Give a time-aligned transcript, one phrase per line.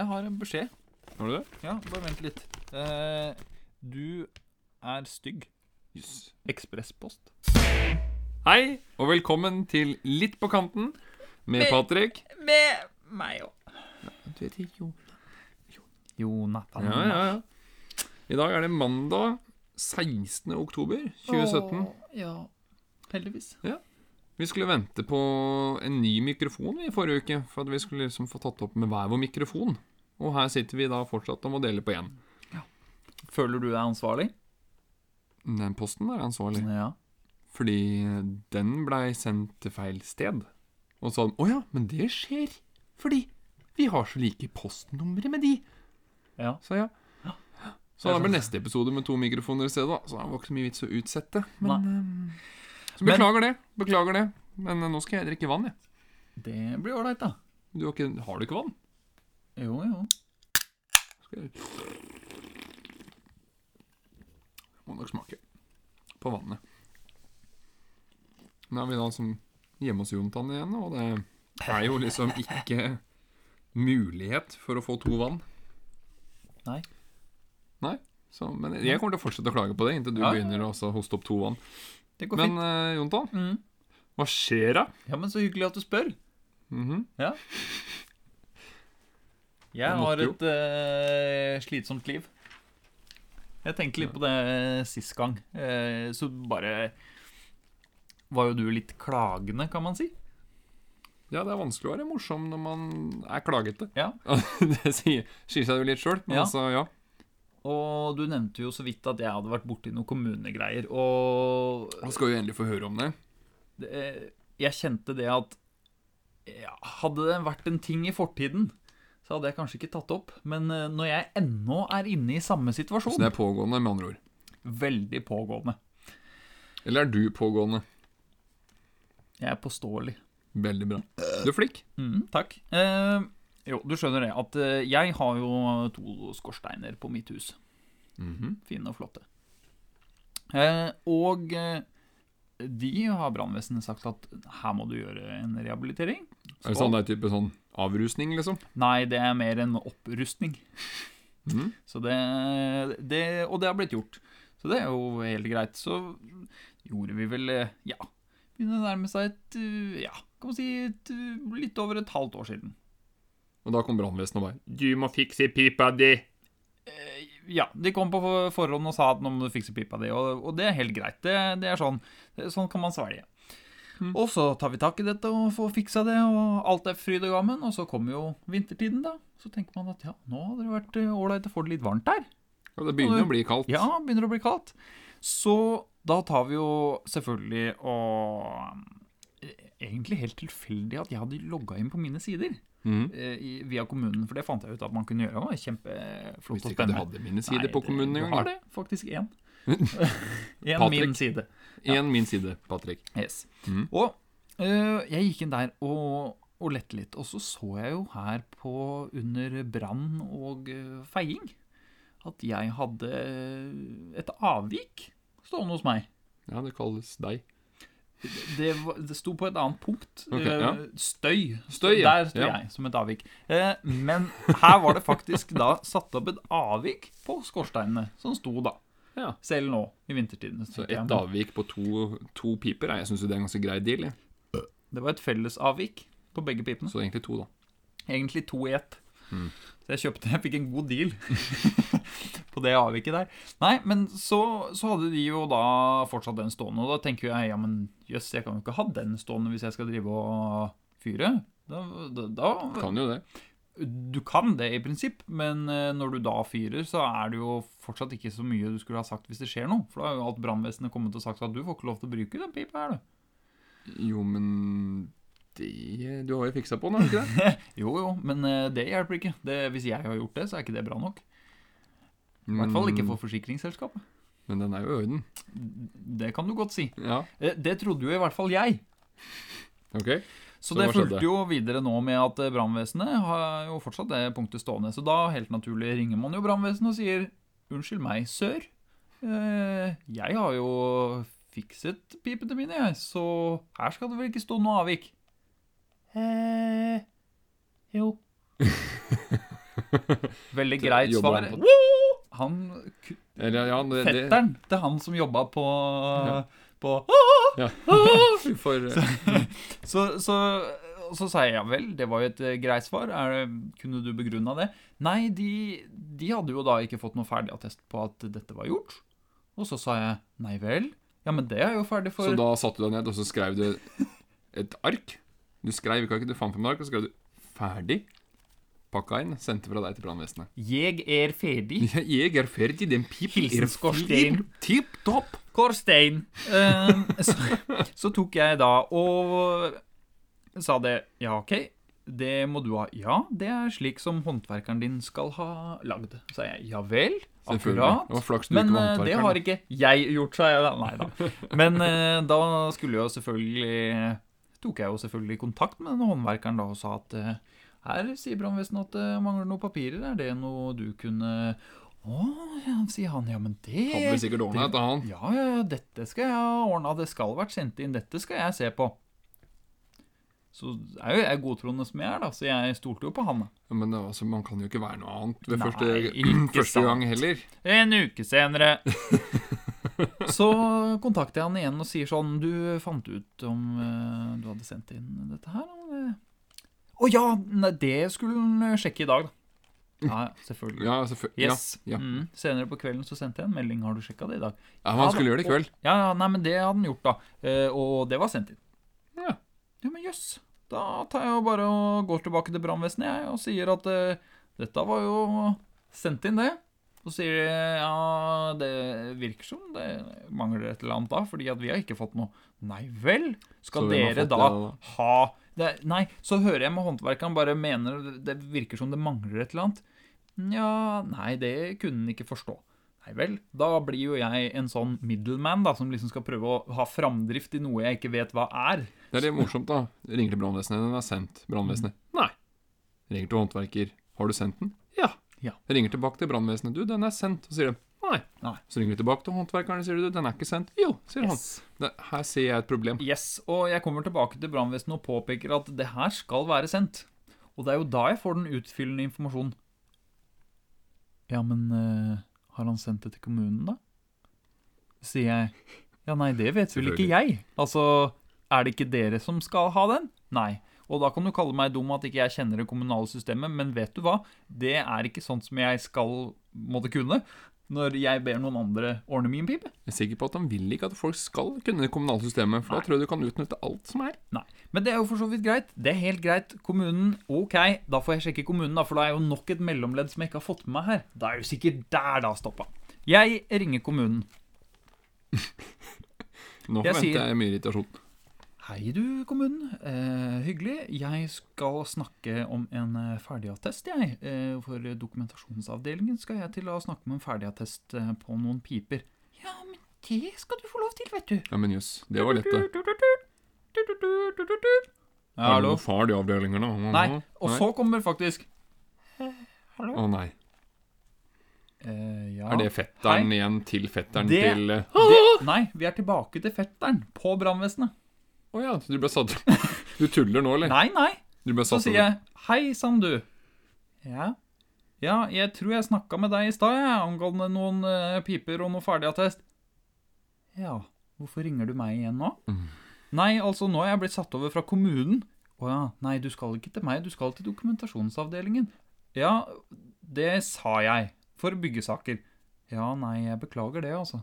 [0.00, 0.68] Jeg har en beskjed.
[1.18, 1.40] Har du det?
[1.60, 2.38] Ja, bare vent litt.
[2.72, 3.34] Eh,
[3.84, 4.24] du
[4.80, 5.42] er stygg.
[5.92, 6.30] Jøss.
[6.48, 7.20] Ekspresspost.
[8.46, 10.94] Hei, og velkommen til Litt på kanten
[11.44, 12.22] med Med- Patrick.
[12.40, 13.74] Med meg òg.
[14.38, 14.88] Du heter Jo.
[16.16, 16.88] Jonathan.
[16.88, 18.06] Ja, ja, ja.
[18.30, 19.36] I dag er det mandag
[19.76, 20.54] 16.
[20.56, 20.96] oktober
[21.26, 21.80] 2017.
[21.84, 22.32] Åh, ja.
[23.12, 23.56] Heldigvis.
[24.40, 28.26] Vi skulle vente på en ny mikrofon i forrige uke, for at vi skulle liksom
[28.30, 29.76] få tatt opp med hver vår mikrofon.
[30.20, 32.10] Og her sitter vi da fortsatt og må dele på én.
[33.30, 34.30] Føler du deg ansvarlig?
[35.44, 36.92] Den posten er ansvarlig, Ja.
[37.54, 37.76] fordi
[38.50, 40.42] den blei sendt til feil sted.
[41.02, 42.50] Og så Å ja, men det skjer
[42.98, 43.28] fordi
[43.76, 45.62] vi har så like postnumre med de.
[46.38, 46.56] ja.
[46.62, 46.88] Så ja.
[48.00, 49.98] Så da blir neste episode med to mikrofoner i stedet, da.
[50.08, 51.44] Så det var ikke så mye vits å utsette.
[51.60, 52.32] Men Nei.
[52.96, 53.56] så Men- beklager det.
[53.76, 54.32] Beklager det.
[54.56, 55.74] Men eh, nå skal jeg drikke vann, jeg.
[56.42, 57.34] Det blir ålreit, da.
[57.76, 58.74] Du har, ikke, har du ikke vann?
[59.60, 60.04] Jo, jo.
[61.26, 61.50] Skal jeg
[64.88, 65.36] Må nok smake
[66.20, 66.58] på vannet.
[68.70, 69.30] Nå er vi da som
[69.82, 71.04] hjemme hos Jontan igjen, og det
[71.70, 72.98] er jo liksom ikke
[73.78, 75.38] mulighet for å få to vann.
[76.66, 76.80] Nei.
[77.84, 77.96] Nei.
[78.30, 80.62] Så, men jeg kommer til å fortsette å klage på det inntil du Ja, begynner
[80.62, 81.56] å hoste opp to vann.
[82.20, 82.60] Det går Men fint.
[82.66, 83.56] eh, Jontan, Mm.
[84.18, 84.84] hva skjer da?
[85.08, 86.12] Ja, men så hyggelig at du spør.
[86.70, 87.06] Mhm.
[87.18, 87.32] Ja.
[89.76, 92.26] Jeg har et uh, slitsomt liv.
[93.60, 94.34] Jeg tenkte litt på det
[94.88, 95.36] sist gang.
[95.54, 96.90] Uh, så bare
[98.30, 100.08] var jo du litt klagende, kan man si.
[101.30, 102.80] Ja, det er vanskelig å være morsom når man
[103.30, 103.90] er klagete.
[103.98, 104.10] Ja.
[104.74, 106.46] det sier, sier seg jo litt sjøl, men Ja.
[106.46, 106.86] altså, ja.
[107.70, 110.88] Og du nevnte jo så vidt at jeg hadde vært borti noen kommunegreier.
[110.88, 113.10] Og Nå skal vi endelig få høre om det.
[113.84, 114.04] det,
[114.62, 115.58] jeg kjente det at
[116.48, 118.70] ja, Hadde det vært en ting i fortiden,
[119.30, 120.32] så hadde jeg kanskje ikke tatt opp.
[120.50, 123.92] Men eh, når jeg ennå er inne i samme situasjon Så det er pågående, med
[123.92, 124.16] andre ord.
[124.82, 125.76] Veldig pågående.
[126.82, 127.84] Eller er du pågående?
[129.38, 130.16] Jeg er påståelig.
[130.66, 130.98] Veldig bra.
[131.44, 131.78] Du er flink.
[131.94, 132.56] Mm, takk.
[132.74, 133.22] Eh,
[133.70, 135.52] jo, du skjønner det at eh, jeg har jo
[135.94, 137.52] to skorsteiner på mitt hus.
[138.18, 138.58] Mhm.
[138.66, 139.22] Fine og flotte.
[140.58, 141.86] Eh, og eh,
[142.66, 144.26] de har brannvesenet sagt at
[144.60, 146.26] her må du gjøre en rehabilitering.
[146.64, 147.52] Er det sånn det er type sånn
[147.86, 148.58] avrusning, liksom?
[148.80, 150.56] Nei, det er mer en opprustning.
[151.50, 151.70] Mm.
[151.88, 152.14] Så det,
[153.00, 154.20] det Og det har blitt gjort.
[154.60, 155.78] Så det er jo helt greit.
[155.78, 156.00] Så
[156.88, 157.98] gjorde vi vel eh, Ja,
[158.56, 162.12] begynner å nærme seg et eh, Ja, kan man si et, eh, litt over et
[162.14, 162.74] halvt år siden.
[163.68, 166.14] Og da kom brannvesenet og bare Du må fikse pipa di.
[167.50, 168.20] Ja, de kom på
[168.54, 170.94] forhånd og sa at nå må du fikse pipa di, og, og det er helt
[170.96, 171.18] greit.
[171.22, 172.00] Det, det er sånn,
[172.50, 173.26] sånn kan man svelge.
[174.00, 174.14] Mm.
[174.16, 177.26] Og så tar vi tak i dette og får fiksa det, og alt er fryd
[177.28, 177.60] og gammen.
[177.68, 179.18] Og så kommer jo vintertiden, da.
[179.40, 181.84] Så tenker man at ja, nå hadde det vært eh, ålreit å få det litt
[181.84, 182.24] varmt her.
[182.78, 183.68] Og det begynner å bli kaldt.
[183.72, 184.72] Ja, begynner å bli kaldt.
[185.20, 185.54] Så
[186.08, 186.70] da tar vi jo
[187.10, 188.88] selvfølgelig og
[189.80, 192.50] Egentlig helt tilfeldig at jeg hadde logga inn på mine sider
[192.84, 195.32] eh, i, via kommunen, for det fant jeg ut at man kunne gjøre.
[195.32, 198.34] Det var kjempeflott og ikke du hadde mine sider Nei, på kommunen engang.
[198.34, 199.30] har det, faktisk én.
[199.66, 201.46] Én min side.
[201.84, 203.00] Én min side, Patrick.
[203.18, 203.46] Yes.
[203.66, 203.88] Mm.
[203.92, 204.14] Og
[204.60, 208.42] øh, jeg gikk inn der og, og lette litt, og så så jeg jo her
[208.60, 208.74] på
[209.12, 211.52] under brann og øh, feiing
[212.28, 213.10] at jeg hadde
[214.20, 215.06] et avvik
[215.48, 216.04] stående hos meg.
[216.50, 217.40] Ja, det kalles deg.
[218.58, 218.74] Det,
[219.08, 220.26] det sto på et annet punkt.
[220.28, 220.72] Ok, øh, ja.
[221.00, 221.54] Støy.
[221.72, 222.18] Støy, ja.
[222.18, 222.50] Der sto Ja.
[222.58, 223.24] jeg som et avvik.
[223.48, 224.28] Eh, men
[224.60, 228.74] her var det faktisk da satt opp et avvik på skorsteinene, som sto da.
[229.20, 229.34] Ja.
[229.44, 230.64] Selv nå, i vintertiden.
[230.68, 230.96] Så jeg.
[230.98, 232.06] ett avvik på to,
[232.38, 234.08] to piper, jeg syns det er en ganske grei deal.
[234.08, 234.64] Jeg.
[234.90, 236.90] Det var et fellesavvik på begge pipene.
[236.90, 237.46] Så egentlig to, da.
[238.08, 238.98] Egentlig to i ett.
[239.30, 239.50] Mm.
[239.84, 241.12] Så jeg kjøpte Jeg fikk en god deal
[242.54, 243.28] på det avviket der.
[243.62, 244.40] Nei, men så,
[244.74, 245.62] så hadde de jo da
[246.10, 248.88] fortsatt den stående, og da tenker jeg ja, men jøss, jeg kan jo ikke ha
[248.96, 250.72] den stående hvis jeg skal drive og
[251.02, 251.36] fyre.
[251.70, 252.50] Da, da, da
[252.80, 253.20] Kan jo det.
[253.78, 257.60] Du kan det i prinsipp, men eh, når du da fyrer, så er det jo
[257.80, 259.86] fortsatt ikke så mye du skulle ha sagt hvis det skjer noe.
[259.92, 262.10] For da har jo alt brannvesenet kommet og sagt at du får ikke lov til
[262.10, 263.94] å bruke den pipa her, du.
[264.10, 265.08] Jo, men
[265.56, 265.70] det
[266.28, 267.54] Du har jo fiksa på den, har du ikke det?
[267.80, 269.32] Jo, jo, men eh, det hjelper ikke.
[269.46, 271.22] Det, hvis jeg har gjort det, så er ikke det bra nok.
[272.50, 274.02] I hvert fall ikke Mm, for forsikringsselskapet.
[274.50, 275.24] Men den er jo i orden.
[276.20, 276.88] Det kan du godt si.
[276.98, 278.80] Ja, Eh, Det trodde jo i hvert fall jeg.
[279.94, 280.10] ok.
[280.60, 284.20] Så, Så det fulgte jo videre nå med at eh, brannvesenet har jo fortsatt det
[284.36, 284.92] punktet stående.
[284.92, 287.28] Så da, helt naturlig, ringer man jo brannvesenet og sier
[287.70, 288.64] Unnskyld meg, sør.
[289.22, 290.70] Eh, jeg har jo
[291.54, 293.22] fikset pipene mine, jeg, så
[293.78, 295.06] her skal det vel ikke stå noe avvik?
[296.18, 296.98] Eh,
[297.94, 298.16] jo.
[300.58, 301.46] Veldig greit svar.
[301.46, 302.10] han Woo!
[303.40, 305.64] Eller, ja, det, det, Fetteren til han som jobba på
[306.80, 307.00] På
[307.60, 307.68] ja.
[308.56, 309.42] Får eh,
[309.84, 310.36] Så, så,
[311.16, 313.12] så sa jeg ja vel, det var jo et eh, greit svar.
[313.12, 313.44] Er,
[313.80, 314.70] kunne du begrunna det?
[315.04, 315.50] Nei, de,
[315.90, 318.96] de hadde jo da ikke fått noe ferdig attest på at dette var gjort.
[319.60, 320.90] Og så sa jeg nei vel.
[321.26, 323.26] Ja, men det er jo ferdig for Så da satte du deg ned, og så
[323.28, 323.66] skrev du
[324.56, 325.18] et ark.
[325.60, 327.12] Du skrev ikke, du fant fram et ark, og så skrev du
[327.58, 328.06] 'ferdig'.
[328.90, 330.48] Pakka inn, sendte fra deg til brannvesenet.
[330.58, 331.84] Jeg er ferdig.
[332.18, 334.40] Jeg er ferdig, den pipen er Skorstein.
[334.64, 335.36] Tipp topp.
[335.54, 336.24] Korstein.
[336.50, 337.36] Uh, så,
[337.94, 339.76] så tok jeg da og
[340.58, 340.96] sa det.
[341.22, 341.52] Ja, OK,
[342.06, 342.88] det må du ha.
[342.96, 345.50] Ja, det er slik som håndverkeren din skal ha
[345.86, 346.16] lagd.
[346.34, 346.66] Sa jeg.
[346.72, 347.18] Ja vel.
[347.50, 348.10] Akkurat.
[348.10, 350.74] Det Men eh, det har ikke jeg gjort, sa jeg da.
[350.78, 351.30] Nei da.
[351.58, 352.40] Men uh, da
[352.74, 354.18] skulle jo selvfølgelig
[354.60, 357.36] tok jeg jo selvfølgelig kontakt med denne håndverkeren da og sa at eh,
[357.86, 360.02] her sier brannvesenet at det mangler noen papirer.
[360.12, 361.30] Er det noe du kunne
[362.00, 362.22] Å,
[362.64, 363.26] ja, sier han.
[363.28, 365.02] Ja, men det Hadde vel sikkert ordna etter han.
[365.08, 366.94] Ja, ja, ja, dette skal jeg ha ordna.
[366.96, 367.92] Det skal vært sendt inn.
[367.96, 368.86] Dette skal jeg se på.
[370.50, 373.44] Så er jo jeg godtroende som jeg er, da, så jeg stolte jo på han.
[373.44, 373.50] da.
[373.70, 377.04] Ja, Men altså, man kan jo ikke være noe annet ved Nei, første, første gang
[377.06, 377.44] heller.
[377.76, 378.70] En uke senere
[380.38, 380.48] så
[381.04, 382.50] kontakter jeg han igjen og sier sånn Du
[382.82, 385.68] fant ut om uh, du hadde sendt inn dette her?
[385.92, 386.16] det-
[387.00, 387.24] Å ja!
[387.80, 389.36] Det skulle han sjekke i dag, da.
[390.00, 390.84] Ja, selvfølgelig.
[390.86, 391.44] Ja, selvfølgelig.
[391.44, 391.64] Yes.
[391.84, 391.98] Ja, ja.
[392.00, 392.28] Mm.
[392.36, 393.82] Senere på kvelden så sendte jeg en melding.
[393.84, 394.54] Har du sjekka det i dag?
[394.80, 395.68] ja, man Ja, skulle gjøre det i kveld.
[395.84, 397.14] Ja, ja, nei, men det hadde han gjort, da.
[397.44, 398.60] Eh, og det var sendt inn.
[399.20, 399.34] Ja.
[399.84, 400.38] Ja, men jøss.
[400.72, 404.20] Da tar jeg bare og går tilbake til brannvesenet jeg, og sier at eh,
[404.60, 405.20] dette var jo
[405.92, 406.52] sendt inn, det.
[407.00, 407.44] Så sier de
[407.80, 407.92] ja,
[408.60, 408.72] det
[409.20, 409.86] virker som det
[410.36, 412.28] mangler et eller annet da, fordi at vi har ikke fått noe.
[412.60, 413.32] Nei vel?
[413.64, 414.66] Skal dere da da?
[414.98, 415.14] ha
[415.60, 419.54] det, Nei, så hører jeg med håndverkeren bare mener det virker som det mangler et
[419.54, 419.84] eller annet.
[420.40, 420.72] Nja,
[421.04, 422.56] nei, det kunne han ikke forstå.
[423.06, 426.58] Nei vel, da blir jo jeg en sånn middleman da, som liksom skal prøve å
[426.76, 428.84] ha framdrift i noe jeg ikke vet hva er.
[429.10, 429.86] Det er litt morsomt, da.
[430.08, 431.42] Ringer til brannvesenet, den er sendt.
[431.50, 431.96] Brannvesenet.
[432.16, 432.28] Nei.
[433.10, 433.94] Ringer til håndverker.
[434.20, 434.74] Har du sendt den?
[434.98, 435.08] Ja.
[435.40, 435.56] Ja.
[435.72, 436.76] Ringer tilbake til brannvesenet.
[436.76, 437.48] Du, den er sendt.
[437.48, 437.78] Og sier de
[438.10, 438.20] nei.
[438.44, 438.56] Nei.
[438.70, 440.72] Så ringer vi tilbake til håndverkeren og sier du, den er ikke sendt.
[440.80, 441.40] Jo, sier han.
[441.82, 443.00] Det, her ser jeg et problem.
[443.04, 447.04] Yes, og jeg kommer tilbake til brannvesenet og påpeker at det her skal være sendt.
[447.56, 449.52] Og det er jo da jeg får den utfyllende informasjonen.
[451.30, 452.16] Ja, men uh,
[452.56, 453.76] har han sendt det til kommunen, da?
[455.04, 455.76] Sier jeg.
[456.08, 457.38] Ja, nei, det vet vel ikke jeg.
[457.60, 457.82] Altså,
[458.50, 460.10] er det ikke dere som skal ha den?
[460.34, 460.58] Nei.
[460.90, 463.70] Og da kan du kalle meg dum at ikke jeg kjenner det kommunale systemet, men
[463.76, 464.18] vet du hva?
[464.48, 467.20] Det er ikke sånt som jeg skal måtte kunne
[467.70, 469.70] når jeg ber noen andre ordne min pipe.
[469.86, 472.64] Jeg er sikker på at han vil ikke at folk skal kunne det kommunale systemet,
[472.66, 474.16] for da tror jeg du kan utnytte alt som er.
[474.34, 474.42] Nei,
[474.74, 475.70] men det er jo for så vidt greit.
[475.78, 476.56] Det er helt greit.
[476.66, 477.56] Kommunen, ok,
[477.86, 480.32] da får jeg sjekke kommunen, da, for da er jo nok et mellomledd som jeg
[480.32, 481.02] ikke har fått med meg her.
[481.14, 482.66] Da er jo sikkert der det har stoppa.
[483.08, 484.24] Jeg ringer kommunen.
[486.70, 487.86] Nå Jeg sier- jeg mye irritasjon.
[488.68, 489.70] Hei du, kommunen.
[489.82, 490.76] Eh, hyggelig.
[491.00, 494.16] Jeg skal snakke om en eh, ferdigattest, jeg.
[494.20, 499.02] Eh, for dokumentasjonsavdelingen skal jeg til å snakke om en ferdigattest eh, på noen piper.
[499.40, 501.38] Ja, men det skal du få lov til, vet du.
[501.50, 502.68] Ja, men jøss, det var lett, det.
[505.40, 505.72] Ja, hallo?
[505.80, 506.70] far i avdelingen, da?
[506.92, 507.06] Nei,
[507.40, 508.42] og så kommer faktisk
[509.80, 510.26] Å nei.
[511.80, 512.50] eh, ja.
[512.52, 513.38] Er det fetteren Hei.
[513.38, 517.94] igjen til fetteren Det- til eh, Det, nei, vi er tilbake til fetteren på brannvesenet.
[518.50, 519.34] Å ja, så du ble satt
[520.00, 520.70] Du tuller nå, eller?
[520.72, 521.10] Nei, nei.
[521.46, 522.16] Du ble satt Så sier jeg
[522.48, 523.20] Hei sann, du.
[524.06, 524.32] Ja.
[525.00, 528.72] Ja, jeg tror jeg snakka med deg i stad, jeg, angående noen uh, piper og
[528.72, 529.40] noe ferdigattest.
[530.60, 530.78] Ja,
[531.20, 532.32] hvorfor ringer du meg igjen nå?
[532.50, 532.66] Mm.
[533.16, 535.22] Nei, altså, nå er jeg blitt satt over fra kommunen.
[535.60, 538.68] Å ja, nei, du skal ikke til meg, du skal til dokumentasjonsavdelingen.
[539.16, 539.44] Ja,
[540.00, 541.10] det sa jeg.
[541.40, 542.20] For byggesaker.
[542.72, 544.22] Ja, nei, jeg beklager det, altså.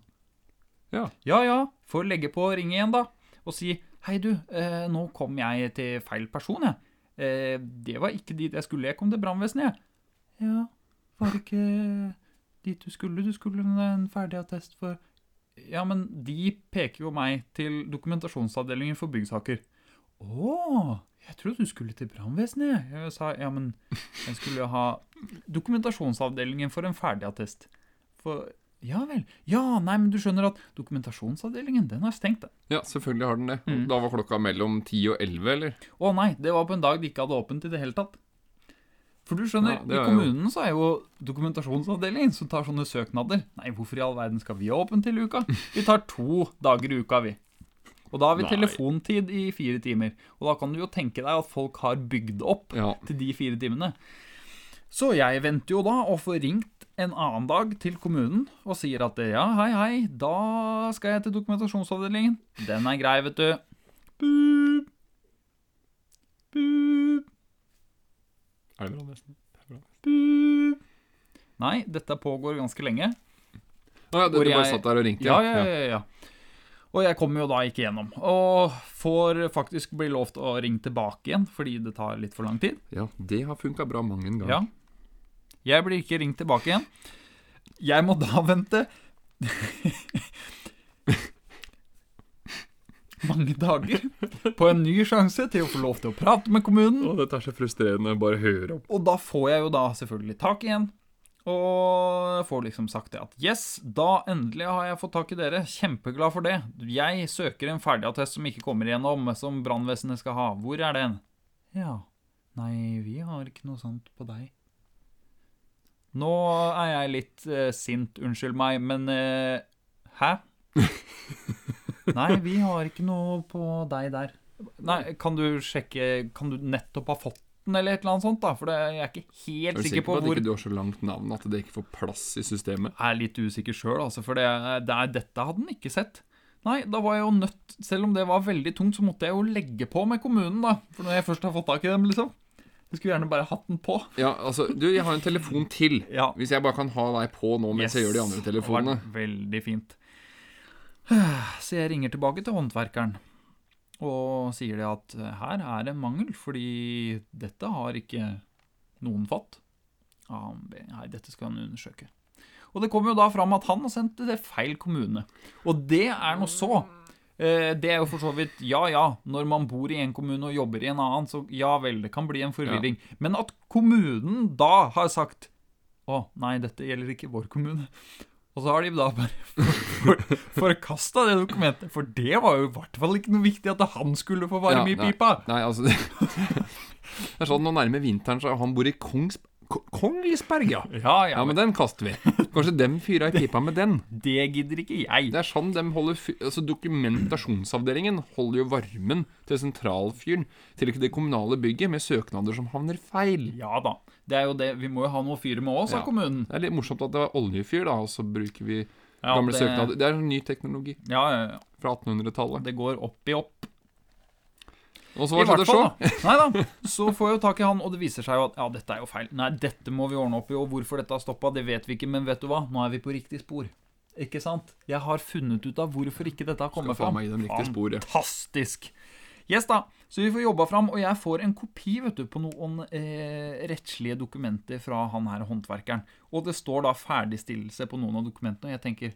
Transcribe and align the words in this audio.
Ja. 0.94 1.08
Ja, 1.28 1.42
ja, 1.46 1.60
får 1.90 2.10
legge 2.10 2.32
på 2.34 2.46
og 2.48 2.58
ringe 2.60 2.78
igjen, 2.78 2.94
da. 2.94 3.08
Og 3.48 3.56
si 3.56 3.76
Hei, 4.08 4.22
du, 4.24 4.30
eh, 4.56 4.86
nå 4.88 5.02
kom 5.12 5.36
jeg 5.36 5.74
til 5.76 5.98
feil 6.00 6.30
person, 6.32 6.64
jeg. 6.64 6.94
Eh, 7.20 7.56
det 7.60 7.98
var 8.00 8.14
ikke 8.16 8.38
dit 8.40 8.54
jeg 8.56 8.64
skulle. 8.64 8.88
Jeg 8.88 8.96
kom 8.96 9.10
til 9.12 9.20
brannvesenet, 9.20 9.66
jeg. 9.66 10.48
Ja, 10.48 10.62
var 11.20 11.34
det 11.34 11.42
ikke 11.42 12.14
dit 12.64 12.86
du 12.86 12.94
skulle? 12.94 13.26
Du 13.26 13.34
skulle 13.36 13.66
med 13.68 13.84
en 13.84 14.08
ferdigattest 14.10 14.78
for 14.80 14.96
Ja, 15.58 15.84
men 15.84 16.06
de 16.24 16.54
peker 16.72 17.04
jo 17.04 17.12
meg 17.12 17.44
til 17.58 17.82
dokumentasjonsavdelingen 17.92 18.96
for 18.96 19.12
byggsaker. 19.12 19.60
Å, 20.24 21.00
jeg 21.28 21.38
trodde 21.42 21.66
du 21.66 21.68
skulle 21.68 21.98
til 21.98 22.08
brannvesenet. 22.08 22.88
Jeg 22.94 23.12
sa 23.12 23.34
ja, 23.36 23.50
men 23.52 23.74
jeg 24.28 24.38
skulle 24.38 24.62
jo 24.62 24.70
ha 24.72 24.86
dokumentasjonsavdelingen 25.52 26.72
for 26.72 26.88
en 26.88 26.96
ferdigattest. 26.96 27.68
For 28.22 28.48
Ja 28.86 29.00
vel. 29.10 29.24
Ja, 29.50 29.80
nei, 29.80 29.98
men 29.98 30.12
du 30.14 30.18
skjønner 30.22 30.46
at 30.52 30.58
dokumentasjonsavdelingen, 30.78 31.88
den 31.90 32.04
har 32.06 32.12
stengt, 32.14 32.42
den. 32.42 32.50
Ja, 32.70 32.82
selvfølgelig 32.86 33.26
har 33.26 33.36
den 33.40 33.48
det. 33.48 33.60
Mm. 33.66 33.88
Da 33.90 33.98
var 34.04 34.10
klokka 34.14 34.38
mellom 34.40 34.82
10 34.86 35.08
og 35.16 35.18
11, 35.24 35.48
eller? 35.54 35.76
Å 36.00 36.12
nei, 36.16 36.36
det 36.40 36.54
var 36.54 36.66
på 36.70 36.74
en 36.78 36.82
dag 36.86 37.02
de 37.02 37.10
ikke 37.10 37.26
hadde 37.26 37.40
åpent 37.42 37.66
i 37.66 37.70
det 37.74 37.80
hele 37.82 37.94
tatt. 37.98 38.16
For 39.28 39.36
du 39.36 39.44
skjønner, 39.44 39.82
Ja, 39.90 40.04
i 40.04 40.06
kommunen 40.06 40.44
jo- 40.46 40.50
så 40.54 40.62
er 40.64 40.70
jo 40.72 41.04
dokumentasjonsavdelingen 41.22 42.32
som 42.34 42.48
tar 42.48 42.64
sånne 42.64 42.86
søknader. 42.88 43.44
Nei, 43.58 43.72
hvorfor 43.72 43.98
i 43.98 44.02
all 44.06 44.16
verden 44.16 44.40
skal 44.40 44.56
vi 44.56 44.70
ha 44.70 44.78
åpent 44.78 45.04
til 45.04 45.18
uka? 45.26 45.42
Vi 45.74 45.84
tar 45.84 46.06
to 46.08 46.46
dager 46.62 46.92
i 46.94 47.02
uka, 47.02 47.20
vi. 47.22 47.36
Og 48.14 48.22
da 48.22 48.28
har 48.30 48.38
vi 48.38 48.44
Nei. 48.44 48.52
telefontid 48.54 49.30
i 49.30 49.50
fire 49.52 49.80
timer. 49.84 50.14
Og 50.40 50.48
da 50.48 50.56
kan 50.56 50.72
du 50.72 50.80
jo 50.80 50.88
tenke 50.88 51.16
deg 51.16 51.26
at 51.28 51.50
folk 51.50 51.76
har 51.84 51.96
bygd 51.98 52.42
opp 52.42 52.74
Ja. 52.74 52.94
til 53.06 53.18
de 53.18 53.34
fire 53.34 53.58
timene. 53.60 53.94
Så 54.90 55.12
jeg 55.14 55.42
venter 55.44 55.68
jo 55.76 55.82
da 55.84 56.04
og 56.08 56.20
får 56.22 56.40
ringt 56.42 56.77
en 56.98 57.14
annen 57.14 57.46
dag 57.50 57.74
til 57.82 57.98
kommunen 58.02 58.48
og 58.66 58.78
sier 58.80 59.04
at 59.06 59.20
ja, 59.22 59.44
hei, 59.60 59.70
hei, 59.76 59.98
da 60.10 60.90
skal 60.98 61.18
jeg 61.18 61.28
til 61.28 61.36
dokumentasjonsavdelingen. 61.36 62.38
Den 62.66 62.90
er 62.90 62.98
grei, 62.98 63.20
vet 63.28 63.38
du. 63.38 63.50
Boop. 64.18 64.88
Boop. 66.56 67.28
Er 68.78 68.90
det 68.90 68.96
bra, 68.96 69.06
nesten? 69.12 69.38
Boop. 69.70 70.82
Nei, 71.62 71.76
dette 71.90 72.18
pågår 72.22 72.58
ganske 72.58 72.86
lenge. 72.86 73.12
Å 74.08 74.24
ja, 74.24 74.32
du, 74.32 74.40
du 74.40 74.50
bare 74.50 74.66
satt 74.66 74.86
der 74.86 75.02
og 75.02 75.06
ringte? 75.06 75.28
Ja, 75.28 75.38
ja, 75.44 75.62
ja, 75.68 75.86
ja. 75.98 76.34
Og 76.96 77.04
jeg 77.04 77.18
kommer 77.20 77.44
jo 77.44 77.48
da 77.52 77.60
ikke 77.68 77.84
gjennom. 77.84 78.10
Og 78.26 78.74
får 78.98 79.44
faktisk 79.54 79.94
bli 80.00 80.08
lov 80.10 80.32
til 80.34 80.46
å 80.50 80.56
ringe 80.64 80.82
tilbake 80.86 81.30
igjen, 81.30 81.46
fordi 81.54 81.76
det 81.84 81.94
tar 81.98 82.18
litt 82.18 82.34
for 82.34 82.48
lang 82.48 82.58
tid. 82.64 82.80
Ja, 82.96 83.06
det 83.20 83.44
har 83.46 83.60
funka 83.60 83.86
bra 83.86 84.02
mange 84.06 84.32
en 84.32 84.42
gang. 84.42 84.50
Ja. 84.50 84.62
Jeg 85.68 85.84
blir 85.84 86.00
ikke 86.00 86.22
ringt 86.22 86.40
tilbake 86.40 86.72
igjen. 86.72 86.86
Jeg 87.84 88.06
må 88.08 88.16
da 88.18 88.42
vente 88.48 88.86
mange 93.28 93.54
dager 93.60 94.04
på 94.58 94.70
en 94.70 94.84
ny 94.86 95.02
sjanse 95.08 95.48
til 95.52 95.66
å 95.66 95.72
få 95.72 95.82
lov 95.84 96.00
til 96.02 96.12
å 96.12 96.18
prate 96.18 96.52
med 96.54 96.64
kommunen. 96.66 97.04
Å, 97.10 97.16
dette 97.20 97.40
er 97.40 97.46
så 97.48 97.54
frustrerende. 97.56 98.16
Bare 98.20 98.40
høre 98.42 98.78
opp. 98.78 98.88
Og 98.94 99.04
da 99.08 99.18
får 99.22 99.50
jeg 99.52 99.66
jo 99.66 99.74
da 99.76 99.84
selvfølgelig 100.00 100.38
tak 100.44 100.66
igjen. 100.68 100.88
Og 101.48 102.44
får 102.50 102.66
liksom 102.66 102.90
sagt 102.92 103.14
det 103.14 103.22
at 103.24 103.36
yes, 103.40 103.78
da 103.82 104.22
endelig 104.28 104.68
har 104.68 104.90
jeg 104.90 105.00
fått 105.00 105.16
tak 105.16 105.32
i 105.32 105.40
dere. 105.40 105.64
Kjempeglad 105.72 106.36
for 106.36 106.44
det. 106.44 106.58
Jeg 106.92 107.30
søker 107.32 107.72
en 107.72 107.84
ferdigattest 107.84 108.36
som 108.36 108.50
ikke 108.50 108.66
kommer 108.66 108.90
igjennom, 108.90 109.32
som 109.40 109.62
brannvesenet 109.64 110.20
skal 110.20 110.36
ha. 110.36 110.50
Hvor 110.60 110.84
er 110.84 110.98
den? 110.98 111.18
Ja, 111.78 112.02
nei, 112.60 113.00
vi 113.06 113.22
har 113.24 113.48
ikke 113.48 113.68
noe 113.70 113.80
sånt 113.80 114.12
på 114.20 114.28
deg. 114.28 114.52
Nå 116.18 116.34
er 116.72 116.92
jeg 116.94 117.14
litt 117.14 117.48
eh, 117.50 117.72
sint, 117.76 118.22
unnskyld 118.24 118.58
meg, 118.58 118.80
men 118.84 119.08
eh, 119.12 119.66
Hæ? 120.22 120.38
Nei, 122.18 122.30
vi 122.44 122.60
har 122.64 122.88
ikke 122.88 123.04
noe 123.06 123.42
på 123.50 123.64
deg 123.92 124.14
der. 124.14 124.32
Nei, 124.88 125.02
kan 125.22 125.36
du 125.38 125.60
sjekke 125.62 126.30
Kan 126.38 126.54
du 126.54 126.58
nettopp 126.58 127.12
ha 127.12 127.18
fått 127.28 127.44
den, 127.68 127.76
eller 127.76 127.98
et 127.98 128.06
eller 128.06 128.16
annet 128.16 128.26
sånt, 128.26 128.40
da? 128.42 128.54
For 128.58 128.70
det, 128.70 128.78
jeg 128.96 129.04
er 129.04 129.10
ikke 129.12 129.26
helt 129.44 129.68
Er 129.68 129.76
du 129.76 129.82
sikker 129.82 129.90
sikker 129.90 130.06
på 130.08 130.14
på 130.14 130.18
at 130.22 130.28
hvor 130.28 130.40
ikke 130.40 130.46
du 130.46 130.54
har 130.54 130.62
så 130.62 130.72
langt 130.72 131.04
navn 131.06 131.36
at 131.36 131.46
det 131.52 131.60
ikke 131.66 131.76
får 131.82 131.86
plass 131.98 132.24
i 132.40 132.46
systemet? 132.48 132.96
Jeg 132.96 133.10
er 133.10 133.20
litt 133.20 133.42
usikker 133.44 133.76
sjøl, 133.76 134.00
altså, 134.06 134.24
for 134.26 134.40
det, 134.40 134.48
det 134.88 134.96
er, 134.96 135.12
dette 135.18 135.48
hadde 135.50 135.66
den 135.66 135.76
ikke 135.76 135.92
sett. 135.92 136.22
Nei, 136.68 136.80
da 136.90 137.02
var 137.04 137.18
jeg 137.18 137.22
jo 137.22 137.34
nødt 137.38 137.76
Selv 137.86 138.08
om 138.08 138.16
det 138.16 138.24
var 138.28 138.42
veldig 138.44 138.74
tungt, 138.76 138.98
så 138.98 139.04
måtte 139.06 139.28
jeg 139.28 139.36
jo 139.36 139.44
legge 139.46 139.88
på 139.92 140.04
med 140.10 140.24
kommunen, 140.24 140.62
da. 140.64 140.78
For 140.96 141.08
når 141.08 141.20
jeg 141.20 141.28
først 141.28 141.48
har 141.48 141.54
fått 141.56 141.68
tak 141.70 141.86
i 141.86 141.92
dem, 141.92 142.08
liksom. 142.10 142.32
Jeg 142.88 143.00
skulle 143.00 143.14
gjerne 143.14 143.30
bare 143.30 143.48
hatt 143.50 143.66
den 143.68 143.80
på. 143.84 143.98
Ja, 144.20 144.32
altså, 144.48 144.68
du, 144.72 144.88
jeg 144.94 145.04
har 145.04 145.18
en 145.18 145.24
telefon 145.24 145.68
til. 145.72 146.00
Ja. 146.18 146.30
Hvis 146.40 146.54
jeg 146.56 146.64
bare 146.64 146.78
kan 146.78 146.92
ha 146.96 147.08
deg 147.20 147.34
på 147.36 147.58
nå 147.60 147.74
mens 147.76 147.96
jeg 147.98 148.08
gjør 148.08 148.16
de 148.16 148.24
andre 148.24 148.44
telefonene. 148.46 148.98
Det 149.02 149.10
var 149.12 149.22
veldig 149.22 149.64
fint. 149.66 149.96
Så 151.66 151.80
jeg 151.80 151.92
ringer 151.92 152.14
tilbake 152.14 152.44
til 152.44 152.56
håndverkeren 152.56 153.18
og 153.98 154.52
sier 154.54 154.78
det 154.78 154.86
at 154.86 155.16
eh, 155.18 155.38
her 155.40 155.62
er 155.66 155.88
det 155.88 155.96
mangel, 155.98 156.28
fordi 156.38 157.18
dette 157.34 157.70
har 157.74 157.96
ikke 157.98 158.28
noen 159.02 159.24
fått. 159.30 159.58
Ja, 160.28 160.52
Nei, 160.54 161.08
dette 161.10 161.34
skal 161.34 161.50
han 161.50 161.64
undersøke. 161.64 162.06
Og 162.76 162.84
det 162.84 162.92
kommer 162.94 163.10
jo 163.14 163.18
da 163.18 163.26
fram 163.34 163.56
at 163.58 163.66
han 163.70 163.82
har 163.86 163.90
sendt 163.90 164.20
det 164.20 164.28
til 164.30 164.44
feil 164.52 164.76
kommune. 164.78 165.24
Og 165.66 165.82
det 165.90 166.12
er 166.14 166.38
noe 166.38 166.52
så. 166.52 166.84
Eh, 167.38 167.74
Det 167.78 167.92
er 167.94 168.00
jo 168.02 168.08
for 168.10 168.22
så 168.24 168.32
vidt 168.34 168.62
ja 168.66 168.88
ja, 168.90 169.04
når 169.26 169.46
man 169.46 169.68
bor 169.70 169.92
i 169.94 170.00
en 170.02 170.14
kommune 170.14 170.50
og 170.50 170.56
jobber 170.56 170.84
i 170.84 170.90
en 170.90 171.00
annen, 171.04 171.28
så 171.30 171.44
ja 171.54 171.76
vel, 171.84 172.02
det 172.02 172.12
kan 172.14 172.28
bli 172.30 172.42
en 172.42 172.56
forvirring. 172.56 172.98
Men 173.20 173.38
at 173.38 173.52
kommunen 173.70 174.56
da 174.58 174.90
har 174.96 175.12
sagt 175.14 175.50
å 176.08 176.24
nei, 176.40 176.58
dette 176.64 176.88
gjelder 176.88 177.14
ikke 177.14 177.30
vår 177.30 177.48
kommune. 177.52 177.88
Og 178.58 178.64
så 178.66 178.74
har 178.74 178.82
de 178.88 178.90
da 178.98 179.12
bare 179.14 179.30
for, 179.54 180.22
for, 180.26 180.38
forkasta 180.58 181.28
det 181.30 181.36
dokumentet, 181.44 181.92
for 181.94 182.08
det 182.18 182.40
var 182.42 182.58
jo 182.58 182.70
i 182.70 182.74
hvert 182.74 182.98
fall 182.98 183.20
ikke 183.20 183.36
noe 183.36 183.46
viktig 183.46 183.70
at 183.76 183.84
han 183.94 184.16
skulle 184.18 184.50
få 184.50 184.62
varme 184.64 184.96
Ja, 184.96 184.96
i 184.96 185.12
pipa. 185.12 185.44
Nei, 185.52 185.62
altså 185.62 185.86
Det, 185.86 185.94
det 187.38 187.46
er 187.46 187.52
sånn 187.52 187.62
nå 187.68 187.76
nærmer 187.76 188.02
vinteren, 188.02 188.42
så 188.42 188.58
han 188.58 188.74
bor 188.78 188.90
i 188.90 188.96
Kongs... 188.98 189.38
Ko- 189.68 189.84
Kongsberg, 189.92 190.70
ja. 190.72 190.82
Ja, 190.92 191.28
ja, 191.28 191.38
Ja, 191.38 191.44
men 191.46 191.56
den 191.58 191.74
kaster 191.76 192.06
vi. 192.08 192.14
Kanskje 192.54 192.72
dem 192.78 193.00
fyrer 193.04 193.28
i 193.36 193.42
pipa 193.44 193.60
med 193.60 193.76
den. 193.76 193.98
det 194.10 194.46
gidder 194.56 194.80
ikke 194.84 195.02
jeg. 195.04 195.32
Det 195.34 195.42
er 195.42 195.48
sånn 195.48 195.74
dem 195.76 195.92
holder 195.94 196.16
altså 196.40 196.64
Dokumentasjonsavdelingen 196.66 198.22
holder 198.36 198.62
jo 198.62 198.68
varmen 198.72 199.26
til 199.48 199.60
sentralfyren 199.62 200.46
til 200.80 200.92
det 200.96 201.12
kommunale 201.12 201.58
bygget 201.60 201.92
med 201.92 202.02
søknader 202.04 202.56
som 202.56 202.70
havner 202.74 202.98
feil. 202.98 203.50
Ja 203.60 203.80
da. 203.84 203.96
Det 204.28 204.38
er 204.40 204.48
jo 204.50 204.54
det. 204.60 204.72
Vi 204.80 204.88
må 204.92 205.04
jo 205.06 205.12
ha 205.14 205.22
noe 205.24 205.36
å 205.38 205.42
fyre 205.42 205.62
med 205.64 205.74
òg, 205.76 205.90
sa 205.90 205.98
Ja. 206.00 206.04
kommunen. 206.06 206.46
Det 206.48 206.56
er 206.56 206.60
litt 206.68 206.74
morsomt 206.76 207.02
at 207.02 207.12
det 207.12 207.20
var 207.20 207.36
oljefyr, 207.36 207.86
da, 207.86 207.92
og 208.02 208.08
så 208.08 208.24
bruker 208.24 208.64
vi 208.66 208.86
gamle 209.24 209.52
det- 209.52 209.60
søknader. 209.62 209.98
Det 209.98 210.02
er 210.08 210.14
en 210.14 210.28
ny 210.30 210.40
teknologi 210.42 210.96
Ja, 211.08 211.30
ja, 211.32 211.52
ja. 211.54 211.60
fra 211.80 211.96
1800-tallet. 211.96 212.64
Det 212.64 212.76
går 212.76 213.02
opp 213.02 213.20
i 213.28 213.34
opp. 213.34 213.66
Og 215.18 215.30
så 215.30 215.42
var 215.42 215.58
det 215.60 215.66
så? 215.68 215.82
Nei 216.24 216.36
da. 216.40 216.64
Så 216.88 217.10
får 217.16 217.30
jeg 217.32 217.38
jo 217.38 217.42
tak 217.48 217.60
i 217.62 217.66
han, 217.68 217.82
og 217.82 217.94
det 217.94 218.00
viser 218.02 218.26
seg 218.26 218.38
jo 218.40 218.48
at 218.50 218.58
ja, 218.60 218.68
dette 218.74 218.96
er 218.96 219.02
jo 219.04 219.10
feil. 219.10 219.28
Nei, 219.36 219.50
dette 219.58 219.94
må 219.94 220.08
vi 220.12 220.18
ordne 220.20 220.40
opp 220.42 220.52
i, 220.54 220.58
og 220.60 220.70
hvorfor 220.72 221.02
dette 221.02 221.16
har 221.16 221.24
stoppa, 221.24 221.52
det 221.56 221.66
vet 221.68 221.90
vi 221.90 221.98
ikke, 221.98 222.10
men 222.14 222.28
vet 222.28 222.42
du 222.44 222.50
hva? 222.52 222.64
Nå 222.72 222.84
er 222.86 222.94
vi 222.96 223.02
på 223.04 223.14
riktig 223.16 223.42
spor. 223.44 223.68
Ikke 224.18 224.42
sant? 224.42 224.74
Jeg 224.90 225.02
har 225.04 225.22
funnet 225.22 225.66
ut 225.66 225.80
av 225.82 225.92
hvorfor 225.94 226.30
ikke 226.30 226.48
dette 226.48 226.66
har 226.66 226.74
kommet 226.74 226.98
fram. 226.98 227.18
Fantastisk. 228.08 228.90
Yes 229.48 229.64
da, 229.70 229.86
så 230.12 230.20
vi 230.26 230.32
får 230.34 230.42
jobba 230.44 230.66
fram, 230.68 230.90
og 230.92 231.00
jeg 231.00 231.20
får 231.24 231.44
en 231.46 231.54
kopi 231.56 231.94
vet 232.04 232.18
du, 232.20 232.26
på 232.28 232.42
noen 232.44 232.82
eh, 232.92 233.62
rettslige 233.72 234.18
dokumenter 234.20 234.82
fra 234.84 235.06
han 235.14 235.30
her 235.32 235.46
håndverkeren. 235.48 236.04
Og 236.36 236.44
det 236.50 236.56
står 236.58 236.84
da 236.84 236.92
ferdigstillelse 236.98 237.88
på 237.88 238.00
noen 238.02 238.20
av 238.20 238.26
dokumentene, 238.28 238.74
og 238.74 238.76
jeg 238.76 238.84
tenker 238.84 239.14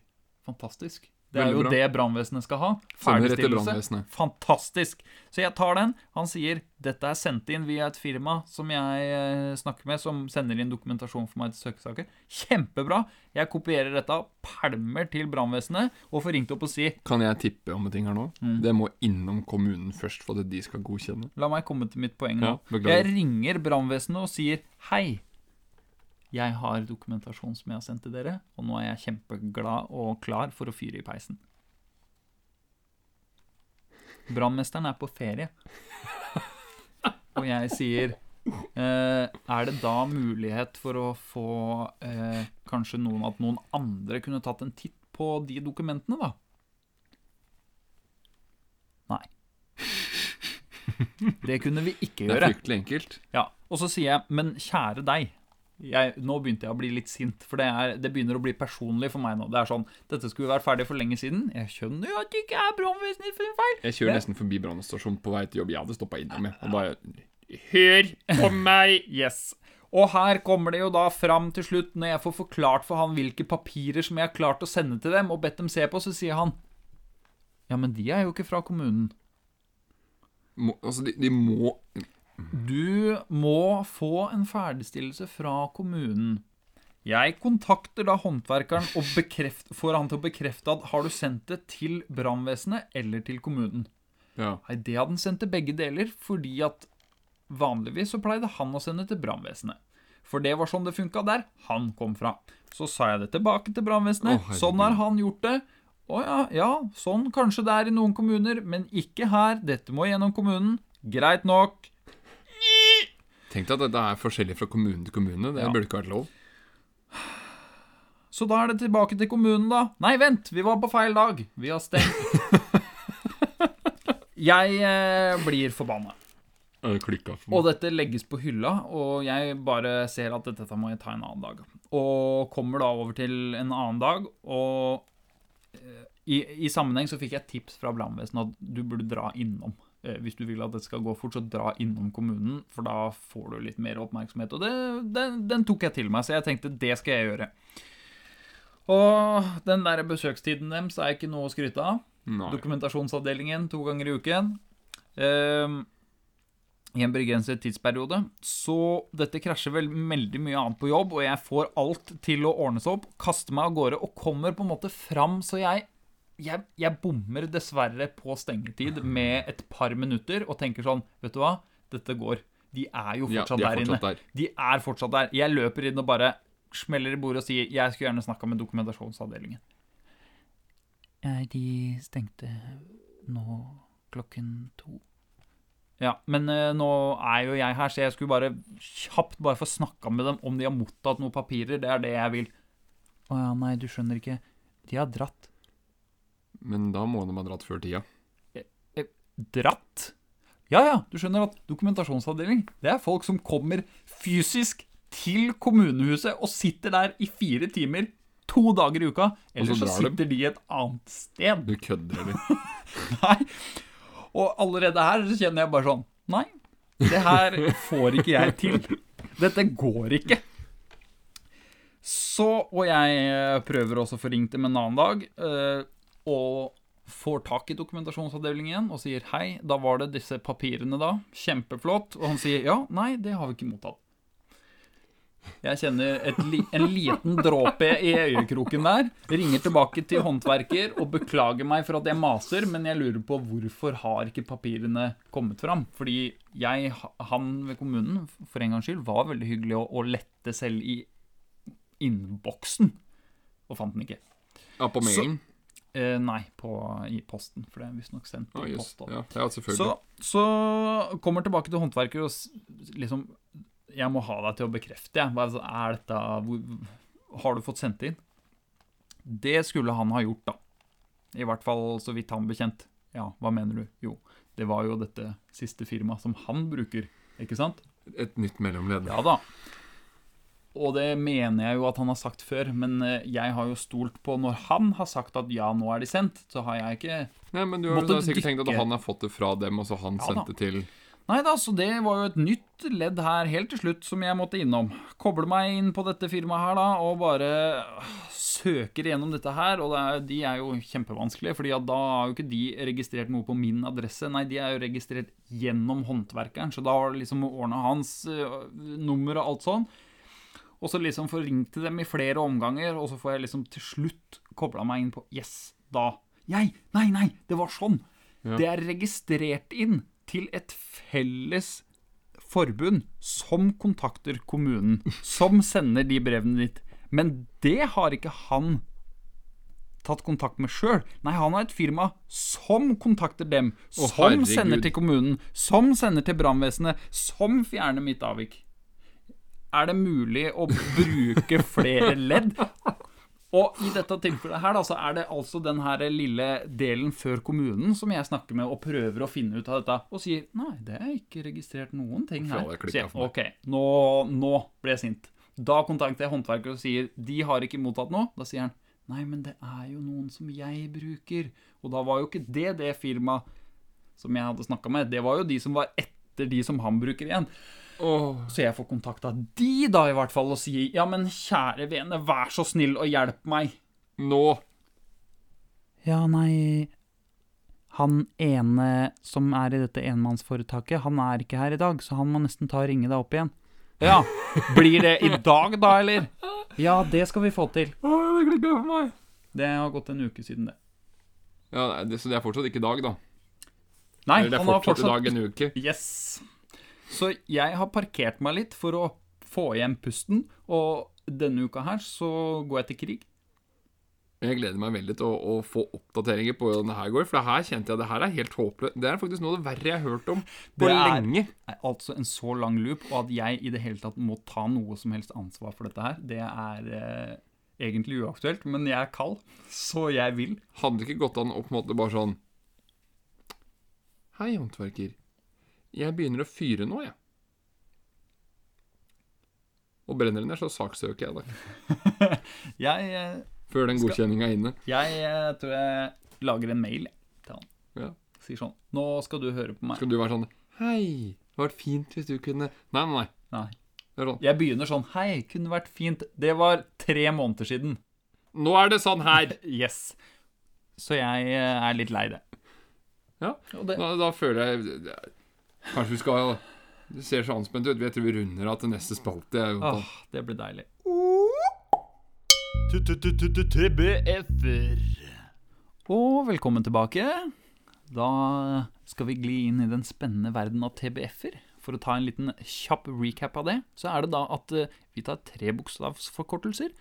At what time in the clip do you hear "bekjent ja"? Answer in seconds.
272.47-273.27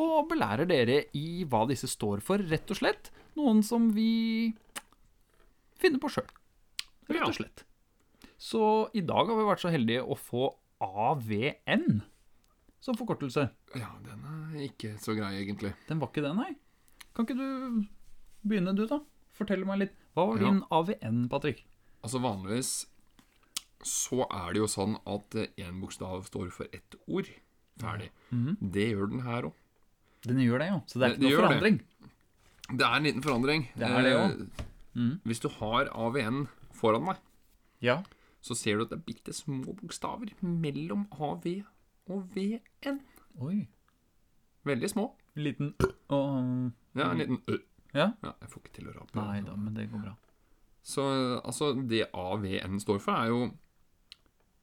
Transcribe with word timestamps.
og 0.00 0.26
belærer 0.32 0.66
dere 0.66 0.96
i 1.14 1.44
hva 1.46 1.62
disse 1.70 1.86
står 1.92 2.24
for, 2.24 2.42
rett 2.50 2.72
og 2.72 2.80
slett. 2.80 3.12
Noen 3.38 3.62
som 3.66 3.92
vi 3.94 4.50
finner 5.78 6.02
på 6.02 6.10
sjøl, 6.16 6.26
rett 7.12 7.28
og 7.28 7.36
slett. 7.36 7.64
Så 8.44 8.60
i 8.92 9.00
dag 9.06 9.30
har 9.30 9.38
vi 9.38 9.46
vært 9.48 9.62
så 9.64 9.70
heldige 9.72 10.02
å 10.04 10.16
få 10.20 10.48
AVN 10.84 12.02
som 12.84 12.96
forkortelse. 12.98 13.46
Ja, 13.78 13.88
den 14.04 14.24
er 14.28 14.64
ikke 14.66 14.94
så 15.00 15.14
grei, 15.16 15.30
egentlig. 15.40 15.72
Den 15.88 16.02
var 16.02 16.10
ikke 16.12 16.24
det, 16.26 16.34
nei. 16.36 16.50
Kan 17.16 17.24
ikke 17.24 17.38
du 17.38 17.86
begynne, 18.44 18.74
du, 18.76 18.84
da? 18.90 18.98
Fortell 19.34 19.64
meg 19.66 19.80
litt. 19.80 19.94
Hva 20.14 20.26
var 20.28 20.38
Ja. 20.42 20.50
din 20.50 20.60
AVN, 20.70 21.28
Patrick? 21.32 21.64
Altså 22.04 22.20
Vanligvis 22.20 22.86
så 23.84 24.26
er 24.30 24.52
det 24.52 24.60
jo 24.60 24.68
sånn 24.68 24.94
at 25.06 25.30
én 25.56 25.80
bokstav 25.80 26.24
står 26.28 26.50
for 26.52 26.66
ett 26.72 26.94
ord. 27.08 27.28
Ferdig. 27.80 28.10
Mhm. 28.30 28.56
Det 28.72 28.90
gjør 28.92 29.10
den 29.10 29.20
her 29.24 29.42
òg. 29.48 29.52
Den 30.22 30.36
gjør 30.38 30.58
det, 30.58 30.68
jo. 30.70 30.82
Så 30.86 30.98
det 31.00 31.02
er 31.02 31.14
ikke 31.14 31.20
det 31.20 31.30
noe 31.30 31.40
forandring. 31.48 31.78
det. 31.78 32.76
Det 32.78 32.86
er 32.86 32.94
en 32.96 33.02
liten 33.04 33.22
forandring. 33.22 33.68
Det 33.76 33.88
er 33.88 34.02
det 34.02 34.14
Eh, 34.14 34.64
Mm. 34.96 35.20
Hvis 35.26 35.40
du 35.40 35.48
har 35.48 35.88
AVN 35.92 36.46
foran 36.72 37.04
deg, 37.06 37.16
Ja. 37.80 38.04
Så 38.44 38.56
ser 38.58 38.76
du 38.76 38.84
at 38.84 38.92
det 38.92 38.98
er 39.00 39.06
bitte 39.06 39.32
små 39.32 39.72
bokstaver 39.78 40.34
mellom 40.44 41.06
AV 41.16 41.46
og 42.12 42.26
VN. 42.34 43.00
Oi. 43.40 43.62
Veldig 44.68 44.90
små. 44.92 45.06
Liten 45.34 45.72
og 46.12 46.70
Ja, 46.94 47.10
en 47.10 47.18
liten 47.18 47.40
ø. 47.48 47.56
Ja? 47.94 48.12
Ja, 48.22 48.34
jeg 48.42 48.50
får 48.50 48.60
ikke 48.62 48.74
til 48.76 48.90
å 48.90 48.94
rape. 48.98 49.16
Nei 49.16 49.40
da, 49.46 49.56
men 49.56 49.74
det 49.76 49.88
går 49.90 50.02
bra. 50.02 50.14
Så 50.84 51.04
altså, 51.40 51.72
det 51.88 52.08
AVN 52.12 52.80
står 52.82 53.00
for, 53.00 53.16
er 53.16 53.32
jo 53.32 53.44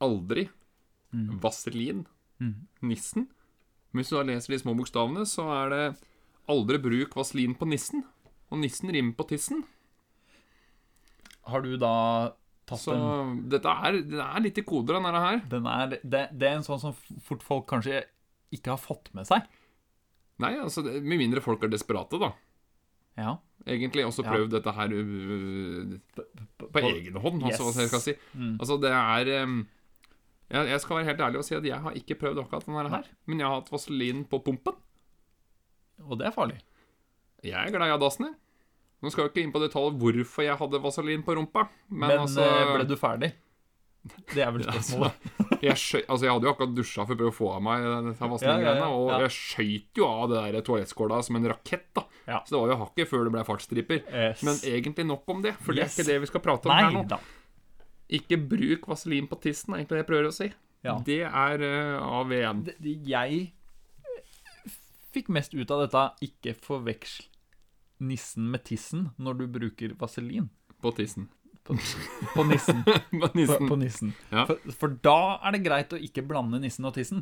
aldri 0.02 0.46
mm. 1.14 1.40
vaselin, 1.42 2.06
mm. 2.42 2.56
nissen. 2.86 3.28
Men 3.92 4.02
hvis 4.02 4.12
du 4.12 4.18
da 4.20 4.26
leser 4.28 4.54
de 4.54 4.60
små 4.62 4.76
bokstavene, 4.78 5.26
så 5.26 5.48
er 5.56 5.74
det 5.74 5.86
aldri 6.52 6.78
bruk 6.84 7.18
vaselin 7.18 7.56
på 7.58 7.68
nissen. 7.72 8.06
Og 8.52 8.62
nissen 8.62 8.92
rimer 8.94 9.16
på 9.18 9.26
tissen. 9.32 9.64
Har 11.50 11.66
du 11.66 11.74
da 11.82 11.96
Så 12.80 12.96
dette 13.52 13.68
er, 13.88 13.98
det 14.08 14.20
er 14.24 14.40
litt 14.44 14.58
i 14.58 14.64
koder, 14.64 14.98
denne 15.00 15.12
her. 15.26 15.42
den 15.50 15.66
er, 15.68 15.88
det, 16.04 16.22
det 16.32 16.48
er 16.48 16.56
en 16.60 16.64
sånn 16.68 16.80
som 16.80 16.94
fort 17.26 17.44
folk 17.44 17.68
kanskje 17.68 18.04
ikke 18.56 18.74
har 18.76 18.78
fått 18.82 19.10
med 19.18 19.28
seg. 19.28 19.44
Nei, 20.42 20.54
altså, 20.60 20.84
det- 20.84 21.02
med 21.04 21.20
mindre 21.22 21.42
folk 21.42 21.64
er 21.64 21.70
desperate, 21.70 22.18
da. 22.20 22.32
Ja. 23.18 23.38
Egentlig 23.68 24.06
også 24.08 24.24
Ja. 24.24 24.32
prøvd 24.32 24.52
dette 24.56 24.72
her 24.74 24.88
uh, 24.88 25.98
på 26.72 26.80
egen 26.82 27.16
hånd, 27.22 27.44
altså, 27.44 27.64
hva 27.68 27.72
skal 27.76 27.84
jeg 27.84 27.92
skal 27.92 28.04
si. 28.06 28.14
Mm. 28.34 28.56
Altså, 28.60 28.78
det 28.82 28.92
er 28.92 29.44
um, 29.44 29.68
jeg, 30.52 30.68
jeg 30.72 30.82
skal 30.82 30.98
være 30.98 31.06
helt 31.12 31.22
ærlig 31.28 31.38
og 31.40 31.46
si 31.48 31.56
at 31.56 31.64
jeg 31.68 31.80
har 31.84 31.94
ikke 32.00 32.18
prøvd 32.20 32.40
akkurat 32.44 32.66
denne 32.66 32.90
her, 32.90 33.06
men 33.28 33.40
jeg 33.40 33.48
har 33.48 33.60
hatt 33.62 33.72
vaselin 33.72 34.24
på 34.32 34.40
pumpen. 34.44 34.76
Og 36.08 36.18
det 36.20 36.28
er 36.28 36.36
farlig. 36.36 36.58
Jeg 37.46 37.54
er 37.58 37.72
glad 37.74 37.94
i 37.94 38.00
dassen, 38.02 38.26
jeg. 38.26 38.36
Nå 39.02 39.10
skal 39.10 39.26
jeg 39.26 39.32
ikke 39.34 39.44
inn 39.48 39.54
på 39.56 39.62
detalj 39.64 39.96
hvorfor 40.02 40.46
jeg 40.46 40.58
hadde 40.60 40.82
vaselin 40.84 41.24
på 41.26 41.34
rumpa, 41.38 41.68
men, 41.90 42.08
Men, 42.12 42.20
altså 42.28 42.44
eh, 42.46 42.76
ble 42.76 42.86
du 42.86 42.96
ferdig? 43.02 43.32
Det 44.34 44.42
er 44.42 44.50
vel 44.54 44.64
Altså, 44.72 44.98
spørsmålet. 44.98 45.26
jeg, 45.68 45.78
skjøy, 45.78 46.02
altså, 46.08 46.26
jeg 46.26 46.34
hadde 46.36 46.48
jo 46.48 46.54
akkurat 46.56 46.76
dusja 46.78 47.06
for 47.06 47.14
å 47.14 47.20
prøve 47.20 47.34
å 47.34 47.38
få 47.38 47.50
av 47.56 47.62
meg 47.66 47.84
dette 48.08 48.30
Ja, 48.46 48.56
ja, 48.62 48.74
ja, 48.80 48.88
og 48.94 49.12
jeg 49.26 49.34
skøyt 49.38 50.02
jo 50.02 50.08
av 50.10 50.24
det 50.32 50.42
der 50.56 50.66
toalettskåla 50.70 51.20
som 51.26 51.38
en 51.42 51.50
rakett, 51.54 51.88
da. 51.98 52.06
Så 52.46 52.54
det 52.56 52.62
var 52.62 52.74
jo 52.74 52.80
hakket 52.86 53.10
før 53.12 53.26
det 53.28 53.34
ble 53.36 53.44
fartsstriper. 53.46 54.02
Yes. 54.10 54.42
Men 54.48 54.58
egentlig 54.72 55.06
nok 55.10 55.30
om 55.34 55.42
det, 55.46 55.54
for 55.62 55.74
det 55.78 55.86
er 55.86 55.94
ikke 55.94 56.08
det 56.08 56.18
vi 56.24 56.30
skal 56.32 56.44
prate 56.46 56.70
om 56.70 56.76
her 56.78 56.92
nå. 56.96 57.04
da. 57.10 57.20
Ikke 58.12 58.38
bruk 58.42 58.86
vaselin 58.92 59.30
på 59.32 59.38
tissen, 59.44 59.74
er 59.74 59.82
egentlig 59.82 59.98
det 59.98 60.04
jeg 60.04 60.10
prøver 60.14 60.30
å 60.30 60.36
si. 60.36 60.50
Det 61.06 61.20
er 61.28 61.62
uh, 61.66 62.22
AV1. 62.22 62.64
Det- 62.70 62.78
det- 62.82 62.98
Jeg 63.10 63.54
fikk 65.12 65.30
mest 65.34 65.54
ut 65.54 65.72
av 65.74 65.84
dette 65.86 66.04
ikke 66.30 66.54
forveksl 66.64 67.28
nissen 68.02 68.50
med 68.52 68.64
tissen 68.68 69.10
når 69.22 69.38
du 69.42 69.46
bruker 69.60 69.94
vaselin. 70.00 70.50
På 70.82 70.92
tissen. 70.98 71.28
På, 71.64 71.76
på 72.34 72.44
nissen. 72.50 72.82
på 72.86 72.96
På, 73.22 73.30
nissen. 73.38 73.68
på 73.70 73.76
nissen. 73.78 74.14
Ja. 74.32 74.48
For, 74.50 74.58
for 74.80 74.96
da 75.06 75.18
er 75.46 75.54
det 75.56 75.64
greit 75.68 75.94
å 75.94 76.00
ikke 76.02 76.24
blande 76.26 76.60
nissen 76.64 76.88
og 76.90 76.96
tissen. 76.98 77.22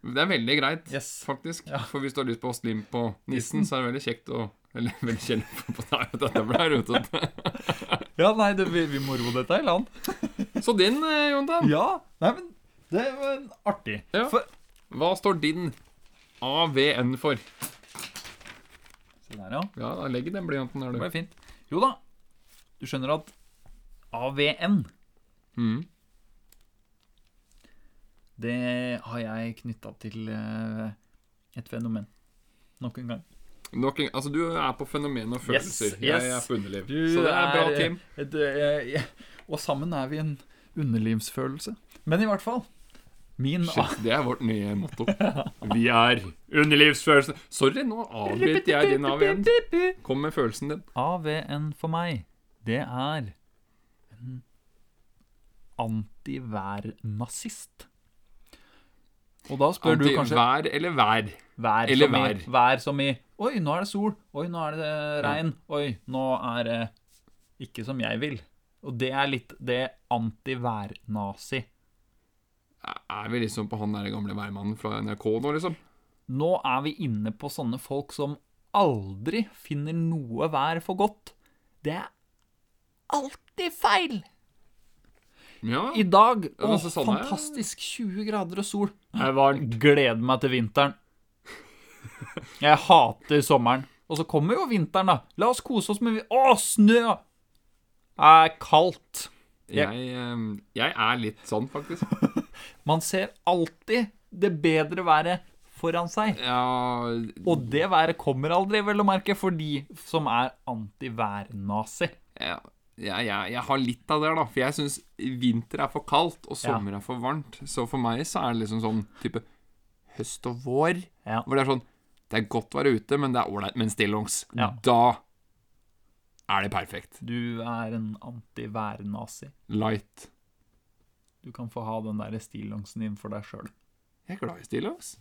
Det 0.00 0.16
er 0.22 0.30
veldig 0.30 0.54
greit, 0.58 0.86
Yes. 0.90 1.10
faktisk. 1.28 1.66
Ja. 1.68 1.82
For 1.90 2.00
hvis 2.02 2.14
du 2.16 2.22
har 2.22 2.28
lyst 2.30 2.40
på 2.40 2.48
vaselin 2.50 2.80
på 2.90 3.02
nissen, 3.28 3.60
Nissen. 3.60 3.66
så 3.68 3.76
er 3.76 3.82
det 3.84 3.90
veldig 3.92 4.04
kjekt 4.06 4.32
å 4.32 4.46
Eller 4.74 4.94
veldig 5.06 5.22
kjent 5.26 5.74
på 5.76 5.84
dette 6.22 6.44
ble 6.50 6.66
rotete. 6.74 7.20
Ja, 8.20 8.34
nei, 8.36 8.50
det, 8.52 8.66
vi, 8.68 8.82
vi 8.90 8.98
må 9.00 9.14
ro 9.16 9.30
dette 9.32 9.56
i 9.56 9.64
land. 9.64 9.86
Så 10.60 10.74
din, 10.76 10.98
eh, 11.08 11.30
Jontan. 11.32 11.70
Ja, 11.70 11.86
nei, 12.20 12.34
men 12.36 12.50
det 12.92 13.04
var 13.16 13.38
artig. 13.72 13.94
Ja. 14.12 14.26
For, 14.28 14.44
Hva 14.92 15.14
står 15.16 15.38
din 15.40 15.70
AVN 16.44 17.14
for? 17.22 17.40
Se 19.30 19.36
der, 19.38 19.52
ja. 19.54 19.60
Ja, 19.78 19.90
da 20.00 20.08
legg 20.10 20.26
den 20.34 20.46
blyanten 20.48 20.82
der, 20.82 20.90
Det 20.90 20.98
du. 20.98 21.04
ble 21.04 21.10
fint. 21.14 21.34
Jo 21.70 21.80
da, 21.84 21.92
du 22.80 22.86
skjønner 22.90 23.14
at 23.14 23.32
AVN, 24.12 24.80
Mm. 25.56 25.84
det 28.40 29.00
har 29.04 29.20
jeg 29.20 29.56
knytta 29.60 29.92
til 30.00 30.28
eh, 30.32 30.86
et 31.60 31.68
fenomen. 31.68 32.06
Nok 32.80 32.98
en 33.02 33.08
gang. 33.12 33.24
Nok 33.76 34.00
en, 34.00 34.08
altså, 34.16 34.30
du 34.32 34.40
er 34.56 34.72
på 34.78 34.86
fenomen 34.88 35.34
og 35.36 35.42
følelser. 35.44 35.92
Yes, 35.98 36.02
Jeg 36.02 36.30
er 36.32 36.40
på 36.46 36.54
underliv. 36.56 36.86
Du 36.88 36.96
Så 37.12 37.22
det 37.26 37.34
er 37.34 37.50
bra, 37.52 37.66
er, 37.68 37.76
Kim. 37.76 37.98
Et, 38.16 38.34
eh, 38.34 38.88
ja, 38.96 39.02
og 39.48 39.60
sammen 39.60 39.92
er 39.92 40.08
vi 40.10 40.18
en 40.22 40.32
underlivsfølelse. 40.78 41.76
Men 42.06 42.22
i 42.24 42.26
hvert 42.30 42.42
fall 42.42 42.62
Min 43.40 43.64
Shit, 43.64 44.02
det 44.04 44.12
er 44.12 44.24
vårt 44.26 44.42
nye 44.44 44.74
motto. 44.76 45.06
Vi 45.74 45.86
er 45.88 46.20
underlivsfølelsen. 46.52 47.38
Sorry, 47.48 47.84
nå 47.88 48.04
avbryter 48.04 48.74
jeg 48.74 48.90
din 48.94 49.08
AVN. 49.08 49.44
Kom 50.06 50.20
med 50.26 50.34
følelsen 50.36 50.74
din. 50.74 50.82
AVN 50.98 51.70
for 51.80 51.88
meg, 51.92 52.26
det 52.68 52.82
er 52.84 53.30
en 54.20 54.42
antiværnazist. 55.80 57.86
Og 59.50 59.56
da 59.60 59.70
spør 59.72 59.96
du 59.96 60.04
kanskje 60.12 60.36
Antivær 60.36 60.68
eller 60.76 60.92
vær? 60.98 61.30
vær 61.60 61.90
eller 61.90 62.06
som, 62.06 62.14
i, 62.14 62.20
vær. 62.20 62.42
vær 62.54 62.80
som 62.84 63.00
i 63.00 63.08
Oi, 63.40 63.54
nå 63.64 63.72
er 63.72 63.86
det 63.86 63.88
sol. 63.88 64.12
Oi, 64.36 64.46
nå 64.52 64.60
er 64.66 64.74
det 64.76 64.88
regn. 65.24 65.54
Oi, 65.72 65.94
nå 66.12 66.24
er 66.36 66.66
det 66.68 66.80
ikke 67.64 67.86
som 67.86 67.96
jeg 68.02 68.20
vil. 68.20 68.34
Og 68.84 68.98
det 69.00 69.08
er 69.16 69.30
litt 69.32 69.54
det 69.56 69.78
antiværnazi. 70.12 71.62
Er 72.84 73.28
vi 73.28 73.40
liksom 73.42 73.68
på 73.68 73.76
han 73.80 73.92
der 73.92 74.08
gamle 74.12 74.34
værmannen 74.36 74.76
fra 74.80 75.00
NRK 75.04 75.26
nå, 75.44 75.52
liksom? 75.56 75.74
Nå 76.30 76.52
er 76.64 76.80
vi 76.86 76.94
inne 77.04 77.32
på 77.36 77.50
sånne 77.52 77.78
folk 77.82 78.14
som 78.16 78.36
aldri 78.78 79.42
finner 79.58 79.92
noe 79.96 80.46
vær 80.52 80.78
for 80.84 80.96
godt. 81.00 81.32
Det 81.84 81.96
er 81.98 82.08
alltid 83.12 83.74
feil! 83.74 84.20
Ja. 85.66 85.90
I 85.98 86.06
dag, 86.08 86.46
å, 86.56 86.76
sånn 86.80 87.04
fantastisk 87.10 87.82
20 87.84 88.24
grader 88.30 88.62
og 88.62 88.64
sol. 88.64 88.92
Jeg 89.12 89.34
var... 89.36 89.58
Gleder 89.60 90.22
meg 90.24 90.40
til 90.40 90.54
vinteren. 90.54 90.94
Jeg 92.62 92.78
hater 92.86 93.42
sommeren. 93.44 93.84
Og 94.10 94.16
så 94.18 94.24
kommer 94.26 94.56
jo 94.56 94.64
vinteren, 94.70 95.10
da. 95.12 95.18
La 95.38 95.50
oss 95.52 95.60
kose 95.62 95.92
oss 95.92 96.00
med 96.02 96.22
Å, 96.32 96.54
snø! 96.58 97.02
Det 97.12 98.30
Er 98.30 98.54
kaldt. 98.62 99.26
Jeg- 99.70 99.86
Jeg, 99.86 100.08
eh, 100.16 100.56
jeg 100.74 100.94
er 100.96 101.20
litt 101.20 101.44
sånn, 101.46 101.68
faktisk. 101.70 102.02
Man 102.88 103.00
ser 103.04 103.32
alltid 103.48 104.10
det 104.30 104.52
bedre 104.62 105.04
været 105.06 105.46
foran 105.80 106.10
seg. 106.12 106.38
Ja 106.44 106.60
Og 107.48 107.64
det 107.72 107.86
været 107.90 108.18
kommer 108.20 108.52
aldri, 108.54 108.82
vel 108.84 109.00
å 109.02 109.06
merke, 109.08 109.36
for 109.38 109.54
de 109.54 109.84
som 110.06 110.28
er 110.30 110.52
antiværnazi. 110.70 112.10
Ja. 112.40 112.58
ja, 113.00 113.20
jeg, 113.24 113.52
jeg, 113.54 113.62
har 113.68 113.80
litt 113.80 114.12
av 114.12 114.24
det, 114.24 114.34
da. 114.38 114.44
For 114.48 114.62
jeg 114.62 114.76
syns 114.76 114.98
vinter 115.40 115.84
er 115.86 115.92
for 115.92 116.04
kaldt, 116.08 116.44
og 116.48 116.56
Ja. 116.56 116.74
sommer 116.76 116.96
er 116.98 117.04
for 117.04 117.20
varmt. 117.22 117.60
Så 117.68 117.86
for 117.88 118.00
meg 118.02 118.22
så 118.28 118.44
er 118.44 118.54
det 118.54 118.62
liksom 118.66 118.84
sånn 118.84 119.02
type 119.24 119.42
høst 120.18 120.46
og 120.50 120.60
vår. 120.66 121.02
Ja. 121.24 121.42
Hvor 121.46 121.56
det 121.56 121.64
er 121.66 121.72
sånn 121.74 121.86
Det 122.30 122.38
er 122.38 122.46
godt 122.46 122.76
å 122.76 122.78
være 122.78 122.92
ute, 122.94 123.16
men 123.18 123.32
det 123.34 123.40
er 123.40 123.50
ålreit 123.50 123.74
med 123.74 123.88
en 123.88 123.90
stillongs. 123.90 124.44
Ja. 124.54 124.68
Da 124.86 125.16
er 126.50 126.62
det 126.62 126.70
perfekt. 126.70 127.18
Du 127.26 127.58
er 127.62 127.94
en 127.96 128.12
anti-værnazi. 128.22 129.48
Light. 129.68 130.28
Du 131.42 131.52
kan 131.52 131.70
få 131.70 131.80
ha 131.80 132.00
den 132.00 132.18
der 132.18 132.38
stillongsen 132.38 133.00
din 133.00 133.14
for 133.16 133.32
deg 133.32 133.46
sjøl. 133.48 133.70
Jeg 134.28 134.36
er 134.36 134.40
glad 134.42 134.60
i 134.60 134.66
stillongs. 134.66 135.14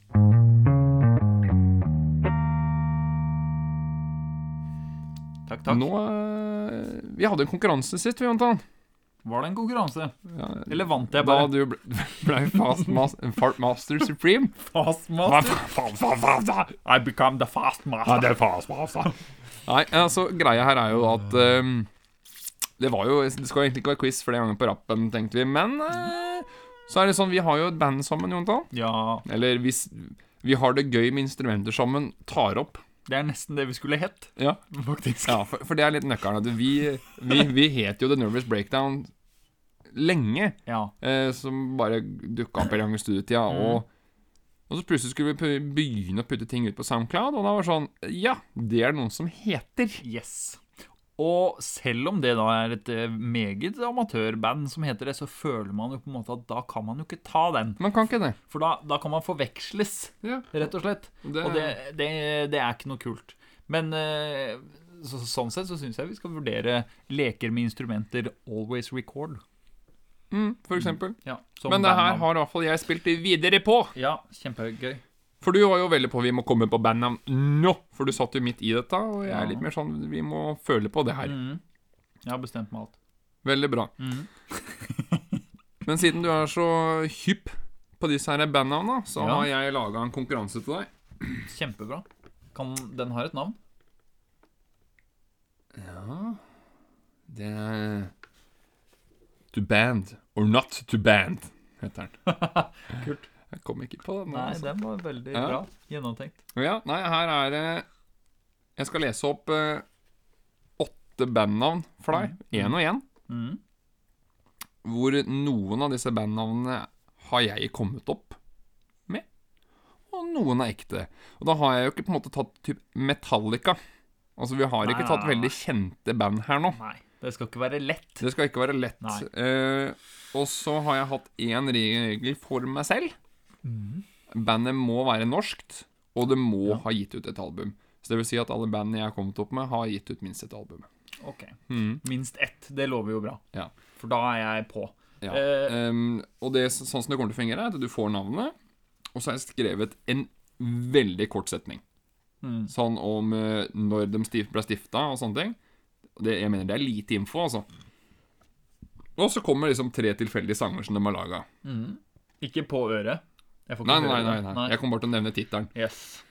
Takk, 5.49 5.63
takk. 5.63 5.77
Nå 5.79 5.87
eh, 6.03 6.99
Vi 7.15 7.25
hadde 7.25 7.47
en 7.47 7.49
konkurranse 7.49 7.97
sist, 7.97 8.19
vi, 8.19 8.27
Jontan. 8.27 8.59
Var 9.29 9.41
det 9.41 9.47
en 9.47 9.55
konkurranse? 9.55 10.09
Ja, 10.37 10.49
Eller 10.67 10.87
vant 10.87 11.15
jeg 11.15 11.27
da 11.27 11.37
du 11.47 11.57
ble, 11.71 11.79
ble 12.27 12.41
fast 12.51 12.91
mas 12.91 13.15
master 13.59 14.03
supreme. 14.03 14.51
Fastmaster? 14.73 16.75
I 16.85 16.99
become 16.99 17.39
the 17.39 17.47
fastmaster. 17.47 18.19
det 18.23 18.33
er 18.33 18.39
fastmaster. 18.39 19.13
Nei, 19.69 19.85
altså, 19.95 20.27
greia 20.35 20.67
her 20.67 20.83
er 20.83 20.95
jo 20.95 21.05
at 21.13 21.39
ehm, 21.39 21.73
Det 22.79 22.89
var 22.93 23.05
jo 23.09 23.21
Det 23.27 23.47
skal 23.49 23.65
egentlig 23.65 23.81
ikke 23.83 23.91
være 23.95 24.01
quiz 24.05 24.21
flere 24.23 24.39
ganger 24.43 24.57
på 24.59 24.67
rappen, 24.69 25.09
tenkte 25.11 25.39
vi, 25.41 25.45
men 25.45 25.77
eh, 25.83 26.41
så 26.89 27.01
er 27.03 27.09
det 27.09 27.15
sånn 27.17 27.29
Vi 27.33 27.41
har 27.43 27.57
jo 27.59 27.67
et 27.69 27.77
band 27.81 28.05
sammen, 28.07 28.31
Jontan. 28.31 28.63
Ja, 28.73 29.19
Eller 29.29 29.59
hvis 29.61 29.85
vi 30.41 30.55
har 30.55 30.71
det 30.77 30.87
gøy 30.89 31.09
med 31.11 31.25
instrumenter 31.27 31.75
sammen, 31.75 32.13
tar 32.25 32.55
opp. 32.61 32.77
det 33.09 33.17
er 33.17 33.23
nesten 33.27 33.57
det 33.57 33.65
vi 33.67 33.73
skulle 33.75 33.97
hett, 33.99 34.29
Ja, 34.39 34.53
faktisk. 34.85 35.27
ja 35.27 35.41
for, 35.43 35.59
for 35.67 35.75
det 35.75 35.83
er 35.83 35.91
litt 35.97 36.05
nøkkelen. 36.07 36.39
At 36.39 36.47
vi, 36.55 36.97
vi, 37.19 37.39
vi 37.57 37.65
het 37.81 37.99
jo 38.01 38.07
The 38.07 38.15
Nervous 38.15 38.45
Breakdown 38.47 39.01
lenge. 39.97 40.53
Ja. 40.69 40.85
eh, 41.01 41.31
som 41.35 41.75
bare 41.77 41.99
dukka 42.05 42.63
opp 42.63 42.73
en 42.77 42.83
gang 42.85 42.93
i 42.95 43.01
studietida. 43.01 43.41
Og, 43.49 43.83
og 44.69 44.77
så 44.79 44.85
plutselig 44.85 45.11
skulle 45.15 45.33
vi 45.35 45.57
begynne 45.73 46.21
å 46.23 46.27
putte 46.29 46.45
ting 46.47 46.67
ut 46.69 46.77
på 46.77 46.85
SoundCloud, 46.85 47.33
og 47.35 47.43
da 47.43 47.53
var 47.57 47.63
det 47.65 47.69
sånn 47.71 47.87
Ja, 48.13 48.35
det 48.55 48.83
er 48.85 48.93
det 48.93 48.99
noen 49.01 49.11
som 49.13 49.27
heter. 49.27 49.89
Yes. 50.05 50.59
Og 51.19 51.57
selv 51.63 52.07
om 52.13 52.21
det 52.23 52.31
da 52.39 52.45
er 52.61 52.73
et 52.77 52.89
eh, 52.93 53.11
meget 53.11 53.75
amatørband 53.83 54.69
som 54.71 54.85
heter 54.87 55.09
det, 55.09 55.17
så 55.17 55.27
føler 55.27 55.73
man 55.75 55.91
jo 55.91 55.99
på 55.99 56.07
en 56.11 56.15
måte 56.15 56.31
at 56.37 56.45
da 56.47 56.61
kan 56.69 56.85
man 56.87 57.01
jo 57.01 57.07
ikke 57.07 57.19
ta 57.27 57.49
den. 57.57 57.73
Man 57.83 57.91
kan 57.95 58.07
ikke 58.07 58.21
det. 58.23 58.33
For 58.47 58.63
da, 58.63 58.77
da 58.87 58.99
kan 59.03 59.11
man 59.11 59.25
forveksles, 59.25 59.97
Ja, 60.23 60.39
rett 60.55 60.77
og 60.79 60.85
slett. 60.85 61.09
det, 61.25 61.43
Og 61.43 61.51
det, 61.57 61.65
det, 61.99 62.07
det 62.53 62.61
er 62.63 62.71
ikke 62.77 62.91
noe 62.93 63.01
kult. 63.03 63.35
Men 63.67 63.91
eh, 63.93 64.55
så, 65.03 65.19
sånn 65.27 65.51
sett 65.51 65.67
så 65.69 65.75
syns 65.79 65.99
jeg 65.99 66.07
vi 66.09 66.15
skal 66.17 66.31
vurdere 66.37 66.85
leker 67.11 67.51
med 67.51 67.67
instrumenter 67.67 68.31
always 68.47 68.93
record. 68.95 69.37
mm, 70.31 70.55
For 70.67 70.79
eksempel. 70.79 71.13
Ja, 71.27 71.37
Men 71.67 71.83
det 71.83 71.91
her 71.99 72.15
har 72.23 72.35
i 72.35 72.39
hvert 72.39 72.51
fall 72.55 72.63
jeg 72.69 72.79
spilt 72.79 73.03
videre 73.27 73.59
på. 73.59 73.81
Ja, 73.99 74.15
kjempegøy. 74.39 74.95
For 75.39 75.55
du 75.55 75.61
var 75.63 75.79
jo 75.79 75.87
veldig 75.91 76.09
på 76.11 76.21
vi 76.25 76.33
må 76.35 76.43
komme 76.47 76.67
på 76.67 76.79
bandnavn 76.83 77.19
nå. 77.63 77.71
For 77.95 78.05
du 78.05 78.11
satt 78.15 78.35
jo 78.35 78.41
midt 78.43 78.59
i 78.65 78.73
dette, 78.75 78.97
og 78.99 79.23
jeg 79.23 79.35
er 79.37 79.47
litt 79.47 79.61
mer 79.63 79.71
sånn 79.75 79.93
vi 80.11 80.21
må 80.25 80.57
føle 80.67 80.91
på 80.91 81.05
det 81.07 81.15
her. 81.15 81.31
Mm. 81.31 81.59
Jeg 82.25 82.33
har 82.33 82.41
bestemt 82.43 82.73
meg 82.75 82.81
alt. 82.83 82.97
Veldig 83.47 83.69
bra. 83.71 83.85
Mm. 84.03 84.27
Men 85.87 85.97
siden 86.01 86.21
du 86.25 86.29
er 86.29 86.49
så 86.51 86.65
hypp 87.07 87.49
på 87.99 88.09
disse 88.11 88.31
her 88.31 88.43
bandnavna, 88.51 88.99
så 89.07 89.23
Ja. 89.23 89.35
har 89.39 89.45
jeg 89.47 89.73
laga 89.73 90.03
en 90.03 90.11
konkurranse 90.11 90.59
til 90.63 90.75
deg. 90.75 90.91
Kjempebra. 91.55 92.03
Kan, 92.55 92.75
den 92.99 93.11
har 93.15 93.25
et 93.29 93.33
navn? 93.33 93.55
Ja 95.77 96.33
Det 97.27 97.45
er 97.45 98.07
To 99.53 99.61
band 99.61 100.15
or 100.35 100.45
not 100.45 100.83
to 100.87 100.97
band, 100.97 101.39
heter 101.81 102.07
den. 102.11 102.35
Kult. 103.05 103.29
Jeg 103.49 103.63
kom 103.65 103.81
ikke 103.81 103.97
på 104.03 104.15
den. 104.23 104.33
Nei, 104.35 104.47
altså. 104.53 104.67
den 104.69 104.83
var 104.85 104.97
veldig 105.03 105.33
Ja. 105.33 105.45
bra. 105.47 105.59
Gjennomtenkt. 105.89 106.43
Ja, 106.55 106.75
nei, 106.85 106.99
her 107.01 107.31
er 107.35 107.49
det 107.55 107.63
Jeg 108.77 108.85
skal 108.87 109.01
lese 109.01 109.25
opp 109.27 109.49
eh, 109.49 109.81
åtte 110.79 111.25
bandnavn 111.27 111.81
for 112.05 112.15
deg. 112.15 112.37
Én 112.55 112.71
og 112.77 112.79
én. 112.79 113.01
Mm. 113.29 113.57
Hvor 114.89 115.17
noen 115.27 115.81
av 115.83 115.91
disse 115.91 116.11
bandnavnene 116.15 116.77
har 117.29 117.41
jeg 117.43 117.71
kommet 117.75 118.07
opp 118.09 118.37
med. 119.11 119.25
Og 120.15 120.29
noen 120.31 120.61
er 120.63 120.71
ekte. 120.71 121.07
Og 121.41 121.49
da 121.49 121.57
har 121.59 121.75
jeg 121.75 121.85
jo 121.89 121.91
ikke 121.95 122.05
på 122.07 122.13
en 122.13 122.17
måte 122.21 122.31
tatt 122.33 122.53
typ 122.65 122.79
Metallica. 122.95 123.75
Altså, 124.39 124.55
vi 124.55 124.63
har 124.71 124.85
Nei, 124.87 124.93
ikke 124.95 125.09
tatt 125.09 125.25
nei, 125.25 125.33
veldig 125.35 125.51
kjente 125.51 126.15
band 126.17 126.45
her 126.47 126.61
nå. 126.63 126.71
Nei, 126.79 126.95
det 127.19 127.33
skal 127.35 127.49
ikke 127.49 127.59
være 127.65 127.81
lett. 127.83 128.07
Det 128.15 128.31
skal 128.31 128.47
ikke 128.47 128.63
være 128.63 128.77
lett. 128.79 129.03
Eh, 129.35 129.91
og 130.39 130.47
så 130.47 130.77
har 130.87 131.01
jeg 131.01 131.09
hatt 131.11 131.27
én 131.49 131.67
regel 131.75 132.35
for 132.39 132.63
meg 132.63 132.87
selv. 132.87 133.11
Mhm. 133.63 134.03
Bandet 134.45 134.75
må 134.77 135.03
være 135.07 135.25
norskt, 135.25 135.83
og 136.15 136.29
det 136.29 136.37
må 136.37 136.69
Ja. 136.69 136.77
ha 136.83 136.91
gitt 136.93 137.15
ut 137.15 137.25
et 137.27 137.39
album. 137.39 137.73
Så 138.01 138.09
det 138.13 138.17
vil 138.17 138.25
si 138.25 138.37
at 138.37 138.49
alle 138.53 138.67
bandene 138.69 138.99
jeg 139.01 139.07
har 139.09 139.15
kommet 139.15 139.39
opp 139.39 139.51
med, 139.51 139.67
har 139.69 139.87
gitt 139.87 140.09
ut 140.11 140.21
minst 140.21 140.43
et 140.43 140.53
album. 140.53 140.83
Ok. 141.25 141.43
mm. 141.69 142.01
Minst 142.07 142.37
ett. 142.39 142.67
Det 142.69 142.87
lover 142.87 143.11
jo 143.11 143.21
bra. 143.21 143.39
Ja. 143.53 143.69
For 143.97 144.07
da 144.07 144.19
er 144.35 144.55
jeg 144.55 144.67
på. 144.69 144.89
Ja. 145.21 145.33
Eh, 145.33 145.89
Um, 145.89 146.23
og 146.41 146.53
det, 146.53 146.67
sånn 146.71 147.03
som 147.03 147.09
det 147.11 147.17
kommer 147.17 147.33
til 147.33 147.41
å 147.43 147.43
fungere, 147.43 147.59
er 147.65 147.73
at 147.73 147.79
du 147.81 147.87
får 147.89 148.09
navnet, 148.13 148.53
og 149.13 149.21
så 149.21 149.31
har 149.31 149.37
jeg 149.37 149.49
skrevet 149.49 149.95
en 150.07 150.29
veldig 150.59 151.27
kort 151.29 151.49
setning. 151.49 151.81
Mm. 152.41 152.67
Sånn 152.69 152.97
om 152.97 153.33
uh, 153.33 153.65
når 153.73 154.11
de 154.11 154.23
stif 154.25 154.49
ble 154.51 154.61
stifta 154.63 155.09
og 155.11 155.17
sånne 155.19 155.35
ting. 155.35 155.55
Det, 156.21 156.39
jeg 156.39 156.49
mener 156.51 156.65
det 156.65 156.75
er 156.75 156.85
lite 156.85 157.15
info, 157.15 157.39
altså. 157.43 157.65
Og 159.17 159.29
så 159.31 159.41
kommer 159.43 159.67
liksom 159.67 159.91
tre 159.91 160.13
tilfeldige 160.15 160.55
sanger 160.55 160.83
som 160.87 160.95
de 160.95 161.01
har 161.03 161.11
laga. 161.15 161.43
Mm. 161.65 161.97
Ikke 162.41 162.63
på 162.67 162.85
øret. 162.91 163.19
Nei, 163.69 163.99
nei, 164.01 164.23
nei, 164.25 164.53
nei. 164.53 164.69
Jeg 164.71 164.79
kommer 164.81 164.97
bare 164.97 165.05
til 165.05 165.09
å 165.11 165.13
nevne 165.13 165.31
tittelen. 165.35 165.67
Yes. 165.77 166.23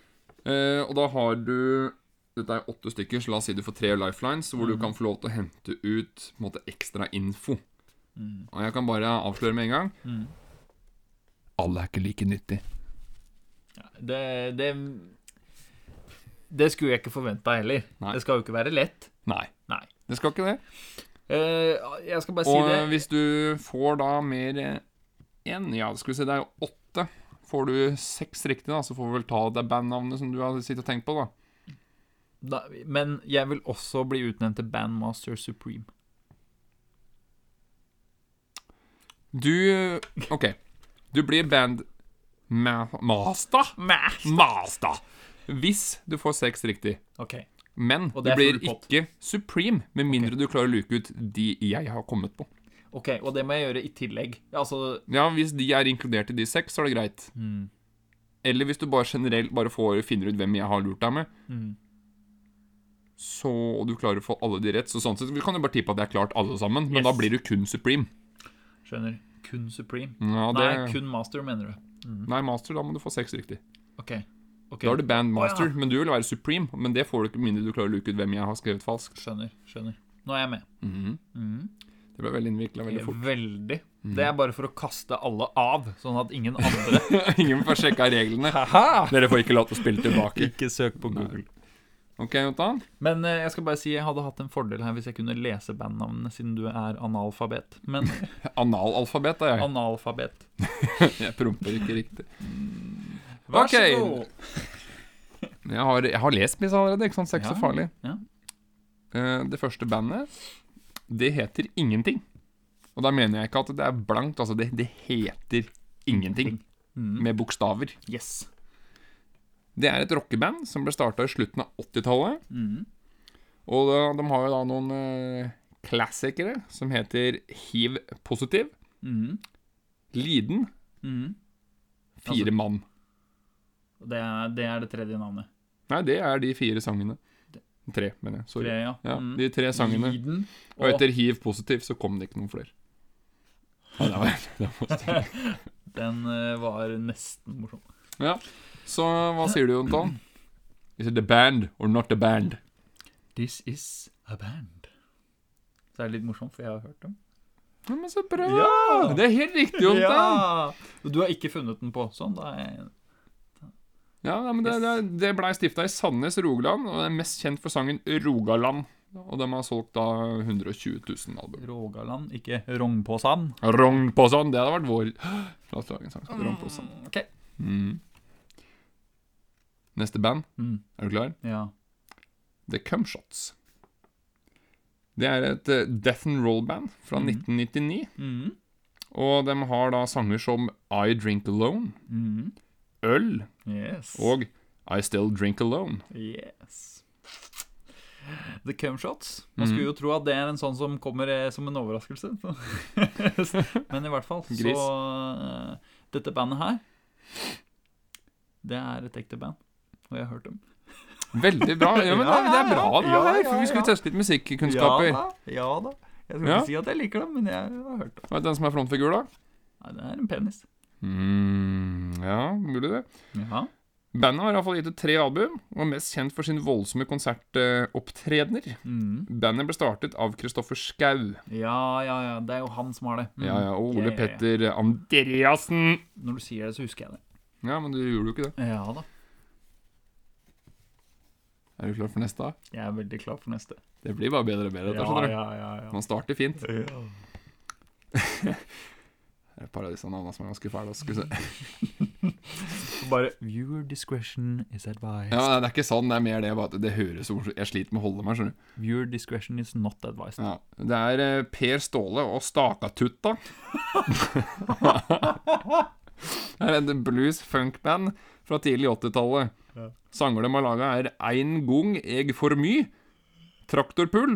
Eh, 0.44 0.83
og 0.83 0.94
da 0.98 1.07
har 1.12 1.35
du 1.37 1.92
Dette 2.38 2.55
er 2.55 2.68
åtte 2.70 2.90
stykker, 2.92 3.18
så 3.18 3.33
la 3.33 3.38
oss 3.40 3.48
si 3.51 3.53
du 3.59 3.62
får 3.66 3.74
tre 3.74 3.88
lifelines, 3.98 4.53
hvor 4.55 4.68
du 4.70 4.77
kan 4.79 4.92
få 4.94 5.03
lov 5.09 5.16
til 5.20 5.27
å 5.31 5.33
hente 5.35 5.74
ut 5.83 6.27
på 6.37 6.38
en 6.38 6.44
måte, 6.44 6.61
ekstra 6.70 7.09
info. 7.12 7.57
Mm. 8.14 8.44
Og 8.53 8.61
jeg 8.62 8.74
kan 8.77 8.87
bare 8.87 9.11
avsløre 9.27 9.55
med 9.59 9.64
en 9.66 9.70
gang 9.74 9.88
Mm. 10.05 10.27
Alle 11.59 11.81
er 11.83 11.88
ikke 11.90 12.03
like 12.05 12.24
nyttig. 12.31 12.61
Ja, 13.77 13.88
det, 13.98 14.20
det 14.59 14.68
Det 16.59 16.70
skulle 16.72 16.92
jeg 16.94 17.01
ikke 17.03 17.11
forventa 17.12 17.57
heller. 17.59 17.83
Nei. 18.01 18.12
Det 18.14 18.22
skal 18.22 18.38
jo 18.38 18.44
ikke 18.46 18.55
være 18.55 18.70
lett. 18.72 19.11
Nei. 19.27 19.44
Nei. 19.68 19.83
Det 20.09 20.16
skal 20.16 20.31
ikke 20.31 20.46
det. 20.46 20.59
Eh, 21.29 21.74
jeg 22.09 22.22
skal 22.22 22.35
bare 22.38 22.44
si 22.48 22.55
Og 22.57 22.68
det. 22.70 22.79
hvis 22.88 23.07
du 23.11 23.57
får 23.61 23.98
da 24.01 24.20
mer 24.24 24.62
enn 25.44 25.74
Ja, 25.74 25.90
skal 25.94 26.12
vi 26.14 26.16
si 26.16 26.24
det 26.24 26.33
er 26.38 26.44
jo 26.44 26.48
åtte. 26.62 26.78
Får 27.49 27.69
du 27.69 27.77
seks 27.97 28.45
riktig, 28.51 28.69
da, 28.73 28.83
så 28.85 28.95
får 28.97 29.09
vi 29.09 29.19
vel 29.19 29.29
ta 29.29 29.43
det 29.57 29.65
bandnavnet 29.71 30.21
som 30.21 30.33
du 30.33 30.41
har 30.43 30.57
sittet 30.61 30.85
og 30.85 30.89
tenkt 30.89 31.07
på, 31.09 31.17
da. 31.17 31.29
Da, 32.39 32.61
men 32.87 33.19
jeg 33.27 33.49
vil 33.51 33.63
også 33.67 34.05
bli 34.07 34.21
utnevnt 34.29 34.61
til 34.61 34.69
Bandmaster 34.71 35.39
Supreme. 35.41 35.89
Du 39.33 39.99
OK. 40.31 40.53
Du 41.15 41.23
blir 41.27 41.49
band... 41.49 41.83
Ma 42.49 42.87
master? 43.05 43.75
Hvis 45.47 46.01
du 46.09 46.17
får 46.21 46.37
seks 46.39 46.65
riktig. 46.65 46.95
Okay. 47.21 47.45
Men 47.75 48.09
du 48.15 48.31
blir 48.35 48.57
ikke 48.63 49.05
supreme, 49.21 49.85
med 49.93 50.09
mindre 50.09 50.39
du 50.39 50.47
klarer 50.49 50.71
å 50.71 50.73
luke 50.73 50.99
ut 50.99 51.11
de 51.15 51.51
jeg 51.61 51.91
har 51.93 52.07
kommet 52.09 52.33
på. 52.39 52.47
Ok, 52.99 53.09
Og 53.23 53.35
det 53.35 53.45
må 53.47 53.57
jeg 53.57 53.67
gjøre 53.69 53.83
i 53.85 53.91
tillegg. 54.03 54.39
Altså 54.53 55.01
Ja, 55.09 55.29
Hvis 55.31 55.55
de 55.57 55.67
er 55.73 55.89
inkludert 55.91 56.31
i 56.31 56.37
de 56.39 56.47
seks, 56.47 56.75
så 56.77 56.83
er 56.83 56.89
det 56.91 56.95
greit. 56.97 57.31
mm, 57.37 57.69
Eller 58.45 58.65
hvis 58.69 58.79
du 58.79 58.87
bare 58.87 59.05
generelt 59.09 59.53
bare 59.55 59.71
får 59.71 60.03
finner 60.07 60.29
ut 60.33 60.37
hvem 60.39 60.55
jeg 60.59 60.67
har 60.67 60.81
lurt 60.85 61.01
deg 61.01 61.13
med, 61.13 61.27
mm. 61.49 61.75
så 63.19 63.51
og 63.81 63.87
du 63.89 63.97
klarer 63.99 64.21
å 64.23 64.25
få 64.25 64.37
alle 64.43 64.61
de 64.63 64.73
rett. 64.77 64.89
Så 64.91 65.01
sånn 65.03 65.17
sett, 65.19 65.31
Vi 65.35 65.41
kan 65.43 65.55
jo 65.55 65.61
bare 65.65 65.75
tippe 65.75 65.91
at 65.91 65.97
det 65.99 66.07
er 66.09 66.13
klart 66.15 66.33
alle 66.37 66.57
sammen, 66.59 66.87
men 66.91 67.03
Yes. 67.03 67.05
da 67.05 67.13
blir 67.19 67.31
du 67.31 67.39
kun 67.39 67.67
supreme. 67.67 68.07
Skjønner. 68.87 69.19
Kun 69.49 69.71
Supreme. 69.71 70.13
Ja, 70.21 70.53
det, 70.53 70.65
Nei, 70.77 70.93
kun 70.93 71.07
Master, 71.09 71.43
mener 71.43 71.67
du. 72.05 72.09
Nei, 72.29 72.41
master, 72.43 72.75
da 72.75 72.83
må 72.83 72.93
du 72.93 72.99
få 73.01 73.11
seks 73.11 73.33
riktig. 73.33 73.59
Ok. 73.99 74.13
Okay. 74.71 74.87
Da 74.87 74.93
er 74.93 74.97
du 74.97 75.03
band 75.03 75.31
Å, 75.33 75.35
master, 75.41 75.69
ja. 75.71 75.75
men 75.75 75.89
du 75.89 75.97
vil 75.99 76.09
være 76.13 76.23
supreme. 76.25 76.69
Men 76.77 76.93
det 76.93 77.07
får 77.09 77.23
du 77.25 77.29
ikke 77.31 77.41
mindre 77.43 77.65
du 77.65 77.73
klarer 77.73 77.89
å 77.89 77.95
luke 77.97 78.09
ut 78.13 78.17
hvem 78.17 78.35
jeg 78.35 78.45
har 78.45 78.55
skrevet 78.55 78.83
falskt. 78.85 79.17
Skjønner. 79.19 79.51
skjønner. 79.67 79.95
Nå 80.27 80.35
er 80.37 80.43
jeg 80.45 80.51
med. 80.51 80.63
Mhm. 80.83 81.19
Mhm. 81.35 81.69
Det 82.19 82.25
ble 82.25 82.33
veldig 82.35 82.51
innvikla 82.51 82.83
veldig 82.89 83.03
fort. 83.07 83.19
Veldig. 83.23 83.77
Mm. 84.03 84.15
Det 84.19 84.25
er 84.27 84.33
bare 84.35 84.55
for 84.57 84.67
å 84.67 84.73
kaste 84.75 85.15
alle 85.23 85.47
av, 85.59 85.85
sånn 86.03 86.17
at 86.19 86.33
ingen 86.35 86.57
andre 86.59 86.99
Ingen 87.45 87.61
får 87.67 87.79
sjekka 87.85 88.09
reglene. 88.11 88.51
Dere 89.13 89.29
får 89.31 89.45
ikke 89.45 89.55
lov 89.55 89.69
til 89.71 89.77
å 89.79 89.81
spille 89.85 90.03
tilbake. 90.03 90.49
Ikke 90.51 90.67
søk 90.73 90.99
på 90.99 91.13
Nei. 91.15 91.23
Google. 91.29 91.45
Ok, 92.19 92.33
Jotan? 92.35 92.81
Men 93.07 93.23
uh, 93.23 93.31
jeg 93.45 93.53
skal 93.55 93.65
bare 93.69 93.79
si 93.79 93.93
jeg 93.93 94.03
hadde 94.03 94.25
hatt 94.27 94.41
en 94.43 94.49
fordel 94.51 94.83
her 94.83 94.97
hvis 94.97 95.07
jeg 95.07 95.15
kunne 95.21 95.37
lese 95.39 95.71
bandnavnene, 95.79 96.33
siden 96.35 96.57
du 96.59 96.65
er 96.67 96.99
analfabet. 96.99 97.79
Men 97.87 98.11
Analalfabet 98.65 99.45
er 99.47 99.53
jeg. 99.55 99.63
analfabet. 99.69 100.49
Jeg 101.23 101.37
promper 101.39 101.77
ikke 101.79 102.01
riktig. 102.01 102.27
Vær 103.47 103.71
så 103.71 103.79
Ok. 103.79 104.03
god. 104.03 104.27
Jeg 105.69 105.85
har, 105.85 106.03
jeg 106.11 106.21
har 106.25 106.35
lest 106.35 106.59
Miss 106.65 106.75
allerede, 106.75 107.07
ikke 107.07 107.21
sant? 107.21 107.31
Sex 107.31 107.45
det 107.47 107.53
er 107.53 107.55
Ja, 107.55 107.61
så 107.61 107.63
farlig. 107.63 107.87
ja. 108.03 108.17
Uh, 109.15 109.47
Det 109.55 109.61
første 109.63 109.87
bandet, 109.89 110.27
det 111.09 111.33
heter 111.35 111.68
Ingenting. 111.77 112.23
Og 112.97 113.05
da 113.07 113.11
mener 113.14 113.38
jeg 113.40 113.49
ikke 113.51 113.61
at 113.64 113.73
det 113.79 113.85
er 113.87 113.92
blankt, 114.09 114.40
altså 114.42 114.57
det, 114.59 114.71
det 114.77 114.88
heter 115.07 115.68
Ingenting. 116.07 116.59
Mm. 116.99 117.18
Med 117.23 117.37
bokstaver. 117.38 117.92
Yes. 118.11 118.49
Det 119.79 119.87
er 119.90 120.03
et 120.03 120.11
rockeband 120.12 120.64
som 120.66 120.83
ble 120.85 120.90
starta 120.92 121.23
i 121.23 121.31
slutten 121.31 121.62
av 121.62 121.71
80-tallet. 121.79 122.40
Mm. 122.51 122.81
Og 123.68 123.90
da, 123.92 123.99
de 124.18 124.25
har 124.33 124.44
jo 124.47 124.51
da 124.55 124.61
noen 124.66 124.88
eh, 124.97 125.51
klassikere 125.87 126.57
som 126.73 126.90
heter 126.94 127.40
Hiv 127.68 128.01
positiv, 128.27 128.73
Mm. 128.99 129.37
Liden, 130.18 130.64
Mm. 131.07 131.37
Fire 132.18 132.49
Altså- 132.49 132.53
mann. 132.59 132.81
Det, 134.03 134.18
er, 134.18 134.49
det 134.57 134.64
er 134.66 134.81
det 134.83 134.88
tredje 134.90 135.16
navnet. 135.18 135.47
Nei, 135.90 136.01
det 136.03 136.16
er 136.18 136.38
de 136.42 136.51
fire 136.55 136.81
sangene. 136.83 137.14
Tre, 137.94 138.11
mener 138.20 138.42
jeg. 138.42 138.48
Sorry. 138.53 138.66
Tre, 138.68 138.79
ja. 138.83 138.94
Ja, 139.07 139.16
Mm. 139.18 139.37
De 139.38 139.48
tre 139.55 139.72
sangene. 139.72 140.11
Liden 140.12 140.42
Og 140.77 140.85
og 140.85 140.90
etter 140.92 141.12
hiv 141.14 141.38
positiv 141.40 141.81
så 141.87 141.94
kom 141.98 142.18
det 142.20 142.29
ikke 142.29 142.40
noen 142.42 142.51
flere. 142.53 142.70
Ja, 143.98 144.07
det 144.07 144.18
var, 144.22 144.48
det 144.59 144.68
var 144.79 145.29
Den 145.98 146.18
eh, 146.31 146.57
var 146.62 146.92
nesten 147.03 147.61
morsom. 147.62 147.81
ja. 148.20 148.37
Så 148.88 149.05
hva 149.37 149.44
sier 149.53 149.66
du, 149.68 149.74
Jontan? 149.74 150.14
Is 150.98 151.07
it 151.11 151.18
a 151.18 151.22
band 151.22 151.68
or 151.79 151.88
not 151.88 152.11
a 152.12 152.16
band? 152.16 152.57
This 153.37 153.61
is 153.66 154.09
a 154.27 154.37
band. 154.37 154.87
Så 155.96 156.03
er 156.05 156.09
det 156.09 156.18
litt 156.20 156.24
morsomt, 156.29 156.55
for 156.57 156.62
jeg 156.64 156.70
har 156.72 156.81
hørt 156.81 157.01
dem. 157.03 157.16
Ja, 157.88 157.96
men 157.96 158.11
så 158.12 158.22
bra! 158.29 158.46
Ja! 158.48 159.12
Det 159.16 159.24
er 159.27 159.35
helt 159.35 159.55
riktig, 159.57 159.83
Jontan. 159.85 160.72
Du 161.05 161.20
har 161.20 161.29
ikke 161.33 161.51
funnet 161.53 161.81
den 161.81 161.92
på 161.94 162.09
sånn? 162.16 162.35
Da 162.37 162.53
er 162.55 162.64
jeg... 162.64 162.88
Ja, 164.27 164.53
men 164.53 164.65
det, 164.65 164.73
det, 164.83 164.95
det 165.21 165.37
blei 165.39 165.53
stifta 165.55 165.85
i 165.87 165.89
Sandnes, 165.93 166.39
Rogaland, 166.43 166.89
og 166.91 167.05
er 167.05 167.11
mest 167.15 167.41
kjent 167.43 167.61
for 167.63 167.71
sangen 167.71 168.01
Rogaland. 168.25 168.85
Og 169.17 169.39
de 169.41 169.47
har 169.49 169.63
solgt 169.65 169.95
da 169.97 170.03
120 170.43 170.99
000 171.07 171.39
album. 171.41 171.63
Rogaland, 171.69 172.33
ikke 172.37 172.59
Rognpåsand? 172.69 173.55
Rognpåsand, 173.63 174.53
det 174.53 174.61
hadde 174.61 174.75
vært 174.75 174.89
vår 174.91 175.13
La 175.73 175.79
oss 175.81 175.89
lage 175.91 176.05
en 176.05 176.11
sang 176.13 176.27
som 176.29 176.43
Rognpåsand. 176.45 176.91
Mm, 176.91 177.07
Ok. 177.09 177.17
Mm. 177.59 178.01
Neste 179.99 180.21
band, 180.23 180.45
Mm. 180.59 180.81
er 180.99 181.09
du 181.09 181.11
klar? 181.17 181.33
Ja. 181.43 181.69
The 182.71 182.79
Cumshots. 182.79 183.55
Det 185.19 185.27
er 185.27 185.43
et 185.55 185.69
eh, 185.69 185.87
death 185.89 186.27
and 186.29 186.45
roll-band 186.45 186.91
fra 187.03 187.19
Mhm. 187.19 187.29
1999. 187.49 188.07
Mm. 188.19 188.53
Og 189.19 189.47
de 189.47 189.57
har 189.67 189.91
da 189.91 190.05
sanger 190.07 190.39
som 190.39 190.69
I 190.93 191.15
Drink 191.15 191.49
Alone, 191.49 191.93
Mm. 192.11 192.53
Øl 193.07 193.43
Yes. 193.69 194.17
og 194.21 194.45
I 194.91 195.01
Still 195.05 195.31
Drink 195.37 195.61
Alone. 195.61 196.01
Yes. 196.15 197.05
The 198.67 198.73
Cumshots. 198.77 199.47
Man 199.57 199.69
skulle 199.69 199.85
jo 199.87 199.93
tro 199.97 200.11
at 200.17 200.25
det 200.27 200.35
er 200.35 200.49
en 200.51 200.59
sånn 200.61 200.75
som 200.77 200.99
kommer 201.01 201.29
eh, 201.33 201.51
som 201.55 201.69
en 201.71 201.77
overraskelse. 201.81 202.29
Men 203.93 204.05
i 204.05 204.13
hvert 204.13 204.27
fall. 204.27 204.43
Så 204.49 204.75
eh, 204.75 205.95
dette 206.13 206.33
bandet 206.37 206.59
her, 206.61 206.79
det 208.69 208.77
er 208.81 209.07
et 209.09 209.17
ekte 209.23 209.39
band. 209.41 209.57
Og 210.11 210.19
jeg 210.19 210.27
har 210.27 210.33
hørt 210.35 210.45
dem. 210.49 210.59
Veldig 211.45 211.75
bra. 211.81 211.95
Ja, 212.05 212.15
men 212.17 212.25
det, 212.29 212.35
er- 212.35 212.47
det 212.49 212.61
er 212.61 212.69
bra, 212.73 213.01
det 213.05 213.11
Ja, 213.13 213.19
her, 213.29 213.39
ja, 213.43 213.49
for 213.51 213.61
vi 213.61 213.67
skulle 213.69 213.85
ja. 213.85 213.89
teste 213.91 214.09
litt 214.09 214.17
musikkunnskaper. 214.17 215.09
Ja 215.11 215.13
da. 215.13 215.53
Ja 215.53 215.69
da. 215.85 215.93
Jeg 216.29 216.39
skal 216.41 216.49
Ja. 216.49 216.57
ikke 216.57 216.67
si 216.71 216.77
at 216.81 216.89
jeg 216.93 216.97
liker 217.03 217.21
dem, 217.25 217.35
men 217.39 217.47
jeg 217.53 217.57
har 217.69 217.99
hørt 218.03 218.15
dem. 218.17 218.25
Vet 218.33 218.43
du 218.45 218.49
hvem 218.49 218.57
som 218.61 218.65
er 218.69 218.73
frontfigur, 218.77 219.13
da? 219.13 219.21
Nei, 219.85 219.93
det 219.99 220.05
er 220.09 220.17
en 220.19 220.29
penis. 220.29 220.63
Mm, 221.03 222.15
ja, 222.25 222.41
mulig 222.59 222.91
det. 222.91 223.03
Ja. 223.39 223.67
Bandet 224.19 224.43
har 224.43 224.57
iallfall 224.57 224.79
gitt 224.79 224.89
ut 224.89 224.97
tre 224.99 225.15
album, 225.21 225.59
og 225.77 225.83
er 225.85 225.89
mest 225.91 226.15
kjent 226.17 226.33
for 226.35 226.47
sin 226.47 226.59
voldsomme 226.65 227.05
konsertopptredener. 227.07 228.65
Mm. 228.83 229.27
Bandet 229.43 229.69
ble 229.69 229.77
startet 229.77 230.17
av 230.19 230.33
Kristoffer 230.41 230.79
Schau. 230.81 231.35
ja, 231.53 231.77
ja, 232.07 232.17
ja. 232.25 232.39
Det 232.41 232.57
er 232.57 232.65
jo 232.65 232.71
han 232.79 232.91
som 232.97 233.11
har 233.13 233.21
det. 233.23 233.27
Mm. 233.37 233.45
Ja, 233.47 233.59
ja, 233.67 233.75
og 233.77 233.93
Ole 233.93 234.09
Ja, 234.09 234.11
ja. 234.11 234.17
Petter 234.17 234.65
Andreassen. 234.73 236.01
Når 236.17 236.41
du 236.41 236.45
sier 236.49 236.67
det, 236.67 236.75
så 236.79 236.83
husker 236.89 237.07
jeg 237.07 237.19
det. 237.19 237.23
Ja, 237.69 237.79
men 237.85 237.93
du 237.93 238.01
gjorde 238.01 238.33
jo 238.33 238.35
ikke 238.37 238.49
det. 238.49 238.69
Ja 238.71 238.83
da. 238.97 239.05
Er 241.79 241.93
du 241.93 241.95
klar 241.95 242.11
for 242.11 242.23
neste? 242.25 242.43
da? 242.43 242.73
Jeg 242.75 242.83
er 242.89 242.95
veldig 242.97 243.19
klar 243.23 243.37
for 243.39 243.51
neste. 243.55 243.77
Det 244.03 244.17
blir 244.19 244.33
bare 244.35 244.47
bedre 244.47 244.67
og 244.67 244.75
bedre. 244.75 244.95
Ja, 244.99 245.27
ja, 245.29 245.45
ja, 245.55 245.71
ja. 245.85 245.91
Man 245.95 246.03
starter 246.03 246.35
fint. 246.39 246.65
ja. 246.67 247.03
Et 249.59 249.66
par 249.75 249.83
av 249.83 249.90
disse 249.90 250.07
navnene 250.07 250.31
som 250.35 250.44
er 250.44 250.49
ganske 250.53 250.71
fæle. 250.71 250.92
Skal 250.94 251.14
vi 251.14 251.18
se. 251.18 251.25
Bare 253.11 253.31
Viewer 253.42 253.83
discretion 253.83 254.66
is 254.75 254.87
advised. 254.87 255.33
Ja, 255.33 255.59
Det 255.59 255.66
er 255.66 255.71
ikke 255.73 255.85
sånn, 255.87 256.09
det 256.11 256.16
er 256.18 256.23
mer 256.23 256.40
det 256.44 256.55
bare 256.55 256.66
at 256.71 256.81
det 256.83 256.92
høres 256.94 257.31
Jeg 257.57 257.66
sliter 257.71 257.92
med 257.94 258.01
å 258.01 258.03
holde 258.07 258.23
meg, 258.27 258.37
skjønner 258.38 258.55
du. 258.55 258.59
Viewer 258.85 259.07
discretion 259.11 259.59
is 259.59 259.75
not 259.75 260.05
advised. 260.07 260.38
Ja. 260.44 260.59
Det 260.79 260.97
er 261.11 261.18
eh, 261.25 261.42
Per 261.51 261.79
Ståle 261.83 262.23
og 262.23 262.42
Stakatutta. 262.47 263.31
det 266.59 266.66
er 266.68 266.75
et 266.79 267.05
blues-funk-band 267.07 268.05
fra 268.47 268.57
tidlig 268.62 268.88
80-tallet. 268.94 269.51
Ja. 269.79 269.87
Sanger 270.14 270.40
de 270.47 270.51
har 270.55 270.62
laga, 270.68 270.87
er 271.03 271.07
Ein 271.18 271.66
gong 271.66 271.99
eg 272.05 272.35
for 272.38 272.51
my, 272.59 272.87
Traktorpull 273.68 274.35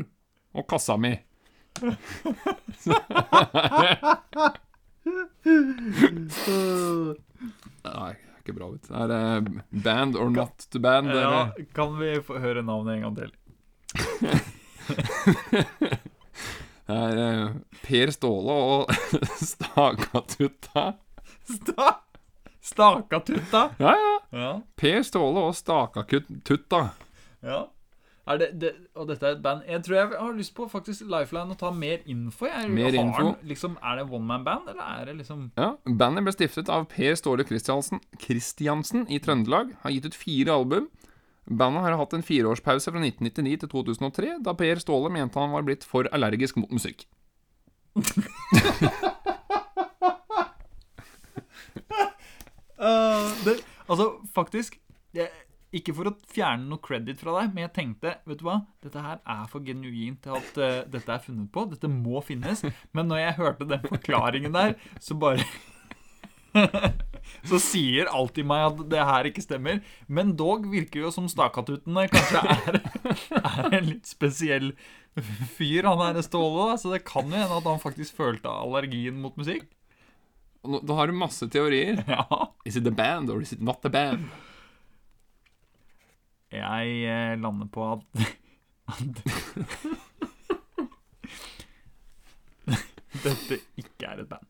og 0.59 0.65
Kassa 0.71 0.97
mi. 0.99 1.15
Nei, 7.83 8.13
ikke 8.43 8.55
bra 8.57 8.69
ut. 8.75 8.91
Er 8.91 9.07
det 9.11 9.23
Band 9.85 10.17
or 10.19 10.31
not 10.31 10.67
to 10.71 10.79
band. 10.83 11.11
Ja, 11.15 11.51
kan 11.75 11.97
vi 11.99 12.15
få 12.25 12.39
høre 12.43 12.63
navnet 12.67 12.97
en 12.97 13.03
gang 13.09 13.17
til? 13.17 13.31
Det 16.83 16.97
er 16.99 17.19
eh, 17.23 17.53
Per 17.87 18.11
Ståle 18.13 18.55
og 18.75 18.91
Stakatutta. 19.53 20.83
Sta 21.49 21.87
Stakatutta? 22.63 23.63
Ja, 23.81 23.93
ja. 23.97 24.17
Ja. 24.39 24.51
Per 24.79 25.03
Ståle 25.07 25.47
og 25.49 25.55
Stakatutta. 25.57 26.83
ja. 27.47 27.63
Det, 28.23 28.47
det, 28.55 28.71
og 28.95 29.09
dette 29.11 29.27
er 29.27 29.33
et 29.35 29.41
band 29.43 29.65
Jeg 29.67 29.83
tror 29.83 29.97
jeg 29.97 30.11
har 30.15 30.35
lyst 30.37 30.53
på 30.55 30.69
faktisk 30.71 31.09
Lifeline 31.11 31.57
å 31.57 31.59
ta 31.59 31.73
mer 31.75 32.05
info. 32.07 32.47
Jeg, 32.47 32.69
Mer 32.71 32.95
info. 32.95 33.33
liksom, 33.43 33.75
er 33.83 33.99
det 33.99 34.05
one 34.07 34.29
man 34.29 34.45
band, 34.47 34.69
eller 34.71 34.83
er 35.01 35.09
det 35.11 35.17
liksom 35.19 35.49
Ja, 35.59 35.73
Bandet 35.85 36.23
ble 36.29 36.35
stiftet 36.37 36.71
av 36.71 36.87
Per 36.93 37.17
Ståle 37.19 37.43
Kristiansen 37.49 37.99
Christiansen 38.23 39.09
i 39.11 39.19
Trøndelag. 39.19 39.75
Har 39.83 39.91
gitt 39.97 40.07
ut 40.07 40.15
fire 40.19 40.55
album. 40.55 40.87
Bandet 41.51 41.83
har 41.83 41.99
hatt 41.99 42.15
en 42.15 42.23
fireårspause 42.23 42.95
fra 42.95 43.03
1999 43.03 43.65
til 43.65 43.73
2003, 43.75 44.37
da 44.47 44.55
Per 44.55 44.79
Ståle 44.79 45.11
mente 45.11 45.43
han 45.43 45.51
var 45.57 45.67
blitt 45.67 45.83
for 45.83 46.07
allergisk 46.15 46.63
mot 46.63 46.71
musikk. 46.71 47.09
uh, 52.79 53.27
det, 53.47 53.59
Altså, 53.91 54.13
faktisk 54.35 54.79
jeg, 55.13 55.29
Ikke 55.73 55.95
for 55.97 56.11
å 56.11 56.15
fjerne 56.29 56.69
noe 56.69 56.83
credit 56.85 57.21
fra 57.23 57.39
deg, 57.39 57.53
men 57.55 57.65
jeg 57.65 57.73
tenkte 57.79 58.11
Vet 58.29 58.43
du 58.43 58.45
hva, 58.45 58.59
dette 58.85 59.01
her 59.01 59.23
er 59.25 59.45
for 59.49 59.65
genuint 59.65 60.21
til 60.25 60.37
at 60.37 60.59
uh, 60.61 60.81
dette 60.93 61.15
er 61.15 61.23
funnet 61.25 61.49
på. 61.53 61.65
Dette 61.71 61.89
må 61.89 62.21
finnes. 62.25 62.65
Men 62.93 63.09
når 63.09 63.23
jeg 63.23 63.39
hørte 63.41 63.69
den 63.71 63.87
forklaringen 63.89 64.57
der, 64.57 64.77
så 65.01 65.17
bare 65.17 65.47
Så 67.49 67.59
sier 67.63 68.11
alltid 68.13 68.45
meg 68.49 68.67
at 68.67 68.81
det 68.93 69.05
her 69.09 69.29
ikke 69.29 69.45
stemmer. 69.45 69.81
Men 70.07 70.35
dog 70.37 70.67
virker 70.69 71.07
jo 71.07 71.13
som 71.15 71.29
Stakatutene 71.31 72.09
kanskje 72.13 72.43
er, 72.53 72.81
er 73.41 73.79
en 73.79 73.89
litt 73.89 74.11
spesiell 74.11 74.73
fyr, 75.57 75.89
han 75.89 76.03
her 76.03 76.21
Ståle. 76.27 76.75
Så 76.81 76.93
det 76.93 77.05
kan 77.09 77.31
jo 77.31 77.39
hende 77.39 77.61
at 77.63 77.69
han 77.71 77.83
faktisk 77.83 78.19
følte 78.21 78.53
allergien 78.53 79.21
mot 79.23 79.39
musikk. 79.41 79.65
Da 80.63 80.99
har 80.99 81.11
du 81.11 81.17
masse 81.19 81.49
teorier. 81.51 82.05
Ja 82.07 82.53
Is 82.69 82.77
it 82.79 82.87
a 82.87 82.95
band 82.95 83.31
or 83.31 83.41
is 83.43 83.53
it 83.53 83.63
not 83.63 83.85
a 83.89 83.91
band? 83.91 84.29
Jeg 86.53 86.85
eh, 87.09 87.33
lander 87.41 87.69
på 87.73 87.81
at, 87.95 88.03
at 88.93 89.23
Dette 93.23 93.59
ikke 93.79 94.09
er 94.09 94.23
et 94.25 94.29
band. 94.31 94.47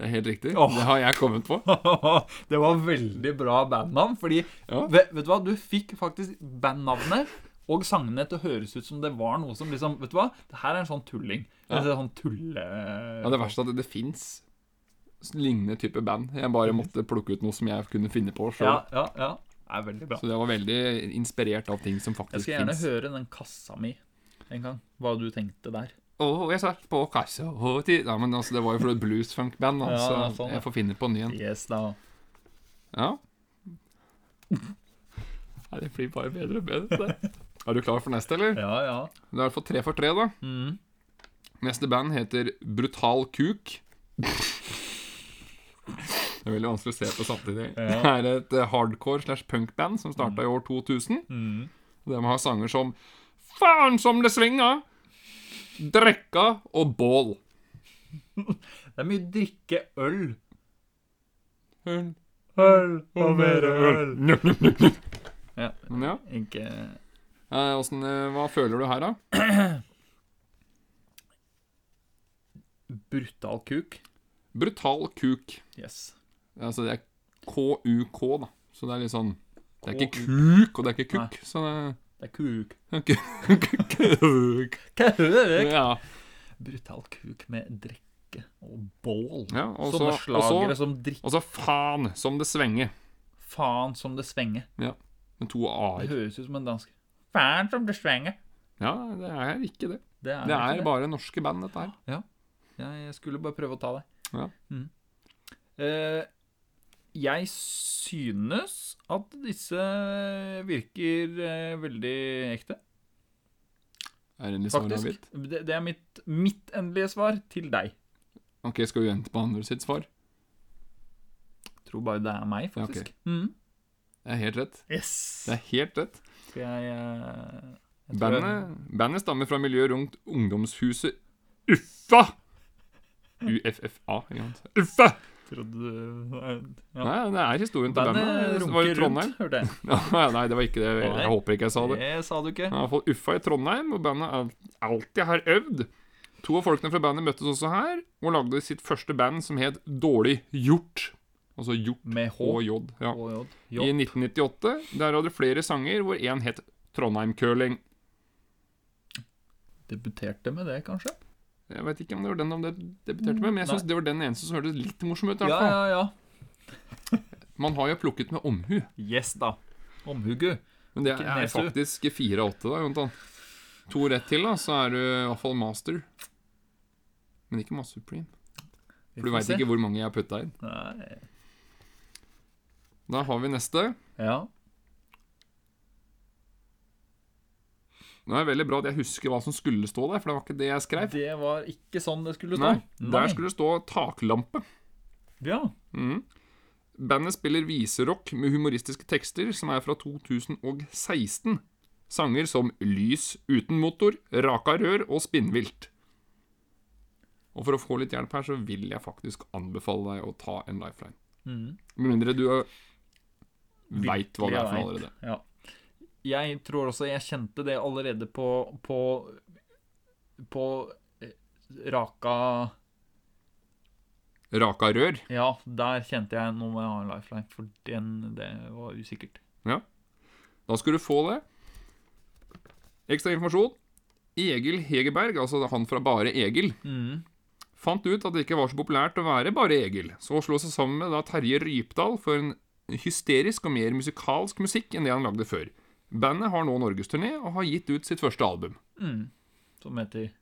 Det 0.00 0.06
er 0.06 0.10
helt 0.14 0.26
riktig. 0.30 0.52
Oh. 0.56 0.70
Det 0.72 0.84
har 0.88 0.98
jeg 1.02 1.14
kommet 1.18 1.44
på. 1.44 1.58
det 2.50 2.58
var 2.60 2.78
veldig 2.86 3.32
bra 3.36 3.64
bandnavn, 3.68 4.16
fordi 4.20 4.38
Ja. 4.68 4.86
vet, 4.88 5.10
vet 5.12 5.24
du 5.26 5.30
hva, 5.30 5.40
du 5.44 5.52
fikk 5.56 5.92
faktisk 6.00 6.30
bandnavnet 6.40 7.28
og 7.70 7.84
sangene 7.86 8.24
til 8.26 8.38
å 8.38 8.42
høres 8.42 8.72
ut 8.76 8.86
som 8.86 9.00
det 9.04 9.12
var 9.18 9.38
noe 9.38 9.54
som 9.54 9.70
liksom 9.70 9.98
Vet 10.00 10.10
du 10.10 10.16
hva, 10.18 10.30
det 10.50 10.58
her 10.62 10.74
er 10.74 10.80
en 10.82 10.88
sånn 10.88 11.04
tulling. 11.06 11.44
Ja. 11.68 11.82
Det 11.84 11.92
er 11.92 11.96
sånn 12.00 12.14
tulle... 12.16 12.64
Ja, 12.64 13.28
Det 13.30 13.40
verste 13.44 13.60
er 13.60 13.64
at 13.68 13.74
det, 13.74 13.82
det 13.82 13.90
fins 13.92 14.24
lignende 15.36 15.76
type 15.76 16.00
band. 16.00 16.30
Jeg 16.32 16.48
bare 16.52 16.72
måtte 16.72 17.04
plukke 17.04 17.36
ut 17.36 17.42
noe 17.44 17.52
som 17.52 17.68
jeg 17.68 17.84
kunne 17.92 18.08
finne 18.12 18.32
på 18.32 18.48
sjøl. 18.56 18.72
Ja, 18.72 18.80
ja, 18.96 19.04
ja. 19.20 19.30
Er 19.70 19.82
veldig 19.86 20.08
bra. 20.10 20.18
Så 20.20 20.28
det 20.30 20.36
var 20.40 20.50
veldig 20.50 20.78
inspirert 21.16 21.68
av 21.72 21.80
ting 21.84 21.98
som 22.00 22.14
Jeg 22.14 22.40
skal 22.42 22.54
gjerne 22.54 22.74
fins. 22.74 22.84
høre 22.88 23.12
den 23.14 23.26
kassa 23.30 23.76
mi 23.80 23.94
en 24.50 24.62
gang. 24.62 24.80
Hva 25.00 25.14
du 25.18 25.28
tenkte 25.30 25.72
der. 25.72 25.90
Oh, 26.20 26.50
jeg 26.52 26.60
satt 26.60 26.82
på 26.90 27.04
kassa 27.10 27.46
ti- 27.86 28.02
Ja, 28.04 28.16
men 28.18 28.34
altså, 28.34 28.52
det 28.58 28.62
var 28.62 28.74
jo 28.76 28.80
for 28.82 28.90
et 28.90 29.00
bluesfunk-band, 29.00 29.80
så 29.86 29.88
det 29.88 30.18
ja, 30.20 30.30
sånn, 30.36 30.50
jeg 30.52 30.62
får 30.66 30.72
finne 30.74 30.94
på 30.98 31.06
en 31.08 31.14
ny 31.16 31.22
en. 31.28 31.32
Yes, 31.38 31.66
da. 31.70 31.94
Ja. 32.96 33.16
Nei, 34.50 35.80
det 35.80 35.92
blir 35.94 36.10
bare 36.10 36.30
bedre 36.34 36.58
og 36.58 36.66
bedre. 36.66 36.98
det. 37.22 37.30
Er 37.68 37.74
du 37.76 37.80
klar 37.84 38.00
for 38.02 38.10
neste, 38.10 38.34
eller? 38.34 38.56
Ja, 38.58 38.76
ja. 38.84 38.98
Det 39.30 39.36
er 39.36 39.38
i 39.38 39.44
hvert 39.46 39.54
fall 39.54 39.66
tre 39.68 39.82
for 39.86 39.96
tre, 39.96 40.10
da. 40.16 40.28
Mm. 40.42 40.78
Neste 41.62 41.88
band 41.92 42.12
heter 42.16 42.50
Brutal 42.64 43.26
Kuk. 43.36 43.76
Det 46.40 46.48
er 46.48 46.54
veldig 46.56 46.70
vanskelig 46.72 46.94
å 46.94 46.98
se 46.98 47.08
på 47.18 47.26
samtidig. 47.28 47.66
Ja. 47.76 47.98
Det 48.00 48.12
er 48.12 48.28
et 48.30 48.54
eh, 48.56 48.68
hardcore 48.72 49.24
slash 49.26 49.44
punkband 49.50 50.00
som 50.00 50.14
starta 50.14 50.44
i 50.44 50.48
år 50.48 50.62
2000. 50.68 51.24
Mm. 51.28 51.68
De 52.08 52.22
har 52.24 52.40
sanger 52.40 52.70
som 52.72 52.94
Faen 53.60 53.98
som 54.00 54.22
det 54.24 54.30
svinger! 54.32 54.80
Drekka 55.80 56.46
og 56.76 56.94
bål. 56.96 57.34
Det 58.40 59.04
er 59.04 59.08
mye 59.08 59.26
drikke 59.32 59.82
øl. 60.00 60.22
Øl 61.88 62.10
Øl 62.60 62.96
og 63.14 63.36
mer 63.38 63.64
øl. 63.64 64.16
Ja, 65.56 65.70
Men 65.88 66.02
ja, 66.02 66.14
ikke 66.40 66.64
eh, 66.66 67.74
åssen, 67.78 68.02
eh, 68.04 68.28
hva 68.34 68.48
føler 68.52 68.80
du 68.80 68.86
her, 68.88 69.00
da? 69.04 69.10
brutal 73.12 73.60
kuk. 73.68 74.00
Brutal 74.52 75.08
kuk. 75.16 75.60
Yes. 75.78 76.14
Altså, 76.60 76.84
det 76.86 76.92
er 76.92 77.02
KUK, 77.50 78.20
da. 78.44 78.48
Så 78.76 78.86
det 78.86 78.94
er 78.96 79.00
litt 79.04 79.12
sånn 79.14 79.32
Det 79.82 79.88
er 79.94 79.96
ikke 79.96 80.26
KUK. 80.26 80.78
og 80.78 80.84
det 80.84 80.90
er 80.92 80.98
ikke 80.98 81.10
kukk. 81.16 81.38
Så 81.46 81.62
det 81.64 81.96
Det 82.20 82.28
er 82.28 82.32
kuk. 82.36 82.76
kuk. 83.08 84.76
Kuk! 84.96 85.72
Ja. 85.72 85.96
Brutal 86.60 87.02
kuk 87.10 87.44
med 87.48 87.68
drikke 87.80 88.44
og 88.62 88.82
bål. 89.02 89.46
ja 89.56 89.64
og 89.80 89.94
så 89.96 90.10
slagere 90.20 90.76
som 90.76 90.92
drikker 91.02 91.24
og 91.24 91.32
så 91.32 91.40
faen 91.40 92.10
som 92.14 92.36
det 92.38 92.46
svenger. 92.46 92.90
faen 93.50 93.94
som 93.96 94.14
det 94.16 94.26
svenger. 94.28 94.66
Ja, 94.78 94.92
Med 95.40 95.48
to 95.48 95.58
Det 95.64 95.70
a-er. 95.72 96.06
høres 96.12 96.38
ut 96.38 96.44
som 96.46 96.56
en 96.60 96.64
dansk. 96.68 96.90
Faen 97.32 97.70
som 97.72 97.86
det 97.86 97.96
svenger. 97.96 98.34
Ja, 98.80 98.92
det 99.16 99.30
er 99.30 99.58
ikke 99.64 99.88
det. 99.94 100.00
Det 100.22 100.32
er, 100.34 100.46
Det 100.46 100.54
er 100.54 100.76
det. 100.76 100.84
bare 100.84 101.08
norske 101.08 101.40
band, 101.42 101.62
dette 101.64 101.80
her. 102.06 102.22
Jeg 102.78 103.14
skulle 103.14 103.38
bare 103.40 103.52
prøve 103.56 103.76
å 103.76 103.80
ta 103.80 103.92
deg. 103.96 104.04
Ja. 104.34 104.46
Mm. 104.70 104.88
Eh, 105.78 106.24
jeg 107.20 107.48
synes 107.52 108.76
at 109.10 109.34
disse 109.44 109.86
virker 110.68 111.40
eh, 111.46 111.74
veldig 111.82 112.16
ekte, 112.54 112.76
Er 114.40 114.54
det 114.54 114.60
litt 114.64 114.72
svar 114.72 114.86
faktisk. 114.88 115.06
avgitt? 115.06 115.50
Det, 115.50 115.62
det 115.68 115.74
er 115.76 115.82
mitt, 115.84 116.20
mitt 116.26 116.70
endelige 116.76 117.10
svar 117.12 117.40
til 117.52 117.68
deg. 117.72 117.92
Ok, 118.64 118.80
skal 118.88 119.02
vi 119.04 119.10
vente 119.10 119.32
på 119.32 119.40
andre 119.42 119.64
sitt 119.66 119.84
svar? 119.84 120.06
Tror 121.90 122.04
bare 122.06 122.22
det 122.22 122.32
er 122.32 122.46
meg, 122.48 122.68
Ja, 122.70 122.84
faktisk. 122.86 123.12
Mm. 123.26 123.50
Det 124.20 124.32
er 124.34 124.40
helt 124.44 124.56
rett. 124.60 124.80
Yes! 124.92 125.12
Det 125.48 125.54
er 125.56 125.62
helt 125.70 125.98
rett. 125.98 126.20
Skal 126.50 126.62
jeg, 126.62 126.92
eh, 126.92 127.70
jeg 128.10 128.18
tror 128.18 128.36
Bandet, 128.40 128.76
bandet 129.00 129.22
stammer 129.22 129.46
fra 129.48 129.58
miljøet 129.62 129.92
rundt 129.92 130.16
ungdomshuset 130.26 131.14
Uffa! 131.70 132.24
UFFA, 133.40 134.16
ikke 134.30 134.46
sant? 134.58 134.70
Uffa! 134.82 135.06
Jeg 135.50 135.58
trodde 135.58 135.90
ja. 136.94 137.04
Nei, 137.04 137.30
det 137.34 137.40
er 137.42 137.58
historien 137.64 137.94
til 137.94 138.04
Bandet. 138.06 138.58
Det 138.60 138.68
var 138.70 138.86
i 138.86 138.94
Trondheim. 138.94 139.32
rundt, 139.40 140.12
nei, 140.36 140.44
det 140.48 140.56
var 140.58 140.62
ikke 140.68 140.80
det. 140.82 140.90
Jeg, 141.02 141.14
Jeg 141.20 141.30
håper 141.34 141.56
ikke 141.56 141.66
jeg 141.68 141.74
sa 141.74 141.86
det. 141.90 141.98
Det 142.00 142.24
sa 142.28 142.40
du 142.44 142.48
ikke. 142.52 142.68
Jeg 142.68 142.76
har 142.78 142.90
fått 142.92 143.08
Uffa 143.14 143.34
i 143.34 143.42
Trondheim, 143.44 143.92
og 143.96 144.02
bandet 144.06 144.34
al- 144.38 144.52
alltid 144.90 145.24
har 145.26 145.42
øvd. 145.58 145.84
To 146.46 146.56
av 146.56 146.64
folkene 146.64 146.90
fra 146.94 147.02
bandet 147.04 147.26
møttes 147.26 147.50
også 147.50 147.68
her, 147.74 147.98
og 148.22 148.32
lagde 148.32 148.62
sitt 148.64 148.80
første 148.80 149.12
band 149.18 149.42
som 149.44 149.58
het 149.60 149.76
Dårlig 149.84 150.38
Gjort. 150.56 151.10
Altså 151.60 151.74
Hjort 151.76 152.04
Med 152.06 152.30
H 152.38 152.40
og 152.46 152.62
J. 152.64 152.78
Ja. 153.02 153.10
I 153.82 153.90
1998. 153.92 154.94
Der 155.02 155.12
hadde 155.18 155.34
flere 155.34 155.60
sanger, 155.66 156.00
hvor 156.06 156.16
én 156.16 156.40
het 156.46 156.62
Trondheim 156.96 157.34
Curling. 157.36 157.76
Debuterte 159.90 160.52
med 160.54 160.66
det, 160.70 160.80
kanskje? 160.86 161.12
Jeg 161.70 161.84
vet 161.86 162.00
ikke 162.02 162.16
om 162.16 162.22
det 162.24 162.30
var 162.32 162.38
den 162.40 162.50
de 162.64 162.70
debuterte 163.06 163.40
med, 163.40 163.52
men 163.54 163.60
jeg 163.62 163.68
syns 163.70 163.84
det 163.86 163.94
var 163.98 164.06
den 164.08 164.22
eneste 164.26 164.46
som 164.48 164.56
hørtes 164.58 164.74
litt 164.74 165.02
morsom 165.06 165.30
ut. 165.30 165.36
i 165.40 165.44
hvert 165.44 165.50
Ja, 165.52 165.58
fall. 165.60 165.70
ja, 165.70 165.86
ja. 165.94 167.18
Man 167.60 167.74
har 167.76 167.88
jo 167.92 167.96
plukket 168.00 168.32
med 168.32 168.40
omhu, 168.48 168.80
Yes, 168.98 169.34
da. 169.34 169.52
Omhugu. 170.08 170.56
men 170.94 171.04
det 171.04 171.12
er, 171.12 171.22
er 171.44 171.46
faktisk 171.52 172.06
fire 172.12 172.40
av 172.42 172.54
åtte, 172.54 172.68
da, 172.72 172.80
Jontan. 172.82 173.10
To 173.90 174.08
rett 174.08 174.26
til, 174.30 174.42
da, 174.46 174.54
så 174.56 174.72
er 174.86 174.90
du 174.94 174.98
i 174.98 175.26
hvert 175.28 175.40
fall 175.42 175.54
master. 175.58 176.02
Men 177.50 177.60
ikke 177.64 177.74
Master 177.74 178.00
Supreme. 178.00 178.26
For 179.14 179.26
du 179.26 179.32
veit 179.34 179.48
ikke 179.50 179.66
hvor 179.66 179.78
mange 179.82 179.98
jeg 179.98 180.06
har 180.06 180.14
putta 180.14 180.38
inn. 180.44 180.52
Nei. 180.62 181.18
Da 183.10 183.22
har 183.26 183.38
vi 183.42 183.48
neste. 183.50 183.82
Ja. 184.22 184.36
Nå 188.30 188.36
er 188.38 188.44
det 188.44 188.52
veldig 188.52 188.66
bra 188.70 188.78
at 188.78 188.90
jeg 188.92 189.00
husker 189.00 189.32
hva 189.32 189.40
som 189.42 189.54
skulle 189.54 189.88
stå 189.90 190.04
der, 190.12 190.20
for 190.22 190.30
det 190.30 190.34
var 190.36 190.44
ikke 190.44 190.58
det 190.60 190.68
jeg 190.68 190.84
skrev. 190.86 191.08
Det 191.10 191.32
var 191.40 191.64
ikke 191.72 192.02
sånn 192.04 192.22
det 192.28 192.36
skulle 192.36 192.58
stå. 192.60 192.68
Nei, 192.68 193.08
Der 193.16 193.32
skulle 193.32 193.50
det 193.50 193.56
stå 193.56 193.70
taklampe. 193.90 194.62
Ja. 195.42 195.58
Mm. 195.96 196.20
Bandet 197.10 197.34
spiller 197.34 197.64
viserock 197.66 198.30
med 198.36 198.52
humoristiske 198.54 199.06
tekster, 199.08 199.50
som 199.56 199.72
er 199.74 199.82
fra 199.82 199.96
2016. 199.98 201.58
Sanger 202.10 202.46
som 202.50 202.70
Lys 202.82 203.36
uten 203.48 203.78
motor, 203.80 204.16
Raka 204.34 204.76
rør 204.78 205.06
og 205.08 205.22
Spinnvilt. 205.24 205.88
Og 207.54 207.66
for 207.66 207.74
å 207.74 207.82
få 207.82 207.98
litt 208.02 208.14
hjelp 208.14 208.34
her, 208.36 208.46
så 208.46 208.56
vil 208.66 208.88
jeg 208.90 209.02
faktisk 209.02 209.46
anbefale 209.56 210.16
deg 210.16 210.26
å 210.28 210.36
ta 210.38 210.60
en 210.70 210.82
lifeline. 210.82 211.16
Mhm. 211.46 211.78
Med 211.96 212.12
mindre 212.14 212.34
du 212.36 212.46
veit 213.90 214.38
hva 214.38 214.50
det 214.50 214.58
er 214.58 214.68
for 214.70 214.82
allerede. 214.84 215.10
Ja. 215.22 215.40
Jeg 216.26 216.58
tror 216.66 216.90
også 216.90 217.08
jeg 217.08 217.24
kjente 217.24 217.64
det 217.64 217.78
allerede 217.80 218.26
på 218.28 218.48
På, 218.84 218.98
på 220.52 220.66
eh, 221.24 221.32
Raka 221.92 222.36
Raka 224.50 224.90
rør. 224.90 225.20
Ja, 225.30 225.52
der 225.64 226.02
kjente 226.02 226.34
jeg 226.34 226.54
nå 226.56 226.72
må 226.72 226.80
jeg 226.82 226.90
ha 226.90 227.02
en 227.04 227.12
lifeline, 227.12 227.46
for 227.54 227.68
den, 227.86 228.08
det 228.34 228.48
var 228.74 228.96
usikkert. 228.98 229.38
Ja. 229.68 229.78
Da 230.66 230.78
skal 230.80 230.96
du 230.96 231.02
få 231.02 231.20
det. 231.28 231.36
Ekstra 233.14 233.30
informasjon. 233.36 233.76
Egil 234.38 234.80
Hegerberg, 234.86 235.38
altså 235.38 235.62
han 235.70 235.86
fra 235.90 236.00
Bare 236.02 236.32
Egil, 236.32 236.72
mm. 236.82 237.22
fant 237.78 238.06
ut 238.06 238.24
at 238.24 238.34
det 238.34 238.44
ikke 238.44 238.58
var 238.58 238.70
så 238.70 238.78
populært 238.78 239.18
å 239.20 239.26
være 239.26 239.52
bare 239.54 239.78
Egil, 239.86 240.12
så 240.22 240.40
slo 240.42 240.58
seg 240.62 240.72
sammen 240.72 241.02
med 241.02 241.26
Terje 241.28 241.58
Rypdal 241.62 242.16
for 242.22 242.38
en 242.38 242.52
hysterisk 243.04 243.66
og 243.68 243.74
mer 243.74 243.94
musikalsk 243.94 244.62
musikk 244.62 244.94
enn 244.94 245.06
det 245.06 245.14
han 245.14 245.26
lagde 245.26 245.46
før. 245.46 245.68
Bandet 246.10 246.50
har 246.50 246.66
nå 246.66 246.74
norgesturné 246.82 247.36
og 247.38 247.54
har 247.58 247.68
gitt 247.68 247.90
ut 247.90 248.08
sitt 248.08 248.22
første 248.22 248.44
album. 248.44 248.74
Mm. 249.00 249.30
Som 249.82 250.00
heter 250.02 250.32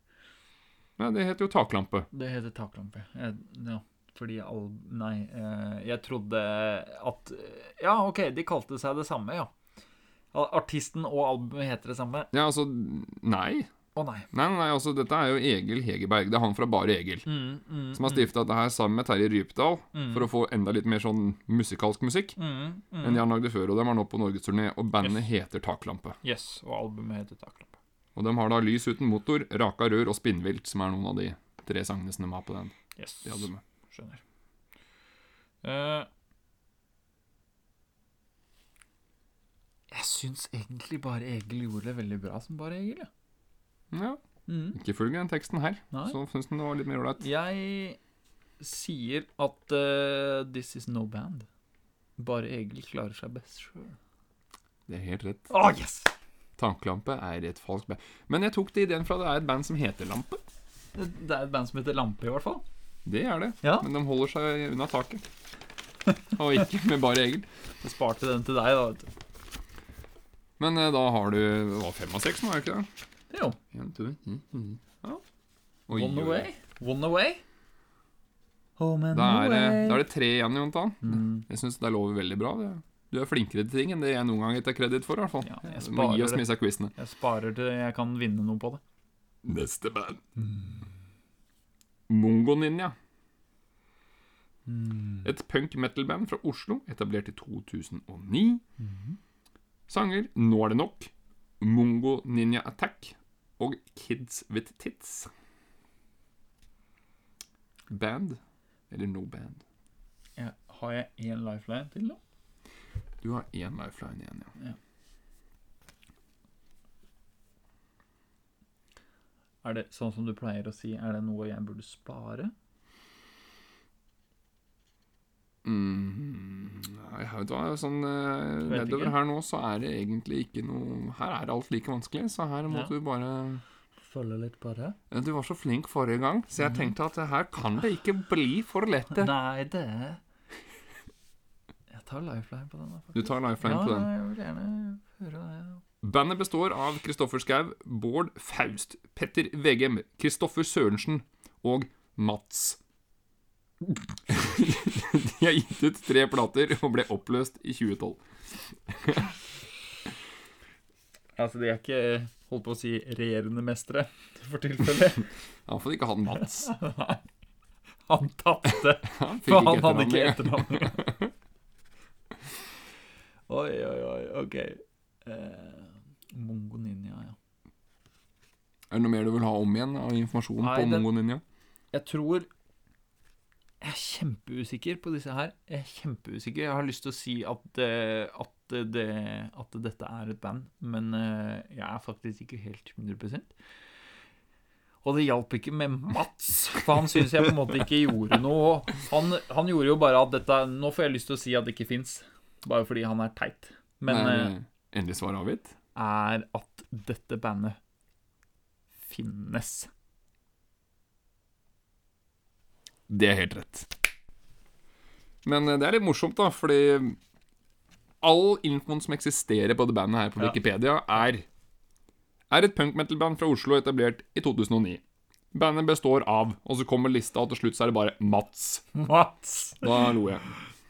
Nei, 0.99 1.13
det 1.15 1.29
heter 1.29 1.47
jo 1.47 1.51
Taklampe. 1.53 2.03
Det 2.11 2.27
heter 2.33 2.51
taklampe. 2.51 3.05
Jeg, 3.15 3.37
ja, 3.69 3.77
fordi 4.19 4.41
al... 4.43 4.65
Nei, 4.99 5.15
eh, 5.31 5.77
jeg 5.93 6.03
trodde 6.03 6.41
at 7.13 7.33
Ja, 7.85 8.01
OK, 8.09 8.25
de 8.35 8.45
kalte 8.49 8.81
seg 8.83 8.99
det 8.99 9.07
samme, 9.07 9.37
ja. 9.39 9.47
Artisten 10.39 11.07
og 11.07 11.23
albumet 11.25 11.71
heter 11.71 11.93
det 11.93 11.99
samme. 12.01 12.25
Ja, 12.35 12.49
altså 12.49 12.67
Nei. 12.67 13.69
Å 13.99 14.03
nei. 14.07 14.19
Nei, 14.39 14.47
nei, 14.55 14.69
altså 14.71 14.93
dette 14.95 15.17
er 15.19 15.33
jo 15.33 15.39
Egil 15.43 15.81
Hegerberg. 15.83 16.29
Det 16.31 16.37
er 16.39 16.43
han 16.45 16.55
fra 16.55 16.67
Bare 16.71 16.95
Egil. 16.95 17.23
Mm, 17.27 17.47
mm, 17.67 17.87
Som 17.97 18.07
har 18.07 18.13
stifta 18.15 18.45
dette 18.45 18.59
her 18.59 18.69
sammen 18.71 19.01
med 19.01 19.09
Terje 19.09 19.27
Rypdal 19.33 19.79
Mm. 19.97 20.13
for 20.15 20.23
å 20.27 20.29
få 20.31 20.43
enda 20.55 20.71
litt 20.77 20.87
mer 20.87 21.01
sånn 21.03 21.33
musikalsk 21.49 22.05
musikk 22.07 22.37
mm, 22.39 22.53
mm. 22.93 23.03
enn 23.05 23.17
de 23.17 23.19
han 23.25 23.33
lagde 23.35 23.51
før. 23.51 23.73
Og 23.73 23.81
de 23.81 23.87
er 23.89 23.99
nå 23.99 24.05
på 24.13 24.21
norgesturné, 24.23 24.69
og 24.79 24.91
bandet 24.93 25.25
heter 25.27 25.61
Taklampe. 25.65 26.15
Yes, 26.23 26.61
og 26.65 26.77
albumet 26.79 27.25
heter 27.25 27.41
Taklampe. 27.43 27.81
Og 28.15 28.25
de 28.27 28.35
har 28.39 28.49
da 28.51 28.61
Lys 28.61 28.87
uten 28.89 29.07
motor, 29.11 29.45
Raka 29.51 29.89
rør 29.91 30.09
og 30.13 30.17
Spinnvilt, 30.19 30.67
som 30.71 30.81
er 30.87 30.91
noen 30.95 31.07
av 31.13 31.17
de 31.19 31.33
tre 31.67 31.83
sangene 31.87 32.13
som 32.15 32.25
de 32.29 32.33
har 32.35 32.43
på 32.47 32.55
den, 32.55 32.71
Yes, 32.99 33.21
det 33.25 33.33
albumet. 33.35 33.61
skjønner. 33.95 34.23
Uh, 35.67 36.05
jeg 39.93 40.05
syns 40.07 40.49
egentlig 40.55 41.01
bare 41.05 41.25
Egil 41.37 41.65
gjorde 41.67 41.89
det 41.91 41.97
veldig 42.03 42.19
bra 42.27 42.41
som 42.45 42.59
bare 42.61 42.77
Egil, 42.79 42.99
ja. 43.03 43.09
Ja, 43.93 44.17
Mm. 44.49 44.79
ikke 44.81 44.95
følge 44.97 45.19
den 45.21 45.29
teksten 45.29 45.61
her. 45.61 45.75
Nei. 45.93 46.07
Så 46.09 46.23
syns 46.33 46.47
den 46.49 46.57
det 46.57 46.65
var 46.65 46.77
litt 46.79 46.87
mer 46.89 47.03
ålreit. 47.03 47.21
Jeg 47.29 47.99
sier 48.65 49.27
at 49.45 49.75
uh, 49.77 50.41
this 50.55 50.71
is 50.79 50.87
no 50.89 51.03
band. 51.05 51.43
Bare 52.17 52.49
Egil 52.49 52.81
klarer 52.87 53.13
seg 53.15 53.35
best 53.37 53.61
sjøl. 53.61 53.85
Det 54.89 54.97
er 54.97 55.05
helt 55.05 55.27
rett. 55.29 55.51
Oh, 55.53 55.69
yes! 55.77 55.99
Tanklampe 56.59 57.19
er 57.21 57.45
et 57.45 57.61
falskt 57.61 57.91
band. 57.93 58.01
Men 58.33 58.43
jeg 58.49 58.55
tok 58.57 58.73
det 58.73 58.87
ideen 58.89 59.05
fra 59.07 59.19
det 59.21 59.29
er 59.29 59.43
et 59.43 59.47
band 59.53 59.69
som 59.69 59.77
heter 59.77 60.09
Lampe. 60.09 60.41
Det 60.97 61.11
det 61.29 61.37
er 61.37 61.45
et 61.45 61.53
band 61.53 61.69
som 61.69 61.83
heter 61.83 61.95
Lampe, 62.01 62.25
i 62.27 62.33
hvert 62.33 62.43
fall. 62.49 62.63
Det 63.05 63.27
er 63.29 63.39
det. 63.45 63.53
Ja. 63.63 63.77
Men 63.85 63.93
de 64.01 64.03
holder 64.09 64.33
seg 64.33 64.65
unna 64.73 64.89
taket. 64.91 65.29
og 66.41 66.57
ikke 66.57 66.81
med 66.89 67.05
bare 67.05 67.21
Egil. 67.29 67.45
Jeg 67.85 67.93
sparte 67.93 68.27
den 68.33 68.49
til 68.49 68.57
deg, 68.57 68.73
da. 68.73 68.89
vet 68.89 69.05
du. 69.05 69.61
Men 70.65 70.81
eh, 70.81 70.89
da 70.97 71.05
har 71.15 71.31
du 71.31 71.39
det 71.39 71.85
var 71.85 71.93
fem 72.01 72.17
av 72.17 72.25
seks 72.25 72.41
nå, 72.43 72.49
er 72.57 72.63
det 72.63 72.65
ikke 72.65 72.81
det? 72.81 73.05
Jo. 73.37 73.51
En, 73.77 73.93
to, 73.93 74.09
mm, 74.25 74.41
mm. 74.55 74.79
Ja. 75.05 75.17
Oi, 75.89 76.03
One 76.05 76.23
oi, 76.23 76.25
away. 76.25 76.55
One 76.81 77.05
away. 77.07 77.35
Home 78.79 79.05
and 79.11 79.19
Da 79.19 79.29
er, 79.45 79.49
det, 79.51 79.59
away. 79.59 79.89
da 79.89 79.95
er 79.99 80.03
det 80.05 80.11
tre 80.13 80.29
igjen, 80.37 80.55
Jontan. 80.61 80.93
Mm. 81.03 81.45
Jeg 81.51 81.59
syns 81.59 81.79
det 81.83 81.91
lover 81.93 82.15
veldig 82.21 82.39
bra. 82.39 82.53
Det. 82.61 82.71
Du 83.11 83.19
er 83.23 83.27
flinkere 83.31 83.65
til 83.65 83.73
ting 83.81 83.93
enn 83.95 84.03
det 84.05 84.13
jeg 84.13 84.27
noen 84.29 84.43
gang 84.45 84.63
tar 84.63 84.77
kreditt 84.77 85.05
for. 85.09 85.17
i 85.19 85.25
hvert 85.25 85.33
fall 85.33 85.47
Ja, 85.49 85.59
jeg 85.73 85.83
sparer 85.87 86.23
oss 86.25 86.35
det. 86.35 86.39
med 86.43 86.59
quizene. 86.61 86.91
Jeg 86.97 87.09
sparer 87.09 87.55
til 87.57 87.71
jeg 87.73 87.95
kan 87.97 88.15
vinne 88.21 88.45
noe 88.45 88.59
på 88.61 88.73
det. 88.77 88.81
Neste 89.49 89.91
band. 89.95 90.19
Mongo 92.09 92.55
Ninja. 92.57 92.93
Et 95.25 95.41
punk 95.49 95.75
metal-band 95.81 96.29
fra 96.29 96.37
Oslo, 96.45 96.83
etablert 96.93 97.29
i 97.31 97.33
2009. 97.33 98.61
Sanger 99.89 100.27
Nå 100.37 100.59
er 100.67 100.69
det 100.75 100.77
nok, 100.77 101.07
Mongo 101.65 102.19
Ninja 102.29 102.61
Attack 102.69 103.15
og 103.59 103.75
Kids 103.97 104.45
with 104.51 104.73
Tits. 104.79 105.29
Band 107.89 108.37
eller 108.91 109.07
no 109.07 109.25
band? 109.25 109.65
Ja, 110.37 110.51
har 110.69 110.93
jeg 110.93 111.09
én 111.19 111.43
lifeline 111.43 111.89
til, 111.93 112.09
da? 112.09 112.15
Du 113.23 113.33
har 113.33 113.49
én 113.53 113.85
lifeline 113.85 114.23
igjen, 114.23 114.45
ja. 114.63 114.75
Er 119.67 119.75
det 119.75 119.89
sånn 119.93 120.13
som 120.15 120.25
du 120.25 120.33
pleier 120.37 120.69
å 120.69 120.73
si, 120.73 120.95
er 120.95 121.17
det 121.17 121.25
noe 121.27 121.49
jeg 121.51 121.65
burde 121.67 121.85
spare? 121.85 122.47
Mm, 125.69 126.48
vet 127.19 127.49
du 127.49 127.55
hva, 127.55 127.73
sånn 127.81 127.99
eh, 128.05 128.69
nedover 128.71 129.07
ikke. 129.07 129.13
her 129.17 129.25
nå 129.29 129.39
så 129.43 129.61
er 129.73 129.79
det 129.83 129.91
egentlig 129.97 130.39
ikke 130.47 130.65
noe 130.69 131.13
Her 131.19 131.35
er 131.43 131.51
alt 131.55 131.71
like 131.75 131.91
vanskelig, 131.91 132.31
så 132.31 132.47
her 132.49 132.69
må 132.71 132.79
Ja. 132.85 132.87
du 132.89 133.01
bare 133.01 133.33
Følge 134.09 134.39
litt 134.41 134.59
på 134.61 134.75
det? 134.75 134.95
Ja, 135.13 135.21
Du 135.21 135.33
var 135.35 135.43
så 135.45 135.55
flink 135.55 135.87
forrige 135.89 136.19
gang, 136.23 136.43
så 136.49 136.63
jeg 136.65 136.75
tenkte 136.79 137.05
at 137.05 137.17
her 137.29 137.45
kan 137.53 137.77
det 137.83 137.91
ikke 137.99 138.15
bli 138.31 138.63
for 138.63 138.87
lett. 138.89 139.11
Nei, 139.29 139.65
det 139.65 139.85
Jeg 141.93 142.01
tar 142.07 142.21
lifeline 142.25 142.69
på 142.71 142.79
den. 142.79 142.91
da, 142.95 143.01
Du 143.13 143.23
tar 143.23 143.41
lifeline 143.45 143.77
ja, 143.77 143.85
på 143.85 143.93
den. 143.93 144.03
Ja, 144.03 144.15
jeg 144.17 144.29
vil 144.29 144.37
gjerne 144.45 145.01
høre 145.21 145.43
det. 145.45 146.13
Bandet 146.15 146.39
består 146.39 146.73
av 146.73 146.99
Kristoffer 147.05 147.43
Skau, 147.43 147.73
Bård 147.85 148.31
Faust, 148.39 148.97
Petter 149.19 149.49
Vegem, 149.53 149.99
Kristoffer 150.23 150.63
Sørensen 150.65 151.23
og 151.67 151.85
Mats. 152.17 152.79
De 153.79 155.45
har 155.47 155.55
gitt 155.55 155.83
ut 155.87 156.01
tre 156.03 156.25
plater 156.31 156.75
og 156.81 156.91
ble 156.97 157.05
oppløst 157.15 157.61
i 157.63 157.75
2012. 157.77 158.17
Altså, 161.39 161.61
de 161.63 161.69
er 161.71 161.77
ikke 161.79 162.01
holdt 162.51 162.65
på 162.67 162.75
å 162.75 162.79
si 162.79 162.97
regjerende 163.19 163.63
mestere, 163.63 164.07
for 164.49 164.59
tilfelle. 164.63 165.11
Iallfall 165.69 165.95
ikke 165.95 166.09
han 166.11 166.25
Mats. 166.27 166.65
Han 168.09 168.31
tapte, 168.41 168.95
Han 169.21 169.41
for 169.45 169.67
han 169.67 169.83
hadde 169.85 170.05
ikke 170.07 170.21
etternavn. 170.31 170.79
oi, 173.53 173.75
oi, 173.85 173.99
oi, 174.09 174.23
ok. 174.41 174.55
Eh, 175.29 175.83
Mongo 176.41 176.81
Ninja, 176.81 177.19
ja. 177.21 177.35
Er 178.89 178.97
det 178.97 179.03
noe 179.05 179.13
mer 179.13 179.29
du 179.29 179.35
vil 179.35 179.45
ha 179.45 179.53
om 179.61 179.77
igjen 179.77 179.93
av 180.01 180.15
informasjon 180.17 180.63
Nei, 180.65 180.79
på 180.81 180.89
Mongo 180.95 181.13
Ninja? 181.19 181.37
Jeg 181.93 182.07
tror 182.09 182.49
Jeg 183.79 183.93
er 183.95 183.99
kjempeusikker 184.03 184.97
på 185.03 185.13
disse 185.15 185.31
her. 185.31 185.53
Jeg 185.71 185.85
er 185.85 185.91
kjempeusikker. 186.01 186.65
Jeg 186.65 186.75
har 186.75 186.87
lyst 186.87 187.05
til 187.05 187.13
å 187.13 187.15
si 187.15 187.35
at, 187.47 187.79
eh, 187.85 188.25
at, 188.27 188.75
det, 188.91 189.05
at 189.55 189.77
dette 189.85 190.09
er 190.09 190.33
et 190.33 190.41
band, 190.43 190.65
men 190.83 191.13
eh, 191.15 191.61
jeg 191.77 191.85
er 191.87 192.03
faktisk 192.03 192.43
ikke 192.45 192.59
helt 192.65 192.91
100% 192.99 193.55
Og 195.07 195.15
det 195.17 195.29
hjalp 195.29 195.55
ikke 195.57 195.73
med 195.73 195.95
Mats, 195.95 196.67
for 196.83 196.99
han 196.99 197.07
syns 197.09 197.33
jeg 197.33 197.47
på 197.47 197.53
en 197.53 197.61
måte 197.61 197.79
ikke 197.79 198.03
gjorde 198.03 198.41
noe. 198.43 198.81
Han, 199.13 199.31
han 199.55 199.71
gjorde 199.71 199.93
jo 199.93 199.99
bare 200.03 200.25
at 200.27 200.35
dette 200.35 200.59
Nå 200.75 200.91
får 200.93 201.07
jeg 201.07 201.15
lyst 201.15 201.31
til 201.31 201.39
å 201.39 201.43
si 201.45 201.55
at 201.57 201.69
det 201.69 201.77
ikke 201.77 201.89
fins, 201.95 202.19
bare 202.67 202.85
fordi 202.89 203.07
han 203.07 203.23
er 203.25 203.31
teit. 203.39 203.71
Men 204.05 204.19
Nei, 204.27 204.35
eh, 204.43 204.59
endelig 204.99 205.21
svar 205.23 205.39
avgitt? 205.39 205.71
er 205.99 206.45
at 206.55 206.85
dette 206.91 207.39
bandet 207.43 207.79
finnes. 209.09 209.89
Det 213.09 213.31
er 213.33 213.41
helt 213.41 213.57
rett. 213.57 213.85
Men 215.49 215.69
eh, 215.69 215.79
det 215.81 215.89
er 215.89 215.97
litt 215.99 216.07
morsomt, 216.07 216.37
da, 216.39 216.51
fordi 216.53 217.17
all 218.21 218.57
infoen 218.67 219.01
som 219.01 219.15
eksisterer 219.15 219.77
på 219.79 219.87
det 219.89 219.95
bandet 219.97 220.21
her 220.25 220.33
på 220.35 220.43
Wikipedia, 220.43 221.01
er 221.09 221.43
er 222.49 222.65
et 222.65 222.75
punk 222.75 222.97
metal-band 222.97 223.37
fra 223.41 223.49
Oslo 223.53 223.77
etablert 223.77 224.23
i 224.33 224.41
2009. 224.41 224.97
Bandet 225.59 225.87
består 225.89 226.25
av 226.29 226.55
Og 226.65 226.77
så 226.79 226.85
kommer 226.89 227.13
lista, 227.13 227.41
og 227.41 227.53
til 227.53 227.63
slutt 227.63 227.77
så 227.77 227.85
er 227.85 227.91
det 227.91 227.97
bare 227.97 228.15
Mats. 228.21 228.83
Mats! 228.93 229.75
Da 229.81 230.11
lo 230.17 230.29
jeg. 230.29 230.41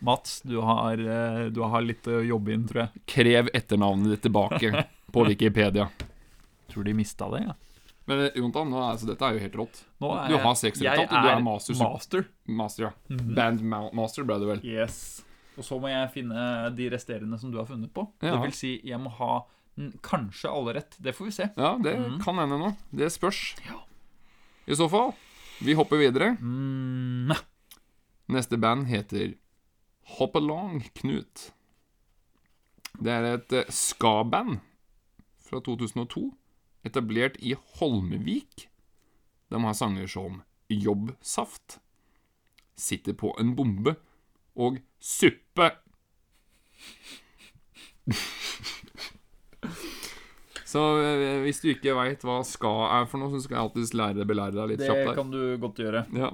Mats, 0.06 0.40
du 0.46 0.60
har, 0.62 0.98
eh, 0.98 1.46
du 1.50 1.62
har 1.66 1.82
litt 1.82 2.06
å 2.06 2.20
jobbe 2.22 2.54
inn, 2.54 2.66
tror 2.68 2.84
jeg. 2.84 3.02
Krev 3.10 3.50
etternavnet 3.54 4.14
ditt 4.14 4.22
tilbake 4.28 4.84
på 5.14 5.24
Wikipedia. 5.30 5.88
Tror 6.70 6.86
de 6.86 6.94
mista 6.94 7.26
det, 7.34 7.42
ja. 7.48 7.56
Men 8.08 8.22
eh, 8.24 8.36
Jontan, 8.40 8.70
nå 8.72 8.80
altså, 8.80 9.06
dette 9.10 9.26
er 9.28 9.36
jo 9.36 9.42
helt 9.44 9.56
rått. 9.60 9.80
Du 10.00 10.36
har 10.40 10.54
seks 10.56 10.80
resultater. 10.80 11.22
du 11.22 11.28
er 11.28 11.42
master. 11.44 11.76
master. 11.82 12.24
Master, 12.48 12.86
ja. 12.88 13.16
Band 13.36 13.60
ma 13.68 13.82
master 13.92 14.24
ble 14.24 14.38
det 14.40 14.48
vel. 14.48 14.62
Yes. 14.64 14.98
Og 15.58 15.66
så 15.66 15.76
må 15.82 15.90
jeg 15.90 16.08
finne 16.14 16.70
de 16.78 16.86
resterende 16.92 17.36
som 17.40 17.50
du 17.52 17.58
har 17.60 17.66
funnet 17.68 17.92
på. 17.92 18.06
Ja. 18.22 18.36
Det 18.36 18.44
vil 18.46 18.54
si, 18.56 18.70
jeg 18.86 19.00
må 19.02 19.10
ha 19.18 19.42
mm, 19.76 19.92
kanskje 20.06 20.48
alle 20.54 20.76
rett. 20.78 20.96
Det 21.02 21.12
får 21.18 21.28
vi 21.28 21.34
se. 21.36 21.48
Ja, 21.58 21.74
det 21.82 21.96
Mhm. 21.98 22.20
kan 22.24 22.38
hende 22.38 22.58
nå. 22.62 22.72
Det 22.94 23.10
spørs. 23.12 23.42
Ja. 23.66 23.80
I 24.68 24.76
så 24.78 24.88
fall, 24.88 25.12
vi 25.60 25.74
hopper 25.74 25.98
videre. 26.00 26.36
Mm. 26.40 27.32
Neste 28.28 28.56
band 28.60 28.86
heter 28.86 29.34
Hop 30.18 30.36
Along 30.36 30.80
Knut. 30.94 31.50
Det 33.00 33.10
er 33.12 33.28
et 33.34 33.52
eh, 33.52 33.68
ska-band 33.70 34.60
fra 35.48 35.60
2002, 35.60 36.30
etablert 36.88 37.38
i 37.44 37.54
Holmevik. 37.78 38.68
De 39.52 39.62
har 39.64 39.76
sanger 39.76 40.06
som 40.10 40.42
Jobbsaft, 40.68 41.78
Sitter 42.78 43.16
på 43.18 43.32
en 43.40 43.56
bombe 43.58 43.96
og 44.54 44.78
Suppe. 45.02 45.70
Så 50.68 50.82
eh, 51.00 51.38
hvis 51.46 51.62
du 51.62 51.70
ikke 51.72 51.94
veit 51.96 52.24
hva 52.28 52.42
ska 52.44 52.70
er 52.98 53.06
for 53.08 53.22
noe, 53.22 53.32
så 53.32 53.40
skal 53.40 53.56
jeg 53.56 53.64
alltid 53.64 53.96
lære 53.96 54.26
belære 54.28 54.56
deg 54.58 54.66
litt 54.72 54.82
Det 54.82 54.90
kjapt 54.90 55.06
Det 55.08 55.16
kan 55.16 55.32
du 55.32 55.40
godt 55.62 55.80
gjøre. 55.80 56.04
Ja. 56.12 56.28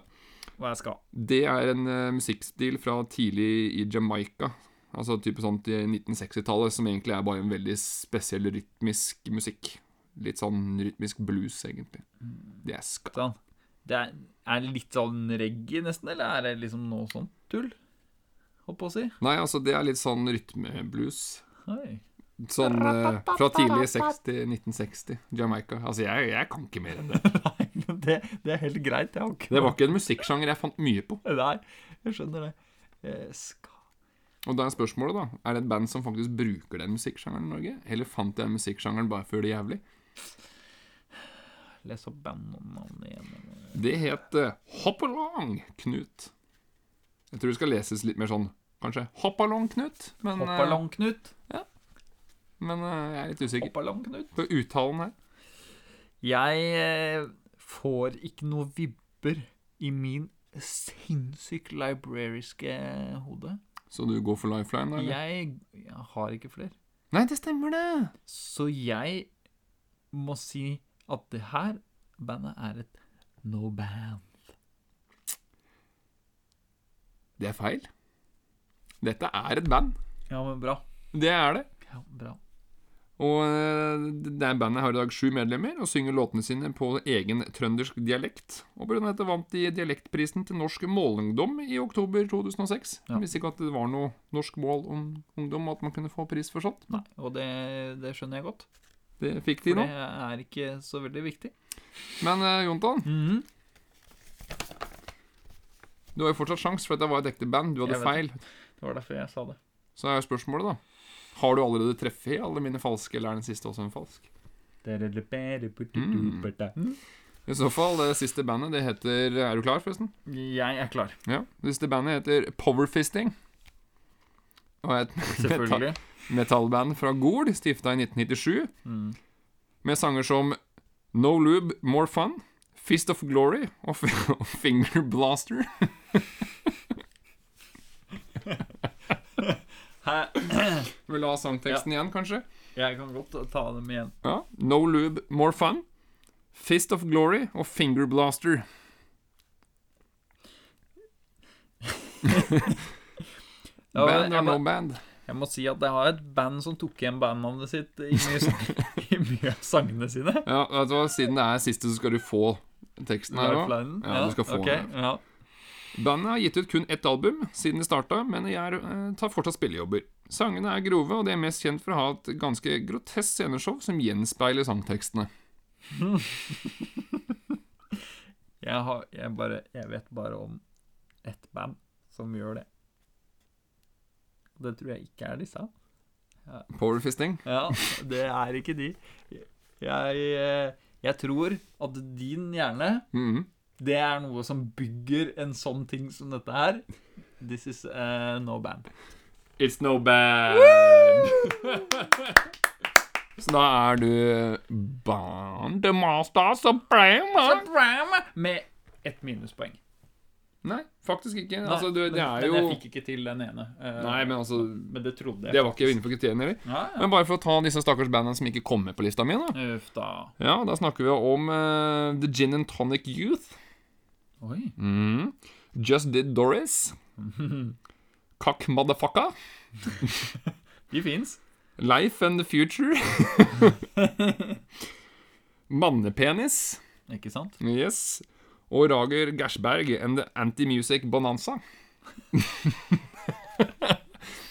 Hva 0.59 0.72
er 0.72 0.78
ska? 0.78 0.96
Det 1.14 1.42
er 1.50 1.70
en 1.70 1.86
uh, 1.86 2.14
musikkstil 2.14 2.80
fra 2.82 2.96
tidlig 3.11 3.52
i 3.78 3.86
Jamaica. 3.90 4.50
Altså 4.94 5.16
type 5.22 5.42
sånt 5.42 5.70
i 5.70 5.80
1960-tallet, 5.86 6.74
som 6.74 6.86
egentlig 6.90 7.14
er 7.16 7.24
bare 7.26 7.42
en 7.42 7.50
veldig 7.50 7.76
spesiell 7.78 8.50
rytmisk 8.55 9.30
musikk. 9.34 9.76
Litt 10.23 10.39
sånn 10.39 10.79
rytmisk 10.79 11.19
blues, 11.27 11.57
egentlig. 11.67 12.05
Det 12.65 12.77
er 12.77 12.85
ska. 12.87 13.15
Sånn. 13.17 13.35
Det 13.85 13.97
er, 13.99 14.12
er 14.49 14.61
det 14.65 14.71
litt 14.73 14.95
sånn 14.97 15.27
reggae, 15.41 15.83
nesten, 15.85 16.12
eller 16.15 16.39
er 16.39 16.47
det 16.47 16.55
liksom 16.62 16.87
noe 16.89 17.09
sånt 17.11 17.33
tull? 17.53 17.69
Holdt 18.65 18.79
på 18.81 18.89
å 18.89 18.93
si. 18.95 19.05
Nei, 19.25 19.35
altså, 19.43 19.61
det 19.61 19.75
er 19.77 19.85
litt 19.85 20.01
sånn 20.01 20.25
rytmeblues. 20.31 21.19
Sånn 22.51 22.81
eh, 22.83 23.19
fra 23.29 23.49
tidlig 23.55 23.91
60, 23.93 24.41
1960. 24.49 25.19
Jamaica. 25.39 25.79
Altså, 25.85 26.03
jeg, 26.07 26.31
jeg 26.33 26.49
kan 26.51 26.65
ikke 26.67 26.83
mer 26.83 27.03
enn 27.03 27.12
det. 27.12 27.21
Nei, 27.45 27.69
men 27.85 28.01
det, 28.07 28.17
det 28.47 28.57
er 28.57 28.62
helt 28.65 28.81
greit. 28.87 29.15
Jeg 29.15 29.23
har 29.23 29.35
ikke 29.37 29.53
Det 29.55 29.62
var 29.62 29.77
ikke 29.77 29.89
en 29.91 29.95
musikksjanger 29.99 30.51
jeg 30.51 30.61
fant 30.62 30.81
mye 30.83 31.05
på. 31.07 31.21
Nei, 31.29 31.55
jeg 32.09 32.19
skjønner 32.19 32.49
det. 32.49 32.53
Eh, 33.05 33.29
Ska 33.37 33.71
Og 34.49 34.59
da 34.59 34.67
er 34.67 34.75
spørsmålet, 34.75 35.21
da. 35.21 35.43
Er 35.45 35.57
det 35.59 35.62
et 35.65 35.71
band 35.71 35.93
som 35.93 36.03
faktisk 36.07 36.35
bruker 36.41 36.83
den 36.83 36.97
musikksjangeren 36.97 37.47
i 37.47 37.53
Norge? 37.53 37.77
Eller 37.87 38.09
fant 38.09 38.35
jeg 38.35 38.49
den 38.49 38.57
musikksjangeren 38.59 39.12
bare 39.12 39.29
før 39.29 39.45
det 39.47 39.53
jævlig? 39.55 39.79
Les 41.85 42.07
opp 42.09 42.17
bandnavnet 42.25 43.11
igjen. 43.11 43.33
Det 43.85 43.97
het 44.01 44.37
Hoppalong 44.37 44.85
Hop 44.85 45.03
Along, 45.03 45.57
Knut. 45.77 46.31
Jeg 47.33 47.41
tror 47.41 47.51
det 47.51 47.57
skal 47.59 47.73
leses 47.75 48.05
litt 48.07 48.21
mer 48.21 48.31
sånn 48.31 48.49
Kanskje 48.85 49.07
Hop 49.23 49.41
Along, 49.45 49.69
Knut. 49.73 50.12
Men, 50.25 50.41
eh, 50.41 50.47
Hoppalong, 50.47 50.89
Knut. 50.95 51.35
men 52.61 52.85
eh, 52.85 53.15
jeg 53.15 53.23
er 53.23 53.33
litt 53.33 53.43
usikker 53.43 53.69
Hoppalong, 53.69 54.05
Knut. 54.07 54.31
på 54.37 54.47
uttalen 54.49 55.03
her. 55.03 55.12
Jeg 56.25 56.62
eh, 56.81 57.27
får 57.61 58.17
ikke 58.25 58.49
noe 58.49 58.71
vibber 58.77 59.43
i 59.81 59.91
min 59.91 60.31
sinnssykt 60.55 61.75
librariske 61.75 62.73
hode. 63.27 63.59
Så 63.91 64.07
du 64.09 64.17
går 64.23 64.37
for 64.41 64.49
lifeline, 64.55 64.97
da? 64.97 65.03
Jeg, 65.03 65.59
jeg 65.75 66.07
har 66.15 66.29
ikke 66.35 66.49
flere. 66.51 66.73
Nei, 67.15 67.27
det 67.31 67.39
stemmer, 67.39 67.71
det! 67.71 68.09
Så 68.27 68.67
jeg 68.71 69.27
må 70.15 70.37
si 70.39 70.79
at 71.11 71.27
det 71.35 71.43
her 71.51 71.77
bandet 72.17 72.55
er 72.57 72.85
et 72.85 73.03
no 73.45 73.71
band. 73.75 74.23
Det 77.41 77.51
er 77.51 77.59
feil. 77.59 77.85
Dette 79.05 79.29
er 79.29 79.61
et 79.61 79.69
band. 79.69 79.93
Ja, 80.31 80.41
men 80.47 80.62
bra. 80.62 80.79
Det 81.12 81.31
er 81.31 81.59
det. 81.59 81.67
Ja, 81.91 82.01
bra. 82.09 82.33
Og 83.23 83.45
eh, 83.47 84.07
det 84.27 84.49
bandet 84.59 84.83
har 84.83 84.91
i 84.91 84.97
dag 84.97 85.12
sju 85.15 85.29
medlemmer 85.35 85.77
og 85.79 85.87
synger 85.87 86.17
låtene 86.17 86.43
sine 86.43 86.73
på 86.75 86.89
egen 87.07 87.45
trøndersk 87.55 88.01
dialekt. 88.03 88.65
Og 88.75 88.89
pga. 88.91 89.03
dette 89.05 89.27
vant 89.29 89.47
de 89.55 89.69
Dialektprisen 89.75 90.47
til 90.49 90.59
Norsk 90.59 90.89
Målungdom 90.91 91.61
i 91.62 91.79
oktober 91.79 92.27
2006. 92.31 92.97
Ja. 93.11 93.21
Visste 93.23 93.39
ikke 93.39 93.53
at 93.55 93.62
det 93.62 93.71
var 93.75 93.87
noe 93.93 94.11
norsk 94.35 94.59
mål 94.59 94.87
om 94.91 95.05
ungdom, 95.39 95.71
at 95.71 95.85
man 95.87 95.95
kunne 95.95 96.11
få 96.11 96.27
pris 96.31 96.51
for 96.51 96.65
sånt. 96.65 96.89
Nei, 96.91 97.05
og 97.21 97.37
det, 97.37 97.47
det 98.03 98.17
skjønner 98.19 98.43
jeg 98.43 98.49
godt. 98.49 98.67
Det 99.23 99.35
fikk 99.47 99.62
de 99.65 99.77
nå. 99.79 99.85
det 99.87 100.07
er 100.27 100.43
ikke 100.43 100.71
så 100.85 101.01
veldig 101.05 101.23
viktig. 101.25 101.51
Men 102.27 102.43
eh, 102.43 102.65
Jontan, 102.67 103.03
-hmm. 103.05 103.43
du 106.15 106.25
har 106.25 106.33
jo 106.33 106.41
fortsatt 106.41 106.59
sjans, 106.59 106.87
for 106.87 106.97
dette 106.97 107.11
var 107.11 107.23
et 107.23 107.35
ekte 107.35 107.47
band. 107.47 107.77
Du 107.77 107.87
hadde 107.87 108.03
feil. 108.03 108.29
Det 108.29 108.83
var 108.83 108.95
derfor 108.95 109.15
jeg 109.15 109.31
sa 109.31 109.45
det. 109.45 109.57
Så 109.95 110.09
er 110.09 110.15
jo 110.15 110.27
spørsmålet, 110.29 110.75
da. 110.75 110.77
Har 111.41 111.55
du 111.55 111.62
allerede 111.62 111.95
treffet 111.95 112.41
alle 112.43 112.61
mine 112.61 112.79
falske, 112.79 113.17
eller 113.17 113.31
er 113.31 113.35
den 113.35 113.47
siste 113.47 113.69
også 113.69 113.83
en 113.83 113.91
falsk? 113.91 114.31
Mm. 116.77 116.97
I 117.47 117.55
så 117.55 117.71
fall, 117.71 117.97
det 117.97 118.17
siste 118.17 118.45
bandet, 118.45 118.73
det 118.73 118.83
heter 118.83 119.37
Er 119.37 119.57
du 119.57 119.62
klar, 119.62 119.79
forresten? 119.79 120.12
Jeg 120.27 120.79
er 120.79 120.87
klar. 120.87 121.12
Ja. 121.27 121.45
Det 121.62 121.75
siste 121.75 121.89
bandet 121.89 122.15
heter 122.15 122.51
Powerfisting. 122.59 123.35
Og 124.83 125.01
et 125.01 125.09
Selvfølgelig. 125.41 125.95
metallband 126.29 126.99
fra 126.99 127.12
Gol, 127.12 127.55
stifta 127.55 127.95
i 127.95 128.05
1997. 128.05 128.66
Mm. 128.85 129.14
Med 129.83 129.99
sanger 129.99 130.22
som 130.22 130.55
No 131.12 131.39
Lube, 131.39 131.75
More 131.83 132.07
Fun, 132.07 132.41
Fist 132.75 133.11
of 133.11 133.20
Glory 133.20 133.66
og, 133.83 133.97
og 134.41 134.47
Finger 134.47 135.03
Blaster. 135.03 135.64
Vil 141.07 141.20
du 141.20 141.29
ha 141.29 141.37
sangteksten 141.41 141.95
igjen, 141.95 142.12
kanskje? 142.12 142.43
Jeg 142.77 142.97
kan 142.99 143.12
godt 143.14 143.37
ta 143.53 143.68
dem 143.77 143.91
igjen. 143.91 144.12
Ja. 144.25 144.41
No 144.59 144.85
Lube, 144.87 145.22
More 145.31 145.53
Fun, 145.53 145.83
Fist 146.53 146.93
of 146.93 147.05
Glory 147.05 147.47
og 147.55 147.66
Finger 147.66 148.07
Blaster. 148.07 148.64
Ja, 153.95 154.07
band 154.07 154.35
or 154.35 154.43
no 154.43 154.59
band? 154.59 154.97
Jeg 155.25 155.37
må 155.41 155.49
si 155.49 155.64
at 155.70 155.81
jeg 155.81 155.95
har 155.97 156.11
et 156.12 156.22
band 156.37 156.61
som 156.64 156.77
tok 156.77 157.01
igjen 157.01 157.20
bandnavnet 157.22 157.70
sitt 157.70 158.01
i 158.05 158.12
mye, 158.12 158.55
i 159.09 159.20
mye 159.22 159.53
av 159.55 159.62
sangene 159.64 160.09
sine. 160.12 160.35
Ja, 160.45 160.64
vet 160.68 160.91
du 160.91 160.97
hva, 160.99 161.05
Siden 161.12 161.39
det 161.41 161.45
er 161.45 161.62
siste, 161.64 161.89
så 161.89 161.97
skal 161.97 162.16
du 162.16 162.20
få 162.20 162.57
teksten 163.09 163.41
her 163.41 163.57
òg. 163.62 163.70
Ja, 163.72 163.79
Ja, 164.05 164.27
du 164.27 164.35
skal 164.35 164.49
få 164.49 164.59
ok, 164.61 164.68
den. 164.68 164.91
Ja. 165.07 165.14
Bandet 166.05 166.31
har 166.33 166.39
gitt 166.43 166.57
ut 166.59 166.70
kun 166.70 166.87
ett 166.91 167.07
album 167.07 167.45
siden 167.55 167.79
det 167.79 167.87
starta, 167.87 168.25
men 168.27 168.49
de 168.49 168.57
er, 168.59 168.75
eh, 168.75 169.14
tar 169.16 169.31
fortsatt 169.31 169.55
spillejobber. 169.57 170.03
Sangene 170.29 170.72
er 170.75 170.83
grove, 170.83 171.20
og 171.20 171.25
de 171.29 171.33
er 171.33 171.41
mest 171.41 171.62
kjent 171.62 171.81
for 171.85 171.95
å 171.95 172.01
ha 172.01 172.07
et 172.16 172.35
ganske 172.41 172.81
grotesk 172.89 173.31
sceneshow 173.39 173.79
som 173.81 174.01
gjenspeiler 174.03 174.66
sangtekstene. 174.66 175.29
Jeg, 178.64 178.81
har, 178.81 179.03
jeg, 179.12 179.29
bare, 179.37 179.59
jeg 179.77 179.89
vet 179.93 180.07
bare 180.16 180.37
om 180.41 180.55
ett 181.29 181.49
band 181.53 181.77
som 182.09 182.33
gjør 182.33 182.62
det. 182.62 182.62
Det 184.65 184.75
tror 184.81 184.95
jeg 184.95 185.07
ikke 185.09 185.29
er 185.33 185.37
disse. 185.41 185.65
Powerfisting. 186.79 187.39
Ja, 187.49 187.69
det 188.11 188.25
er 188.27 188.57
ikke 188.61 188.75
de. 188.77 188.91
Jeg, 189.85 190.17
eh, 190.17 190.73
jeg 191.05 191.17
tror 191.21 191.55
at 191.85 191.95
din 192.19 192.51
hjerne, 192.57 192.91
Mhm. 193.12 193.45
det 193.85 193.97
er 194.01 194.21
noe 194.25 194.45
som 194.45 194.65
bygger 194.77 195.33
en 195.43 195.53
sånn 195.57 195.87
ting 195.91 196.11
som 196.12 196.31
dette 196.33 196.53
her. 196.53 196.81
This 197.45 197.67
is 197.67 197.85
uh, 197.85 198.39
no 198.41 198.59
band. 198.61 198.89
It's 199.61 199.81
no 199.85 199.99
band. 199.99 200.59
Så 203.39 203.51
da 203.51 203.65
er 203.91 203.97
du 203.99 204.59
Bandemaster 205.05 206.55
Supreme. 206.55 207.33
Med 208.35 208.61
ett 209.05 209.21
minuspoeng. 209.27 209.75
Nei, 210.65 210.79
faktisk 211.05 211.37
ikke. 211.43 211.59
Nei, 211.61 211.69
Altså, 211.75 211.91
du, 211.93 211.99
det 212.09 212.17
men, 212.17 212.45
jo... 212.47 212.53
men 212.55 212.62
jeg 212.62 212.79
fikk 212.79 212.85
ikke 212.89 213.03
til 213.05 213.27
den 213.29 213.43
ene. 213.45 213.67
Uh, 213.77 213.99
Nei, 214.07 214.21
men 214.25 214.39
altså 214.39 214.62
men 214.65 215.05
det 215.05 215.12
trodde 215.19 215.51
jeg. 215.51 215.57
Det 215.57 215.65
var 215.67 215.75
ikke 215.75 215.91
innenfor 215.93 216.15
kriteriene 216.15 216.47
heller. 216.47 216.62
Ja, 216.65 216.85
ja. 216.95 217.01
Men 217.03 217.12
bare 217.12 217.29
for 217.29 217.37
å 217.37 217.43
ta 217.45 217.59
disse 217.67 217.83
stakkars 217.85 218.09
bandene 218.15 218.39
som 218.39 218.49
ikke 218.49 218.65
kommer 218.65 218.97
på 218.97 219.05
lista 219.05 219.27
mi, 219.29 219.37
da. 219.41 219.51
Uff 219.77 219.91
da. 219.97 220.09
Ja, 220.41 220.57
da 220.65 220.79
snakker 220.81 221.05
vi 221.05 221.12
om 221.12 221.53
uh, 221.53 222.17
The 222.23 222.33
Gin 222.33 222.57
and 222.57 222.69
Tonic 222.73 223.05
Youth. 223.12 223.53
Oi. 224.45 224.71
Mm. 224.81 225.35
Just 225.77 226.12
Did 226.17 226.33
Doris. 226.37 226.95
Kakk 228.45 228.69
Motherfucka. 228.69 229.31
De 230.93 231.03
fins. 231.03 231.39
Life 231.79 232.23
and 232.23 232.39
the 232.39 232.45
Future. 232.45 232.95
Mannepenis. 235.69 236.81
Ikke 237.12 237.31
sant? 237.31 237.57
Yes. 237.61 238.23
Og 238.75 238.89
Rager 238.91 239.31
Gersberg 239.39 239.93
and 240.03 240.18
the 240.18 240.25
Anti-Music 240.35 241.07
Bonanza. 241.11 241.61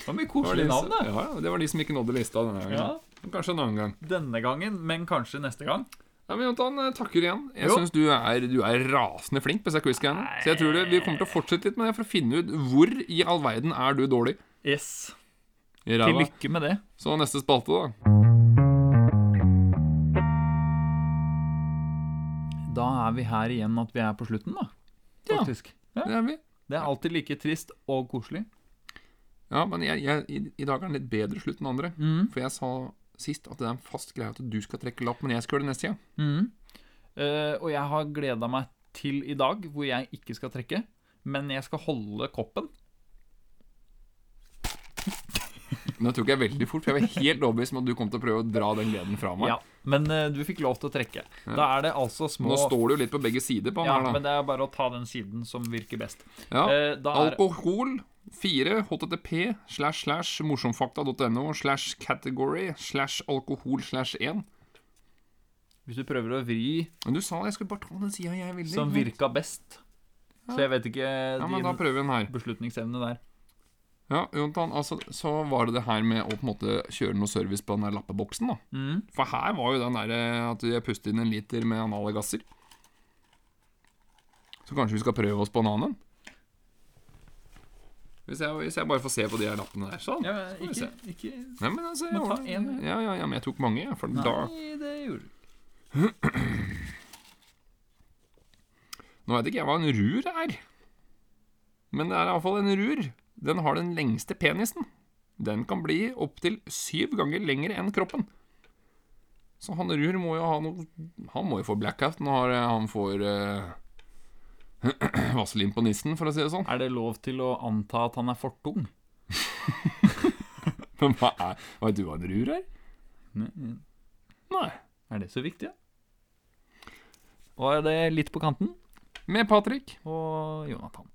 Det 0.03 0.07
var 0.07 0.15
mye 0.15 0.27
koselig 0.31 0.67
koselige 0.67 0.69
navn, 0.69 0.89
da. 0.91 1.01
Ja, 1.07 1.25
det 1.43 1.51
var 1.51 1.59
de 1.59 1.67
som 1.71 1.83
ikke 1.83 1.95
nådde 1.95 2.15
lista 2.15 2.43
denne 2.43 2.63
gangen. 2.63 2.79
Ja. 2.79 3.29
Kanskje 3.33 3.53
en 3.55 3.61
annen 3.63 3.79
gang. 3.79 3.93
Denne 4.03 4.41
gangen, 4.43 4.79
men 4.87 5.05
kanskje 5.07 5.39
neste 5.43 5.67
gang. 5.67 5.85
Ja, 6.27 6.37
men 6.37 6.47
Jontan, 6.47 6.79
takker 6.95 7.19
igjen. 7.23 7.45
Jeg 7.55 7.71
syns 7.71 7.91
du, 7.91 8.01
du 8.07 8.61
er 8.63 8.85
rasende 8.91 9.43
flink 9.43 9.63
på 9.63 9.71
disse 9.71 9.83
quizgreiene. 9.83 10.23
Så 10.43 10.53
jeg 10.53 10.61
tror 10.61 10.75
det, 10.75 10.85
vi 10.91 11.03
kommer 11.03 11.19
til 11.19 11.27
å 11.27 11.33
fortsette 11.33 11.71
litt 11.71 11.79
med 11.79 11.91
det 11.91 11.97
for 11.99 12.07
å 12.07 12.11
finne 12.15 12.39
ut 12.39 12.53
hvor 12.71 12.91
i 13.03 13.23
all 13.27 13.43
verden 13.43 13.75
er 13.75 13.99
du 13.99 14.05
dårlig. 14.11 14.37
Yes. 14.63 14.87
Til 15.83 15.99
lykke 15.99 16.51
med 16.51 16.63
det. 16.69 16.77
Så 16.99 17.19
neste 17.19 17.43
spalte, 17.43 17.75
da. 17.75 18.31
Da 22.77 22.87
er 23.05 23.15
vi 23.17 23.27
her 23.27 23.53
igjen 23.53 23.79
at 23.81 23.93
vi 23.95 24.01
er 24.03 24.17
på 24.17 24.27
slutten, 24.29 24.57
da. 24.57 24.67
Faktisk. 25.29 25.71
Ja. 25.93 26.07
Det 26.07 26.17
er 26.17 26.27
vi. 26.27 26.37
Det 26.71 26.79
er 26.79 26.89
alltid 26.89 27.13
like 27.13 27.37
trist 27.41 27.73
og 27.91 28.07
koselig. 28.11 28.43
Ja, 29.53 29.65
men 29.69 29.83
jeg, 29.85 30.01
jeg, 30.01 30.25
i, 30.29 30.39
i 30.57 30.65
dag 30.65 30.79
er 30.79 30.87
den 30.87 30.97
litt 30.97 31.09
bedre 31.11 31.41
slutt 31.43 31.61
enn 31.61 31.69
andre. 31.69 31.91
Mm. 31.97 32.29
For 32.33 32.41
jeg 32.41 32.53
sa 32.55 32.69
sist 33.21 33.47
at 33.51 33.59
det 33.59 33.67
er 33.67 33.75
en 33.75 33.83
fast 33.85 34.15
greie 34.17 34.33
at 34.33 34.41
du 34.41 34.59
skal 34.63 34.81
trekke 34.81 35.05
lapp, 35.05 35.21
men 35.21 35.35
jeg 35.35 35.45
skal 35.45 35.57
gjøre 35.57 35.67
det 35.67 35.71
neste 35.73 35.91
gang. 35.91 35.99
Mm. 36.17 36.47
Uh, 37.13 37.55
og 37.59 37.67
jeg 37.69 37.83
har 37.91 38.13
gleda 38.15 38.49
meg 38.49 38.71
til 38.97 39.21
i 39.29 39.37
dag, 39.37 39.67
hvor 39.69 39.85
jeg 39.85 40.09
ikke 40.15 40.37
skal 40.37 40.53
trekke. 40.53 40.81
Men 41.29 41.51
jeg 41.53 41.65
skal 41.67 41.83
holde 41.85 42.27
koppen. 42.33 42.71
Nå 45.99 46.13
tok 46.15 46.31
jeg 46.31 46.39
veldig 46.41 46.67
fort, 46.69 46.85
for 46.85 46.93
jeg 46.93 47.03
var 47.03 47.21
helt 47.23 47.43
overbevist 47.45 47.75
om 47.75 47.81
at 47.81 47.89
du 47.89 47.93
kom 47.97 48.09
til 48.13 48.21
å 48.21 48.23
prøve 48.23 48.43
å 48.43 48.47
dra 48.47 48.69
den 48.79 48.93
gleden 48.93 49.19
fra 49.21 49.33
meg. 49.37 49.51
Ja, 49.53 49.57
Men 49.89 50.07
uh, 50.09 50.29
du 50.33 50.39
fikk 50.47 50.63
lov 50.65 50.79
til 50.81 50.89
å 50.89 50.93
trekke. 50.93 51.25
Da 51.45 51.67
er 51.77 51.85
det 51.87 51.93
altså 51.99 52.29
små 52.31 52.53
Nå 52.53 52.61
står 52.63 52.85
det 52.87 52.95
jo 52.95 53.01
litt 53.03 53.13
på 53.13 53.21
begge 53.23 53.43
sider 53.43 53.75
på 53.75 53.83
den 53.83 53.91
Ja, 53.91 53.99
her, 53.99 54.07
da. 54.07 54.15
men 54.15 54.25
det 54.25 54.33
er 54.33 54.47
bare 54.47 54.65
å 54.65 54.71
ta 54.73 54.89
den 54.93 55.05
siden 55.09 55.45
som 55.49 55.67
virker 55.69 56.01
best. 56.01 56.25
Ja. 56.49 56.65
Uh, 56.69 57.13
Alkohol 57.13 57.99
4 58.31 58.85
http 58.87 59.53
slash 59.67 60.05
slash 60.05 60.41
morsomfakta.no 60.47 61.53
slash 61.53 61.95
category 61.99 62.73
slash 62.77 63.21
alkohol 63.27 63.81
slash 63.83 64.15
1. 64.19 64.43
Hvis 65.83 65.99
du 65.99 66.05
prøver 66.07 66.37
å 66.37 66.43
vri 66.47 66.87
Men 67.03 67.17
du 67.17 67.21
sa 67.23 67.41
jeg 67.43 67.57
skulle 67.57 67.73
bare 67.73 67.83
ta 67.83 67.97
den 67.99 68.13
sida 68.13 68.35
jeg 68.37 68.55
ville. 68.55 68.71
som 68.71 68.91
virka 68.93 69.27
best. 69.27 69.81
Så 70.47 70.59
jeg 70.59 70.71
vet 70.71 70.87
ikke 70.91 71.03
Ja, 71.03 71.47
din 71.47 72.31
beslutningsevne 72.31 72.99
der. 73.03 73.19
Ja, 74.11 74.25
Jontan, 74.35 74.73
altså, 74.75 74.97
så 75.15 75.31
var 75.47 75.67
det 75.69 75.77
det 75.77 75.85
her 75.87 76.03
med 76.05 76.25
å 76.25 76.33
på 76.35 76.43
en 76.43 76.49
måte 76.51 76.79
kjøre 76.91 77.15
noe 77.17 77.31
service 77.31 77.63
på 77.63 77.77
den 77.77 77.87
der 77.87 77.95
lappeboksen, 77.95 78.51
da. 78.51 78.57
Mm. 78.75 78.97
For 79.15 79.29
her 79.31 79.55
var 79.57 79.73
jo 79.73 79.83
den 79.85 79.95
derre 79.97 80.19
at 80.49 80.65
jeg 80.67 80.83
pustet 80.85 81.13
inn 81.13 81.23
en 81.23 81.31
liter 81.31 81.63
med 81.67 81.85
anale 81.85 82.11
gasser. 82.15 82.43
Så 84.67 84.75
kanskje 84.75 84.97
vi 84.97 85.03
skal 85.05 85.15
prøve 85.15 85.39
oss 85.43 85.51
på 85.53 85.63
en 85.63 85.71
annen? 85.71 85.95
Hvis 88.27 88.39
jeg, 88.39 88.55
hvis 88.55 88.77
jeg 88.79 88.87
bare 88.87 89.03
får 89.03 89.11
se 89.11 89.25
på 89.27 89.39
de 89.39 89.47
her 89.49 89.57
lappene 89.59 89.89
der, 89.91 89.99
sånn. 90.03 90.23
Ja, 90.23 90.33
men 90.37 90.69
ikke, 90.69 90.87
ikke 91.11 91.31
Nei, 91.33 91.69
men 91.73 91.83
altså, 91.89 92.07
jeg, 92.07 92.21
ta 92.23 92.37
en, 92.55 92.69
ja, 92.79 92.99
ja, 93.03 93.15
ja, 93.19 93.25
men 93.27 93.35
jeg 93.35 93.45
tok 93.49 93.59
mange, 93.63 93.81
jeg. 93.83 93.97
For 93.99 94.11
Nei, 94.11 94.23
da 94.23 94.35
det 94.79 94.93
gjorde 95.03 95.23
du 95.27 95.31
Nå 99.23 99.35
veit 99.37 99.49
ikke 99.49 99.59
jeg 99.59 99.67
hva 99.67 99.75
en 99.79 99.91
rur 99.95 100.29
er. 100.31 100.55
Men 101.95 102.09
det 102.11 102.17
er 102.17 102.31
iallfall 102.31 102.57
en 102.59 102.73
rur. 102.79 103.03
Den 103.43 103.59
har 103.63 103.75
den 103.75 103.91
lengste 103.97 104.37
penisen. 104.39 104.87
Den 105.35 105.65
kan 105.67 105.83
bli 105.83 106.13
opptil 106.15 106.61
syv 106.71 107.17
ganger 107.19 107.43
lengre 107.43 107.75
enn 107.75 107.91
kroppen. 107.95 108.27
Så 109.63 109.75
han 109.79 109.91
rur 109.91 110.19
må 110.19 110.35
jo 110.35 110.43
ha 110.43 110.57
noe 110.59 110.83
Han 111.31 111.47
må 111.47 111.61
jo 111.61 111.67
få 111.69 111.77
blackout 111.79 112.19
når 112.23 112.51
eh, 112.51 112.65
han 112.67 112.89
får 112.91 113.21
uh, 113.23 113.69
vaselin 115.37 115.71
på 115.75 115.83
nissen, 115.85 116.17
for 116.19 116.27
å 116.27 116.33
si 116.35 116.43
det 116.43 116.51
sånn. 116.51 116.67
Er 116.67 116.81
det 116.81 116.91
lov 116.91 117.21
til 117.23 117.39
å 117.43 117.53
anta 117.63 118.05
at 118.09 118.19
han 118.19 118.31
er 118.31 118.39
for 118.39 118.57
tung? 118.65 118.89
Men 120.99 121.15
hva 121.19 121.31
er 121.41 121.63
Veit 121.81 121.97
du 121.97 122.03
hva 122.07 122.17
en 122.19 122.27
rur 122.31 122.51
er? 122.57 122.67
Nei. 124.53 124.69
Er 125.13 125.21
det 125.21 125.31
så 125.31 125.43
viktig, 125.45 125.69
ja? 125.69 126.93
Og 127.59 127.69
er 127.69 127.83
det 127.85 127.97
litt 128.15 128.31
på 128.33 128.41
kanten? 128.41 128.71
Med 129.29 129.47
Patrick. 129.47 129.97
Og 130.03 130.69
Jonathan. 130.71 131.07